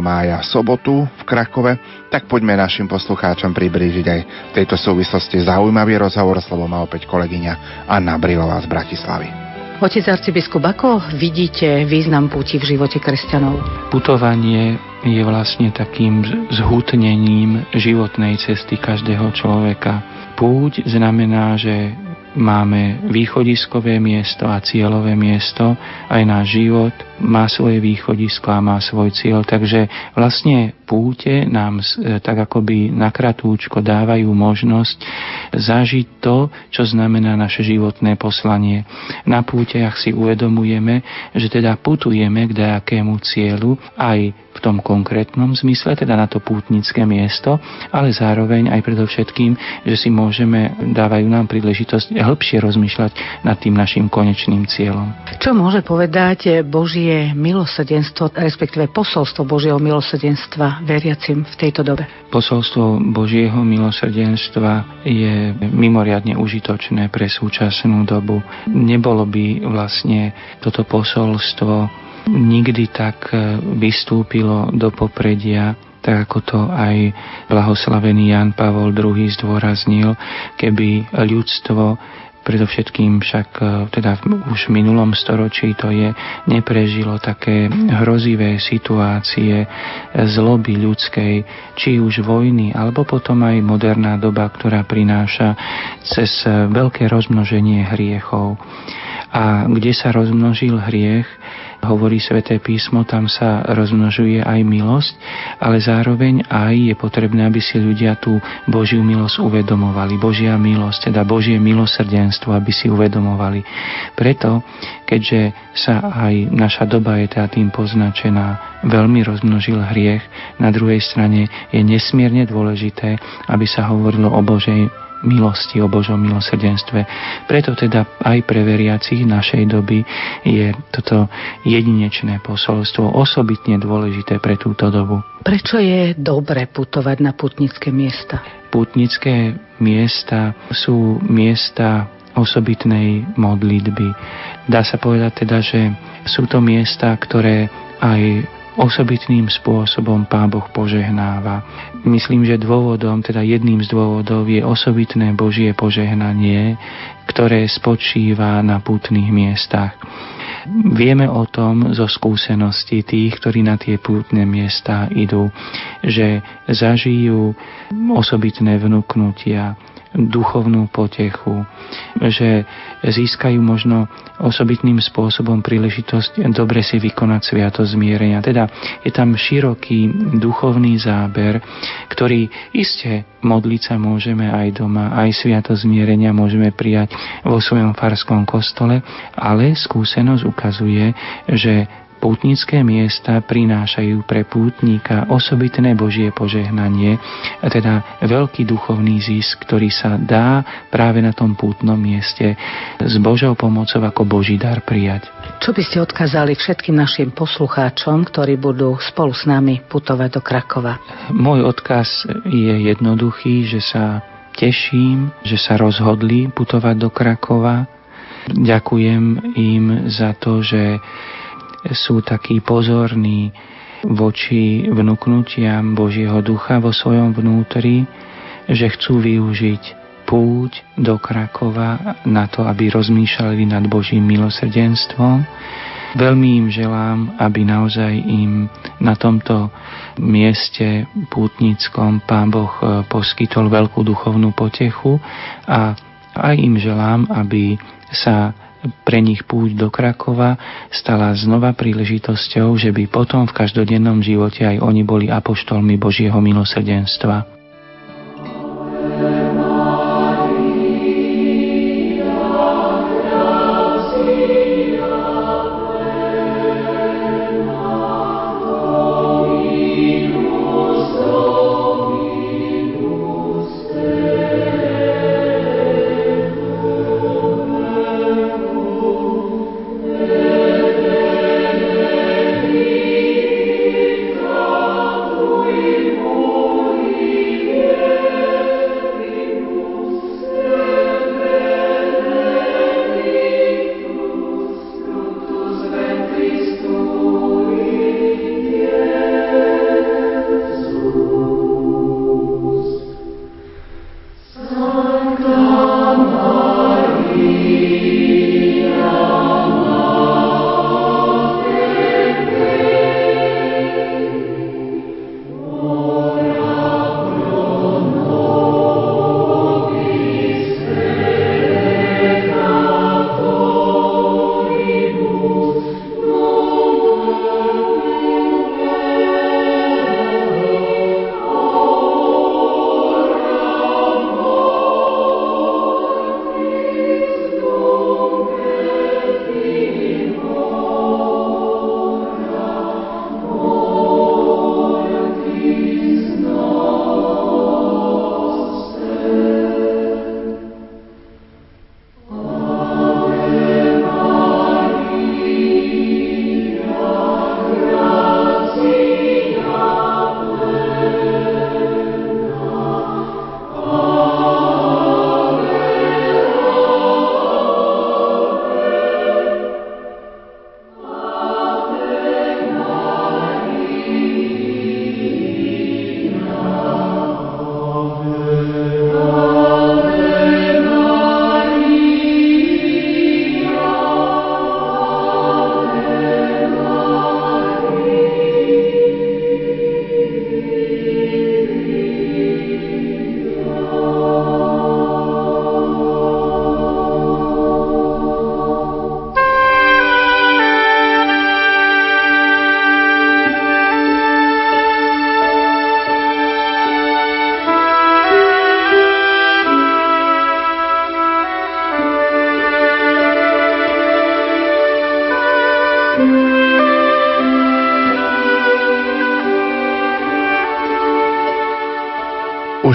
mája 0.04 0.44
v 0.44 0.50
sobotu 0.52 1.08
v 1.08 1.22
Krakove, 1.24 1.72
tak 2.12 2.28
poďme 2.28 2.52
našim 2.52 2.84
poslucháčom 2.84 3.56
priblížiť 3.56 4.06
aj 4.06 4.20
v 4.52 4.54
tejto 4.60 4.76
súvislosti 4.76 5.40
zaujímavý 5.40 5.96
rozhovor. 5.96 6.36
Slovo 6.44 6.68
má 6.68 6.84
opäť 6.84 7.08
kolegyňa 7.08 7.86
Anna 7.88 8.20
Brilová 8.20 8.60
z 8.60 8.68
Bratislavy. 8.68 9.47
Otec 9.78 10.10
arcibiskup, 10.10 10.66
ako 10.66 10.98
vidíte 11.14 11.86
význam 11.86 12.26
púti 12.26 12.58
v 12.58 12.74
živote 12.74 12.98
kresťanov? 12.98 13.62
Putovanie 13.94 14.74
je 15.06 15.22
vlastne 15.22 15.70
takým 15.70 16.26
zhutnením 16.50 17.62
životnej 17.70 18.42
cesty 18.42 18.74
každého 18.74 19.30
človeka. 19.38 20.02
Púť 20.34 20.82
znamená, 20.82 21.54
že 21.54 21.94
máme 22.36 23.08
východiskové 23.08 23.96
miesto 24.02 24.44
a 24.44 24.60
cieľové 24.60 25.16
miesto, 25.16 25.76
aj 26.08 26.22
náš 26.26 26.60
život 26.60 26.94
má 27.22 27.50
svoje 27.50 27.82
východisko 27.82 28.48
a 28.50 28.62
má 28.62 28.78
svoj 28.78 29.10
cieľ. 29.10 29.42
Takže 29.42 30.12
vlastne 30.14 30.74
púte 30.86 31.44
nám 31.44 31.82
e, 31.82 32.18
tak 32.22 32.48
akoby 32.48 32.94
na 32.94 33.10
kratúčko 33.10 33.82
dávajú 33.82 34.30
možnosť 34.30 34.98
zažiť 35.52 36.06
to, 36.22 36.48
čo 36.70 36.86
znamená 36.86 37.34
naše 37.34 37.66
životné 37.66 38.14
poslanie. 38.14 38.86
Na 39.26 39.42
púteach 39.42 39.98
si 39.98 40.14
uvedomujeme, 40.14 41.02
že 41.34 41.50
teda 41.50 41.76
putujeme 41.78 42.46
k 42.48 42.52
nejakému 42.54 43.18
cieľu 43.20 43.76
aj 43.98 44.48
v 44.58 44.58
tom 44.58 44.82
konkrétnom 44.82 45.54
zmysle, 45.54 45.94
teda 45.94 46.18
na 46.18 46.26
to 46.26 46.42
pútnické 46.42 47.06
miesto, 47.06 47.62
ale 47.94 48.10
zároveň 48.10 48.74
aj 48.74 48.82
predovšetkým, 48.82 49.54
že 49.86 49.94
si 49.94 50.10
môžeme, 50.10 50.74
dávajú 50.98 51.30
nám 51.30 51.46
príležitosť 51.46 52.17
hĺbšie 52.20 52.58
rozmýšľať 52.62 53.12
nad 53.46 53.56
tým 53.58 53.74
našim 53.74 54.10
konečným 54.10 54.66
cieľom. 54.66 55.14
Čo 55.38 55.54
môže 55.54 55.80
povedať 55.86 56.62
Božie 56.66 57.32
milosrdenstvo, 57.32 58.34
respektíve 58.34 58.90
posolstvo 58.90 59.46
Božieho 59.46 59.78
milosrdenstva 59.78 60.82
veriacim 60.84 61.46
v 61.46 61.54
tejto 61.54 61.86
dobe? 61.86 62.04
Posolstvo 62.28 63.00
Božieho 63.14 63.62
milosrdenstva 63.64 65.02
je 65.06 65.54
mimoriadne 65.72 66.36
užitočné 66.36 67.08
pre 67.08 67.30
súčasnú 67.30 68.04
dobu. 68.04 68.44
Nebolo 68.68 69.24
by 69.24 69.64
vlastne 69.64 70.34
toto 70.60 70.84
posolstvo 70.84 72.06
nikdy 72.28 72.92
tak 72.92 73.32
vystúpilo 73.80 74.68
do 74.76 74.92
popredia, 74.92 75.72
tak 76.00 76.28
ako 76.28 76.38
to 76.44 76.60
aj 76.70 77.12
blahoslavený 77.50 78.32
Jan 78.32 78.50
Pavol 78.54 78.94
II 78.94 79.26
zdôraznil, 79.28 80.14
keby 80.56 81.10
ľudstvo 81.12 81.98
predovšetkým 82.48 83.20
však 83.20 83.48
e, 83.60 83.64
teda 83.92 84.24
už 84.48 84.72
v 84.72 84.80
minulom 84.80 85.12
storočí 85.12 85.76
to 85.76 85.92
je, 85.92 86.16
neprežilo 86.48 87.20
také 87.20 87.68
hrozivé 87.68 88.56
situácie 88.56 89.68
zloby 90.16 90.80
ľudskej, 90.80 91.34
či 91.76 92.00
už 92.00 92.24
vojny, 92.24 92.72
alebo 92.72 93.04
potom 93.04 93.44
aj 93.44 93.60
moderná 93.60 94.16
doba, 94.16 94.48
ktorá 94.48 94.80
prináša 94.88 95.52
cez 96.00 96.48
veľké 96.48 97.04
rozmnoženie 97.12 97.84
hriechov. 97.92 98.56
A 99.28 99.68
kde 99.68 99.92
sa 99.92 100.08
rozmnožil 100.08 100.80
hriech, 100.88 101.28
hovorí 101.82 102.18
sväté 102.18 102.58
písmo, 102.58 103.06
tam 103.06 103.30
sa 103.30 103.62
rozmnožuje 103.70 104.42
aj 104.42 104.60
milosť, 104.66 105.12
ale 105.62 105.78
zároveň 105.78 106.44
aj 106.50 106.74
je 106.74 106.94
potrebné, 106.98 107.46
aby 107.46 107.62
si 107.62 107.78
ľudia 107.78 108.18
tú 108.18 108.36
Božiu 108.66 109.00
milosť 109.00 109.38
uvedomovali. 109.40 110.18
Božia 110.18 110.58
milosť, 110.58 111.10
teda 111.12 111.22
Božie 111.22 111.56
milosrdenstvo, 111.56 112.50
aby 112.52 112.72
si 112.74 112.90
uvedomovali. 112.90 113.62
Preto, 114.18 114.62
keďže 115.06 115.54
sa 115.72 116.02
aj 116.28 116.50
naša 116.50 116.84
doba 116.84 117.22
je 117.22 117.30
teda 117.30 117.46
tým 117.48 117.70
poznačená, 117.70 118.80
veľmi 118.86 119.22
rozmnožil 119.26 119.78
hriech, 119.94 120.22
na 120.58 120.70
druhej 120.70 121.02
strane 121.02 121.50
je 121.70 121.80
nesmierne 121.82 122.46
dôležité, 122.46 123.18
aby 123.50 123.66
sa 123.66 123.86
hovorilo 123.90 124.30
o 124.30 124.40
Božej 124.42 125.07
milosti, 125.22 125.82
o 125.82 125.90
Božom 125.90 126.20
milosrdenstve. 126.20 127.06
Preto 127.50 127.74
teda 127.74 128.06
aj 128.22 128.38
pre 128.46 128.62
veriacich 128.62 129.24
našej 129.26 129.66
doby 129.66 130.02
je 130.46 130.70
toto 130.94 131.26
jedinečné 131.66 132.38
posolstvo 132.42 133.14
osobitne 133.14 133.78
dôležité 133.80 134.38
pre 134.38 134.54
túto 134.60 134.90
dobu. 134.92 135.22
Prečo 135.42 135.80
je 135.80 136.14
dobre 136.18 136.66
putovať 136.68 137.16
na 137.24 137.32
putnické 137.34 137.90
miesta? 137.90 138.42
Putnické 138.68 139.56
miesta 139.80 140.52
sú 140.70 141.18
miesta 141.24 142.10
osobitnej 142.38 143.26
modlitby. 143.34 144.14
Dá 144.70 144.86
sa 144.86 145.00
povedať 145.00 145.42
teda, 145.42 145.58
že 145.58 145.90
sú 146.28 146.46
to 146.46 146.62
miesta, 146.62 147.10
ktoré 147.16 147.66
aj 147.98 148.46
osobitným 148.78 149.50
spôsobom 149.50 150.30
Pán 150.30 150.54
Boh 150.54 150.64
požehnáva. 150.70 151.66
Myslím, 152.06 152.46
že 152.46 152.62
dôvodom, 152.62 153.20
teda 153.26 153.42
jedným 153.42 153.82
z 153.82 153.90
dôvodov 153.90 154.46
je 154.46 154.62
osobitné 154.62 155.34
Božie 155.34 155.74
požehnanie, 155.74 156.78
ktoré 157.26 157.66
spočíva 157.66 158.62
na 158.62 158.78
putných 158.78 159.28
miestach. 159.34 159.98
Vieme 160.94 161.26
o 161.26 161.48
tom 161.48 161.90
zo 161.96 162.06
skúsenosti 162.06 163.02
tých, 163.02 163.40
ktorí 163.40 163.66
na 163.66 163.80
tie 163.80 163.98
pútne 163.98 164.46
miesta 164.46 165.10
idú, 165.10 165.50
že 166.04 166.44
zažijú 166.70 167.56
osobitné 168.14 168.78
vnúknutia, 168.78 169.74
duchovnú 170.16 170.88
potechu, 170.88 171.68
že 172.16 172.64
získajú 173.04 173.60
možno 173.60 174.08
osobitným 174.40 174.98
spôsobom 175.02 175.60
príležitosť 175.60 176.40
dobre 176.54 176.80
si 176.80 176.96
vykonať 176.96 177.40
sviato 177.44 177.80
zmierenia. 177.84 178.40
Teda 178.40 178.66
je 179.04 179.12
tam 179.12 179.36
široký 179.36 180.08
duchovný 180.40 180.96
záber, 180.96 181.60
ktorý 182.08 182.48
iste 182.72 183.28
modliť 183.44 183.82
sa 183.84 183.94
môžeme 184.00 184.50
aj 184.50 184.82
doma, 184.82 185.14
aj 185.14 185.30
sviato 185.36 185.76
zmierenia 185.76 186.34
môžeme 186.34 186.74
prijať 186.74 187.14
vo 187.46 187.62
svojom 187.62 187.94
farskom 187.94 188.42
kostole, 188.48 189.04
ale 189.36 189.78
skúsenosť 189.78 190.42
ukazuje, 190.42 191.14
že 191.46 191.86
Pútnické 192.18 192.82
miesta 192.82 193.38
prinášajú 193.38 194.26
pre 194.26 194.42
pútnika 194.42 195.30
osobitné 195.30 195.94
Božie 195.94 196.34
požehnanie, 196.34 197.14
teda 197.62 198.18
veľký 198.26 198.66
duchovný 198.66 199.22
zisk, 199.22 199.62
ktorý 199.62 199.86
sa 199.86 200.18
dá 200.18 200.66
práve 200.90 201.22
na 201.22 201.30
tom 201.30 201.54
pútnom 201.54 201.94
mieste 201.94 202.58
s 202.98 203.14
Božou 203.22 203.54
pomocou 203.54 204.02
ako 204.02 204.26
Boží 204.26 204.58
dar 204.58 204.82
prijať. 204.82 205.30
Čo 205.62 205.70
by 205.70 205.82
ste 205.86 206.02
odkázali 206.02 206.58
všetkým 206.58 206.98
našim 206.98 207.30
poslucháčom, 207.30 208.26
ktorí 208.26 208.58
budú 208.58 208.98
spolu 208.98 209.30
s 209.30 209.46
nami 209.46 209.86
putovať 209.86 210.28
do 210.34 210.42
Krakova? 210.42 210.98
Môj 211.30 211.62
odkaz 211.62 212.26
je 212.50 212.90
jednoduchý, 212.90 213.70
že 213.70 213.78
sa 213.78 214.26
teším, 214.58 215.30
že 215.46 215.54
sa 215.54 215.78
rozhodli 215.78 216.50
putovať 216.50 216.96
do 216.98 217.14
Krakova. 217.14 217.86
Ďakujem 218.50 219.54
im 219.54 219.84
za 220.10 220.34
to, 220.34 220.66
že 220.66 220.98
sú 221.94 222.20
takí 222.24 222.58
pozorní 222.58 223.54
voči 224.06 224.86
vnúknutiam 224.86 225.94
Božieho 225.94 226.38
ducha 226.42 226.78
vo 226.78 226.94
svojom 226.94 227.34
vnútri, 227.34 228.06
že 228.70 228.86
chcú 228.94 229.18
využiť 229.18 229.98
púť 230.28 230.84
do 231.00 231.16
Krakova 231.16 232.20
na 232.28 232.44
to, 232.52 232.68
aby 232.68 232.92
rozmýšľali 232.92 233.64
nad 233.64 233.88
Božím 233.88 234.28
milosrdenstvom. 234.28 235.40
Veľmi 236.16 236.48
im 236.64 236.68
želám, 236.68 237.32
aby 237.40 237.64
naozaj 237.64 238.12
im 238.12 238.68
na 239.00 239.16
tomto 239.16 239.72
mieste 240.20 241.08
pútnickom 241.32 242.24
Pán 242.24 242.52
Boh 242.52 242.72
e, 242.80 243.04
poskytol 243.08 243.68
veľkú 243.68 244.04
duchovnú 244.04 244.52
potechu 244.56 245.20
a 245.68 245.96
aj 246.36 246.54
im 246.56 246.76
želám, 246.80 247.28
aby 247.32 247.76
sa 248.08 248.52
pre 249.02 249.18
nich 249.18 249.42
púť 249.42 249.74
do 249.74 249.88
Krakova 249.90 250.54
stala 250.94 251.34
znova 251.34 251.74
príležitosťou, 251.74 252.78
že 252.78 252.94
by 252.94 253.10
potom 253.10 253.44
v 253.44 253.56
každodennom 253.56 254.22
živote 254.22 254.62
aj 254.62 254.78
oni 254.78 255.02
boli 255.02 255.26
apoštolmi 255.26 255.98
Božieho 255.98 256.38
milosrdenstva. 256.38 257.57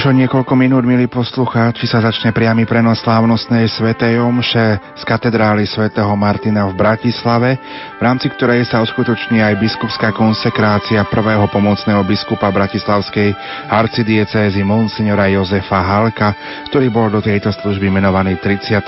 Už 0.04 0.12
o 0.12 0.20
niekoľko 0.20 0.60
minút, 0.60 0.84
milí 0.84 1.08
poslucháči, 1.08 1.88
sa 1.88 2.04
začne 2.04 2.36
priamy 2.36 2.68
prenos 2.68 2.99
slávnostnej 3.08 3.72
svetej 3.72 4.20
omše 4.20 4.76
z 4.99 5.04
katedrály 5.08 5.64
svätého 5.64 6.12
Martina 6.20 6.68
v 6.68 6.76
Bratislave, 6.76 7.56
v 7.95 8.01
rámci 8.04 8.28
ktorej 8.28 8.68
sa 8.68 8.84
uskutoční 8.84 9.39
aj 9.39 9.64
biskupská 9.64 10.12
konsekrácia 10.12 11.08
prvého 11.08 11.47
pomocného 11.47 12.04
biskupa 12.04 12.51
bratislavskej 12.51 13.32
arcidiecézy 13.72 14.60
monsignora 14.68 15.32
Jozefa 15.32 15.80
Halka, 15.80 16.36
ktorý 16.68 16.91
bol 16.91 17.08
do 17.08 17.24
tejto 17.24 17.56
služby 17.56 17.88
menovaný 17.88 18.36
30. 18.43 18.84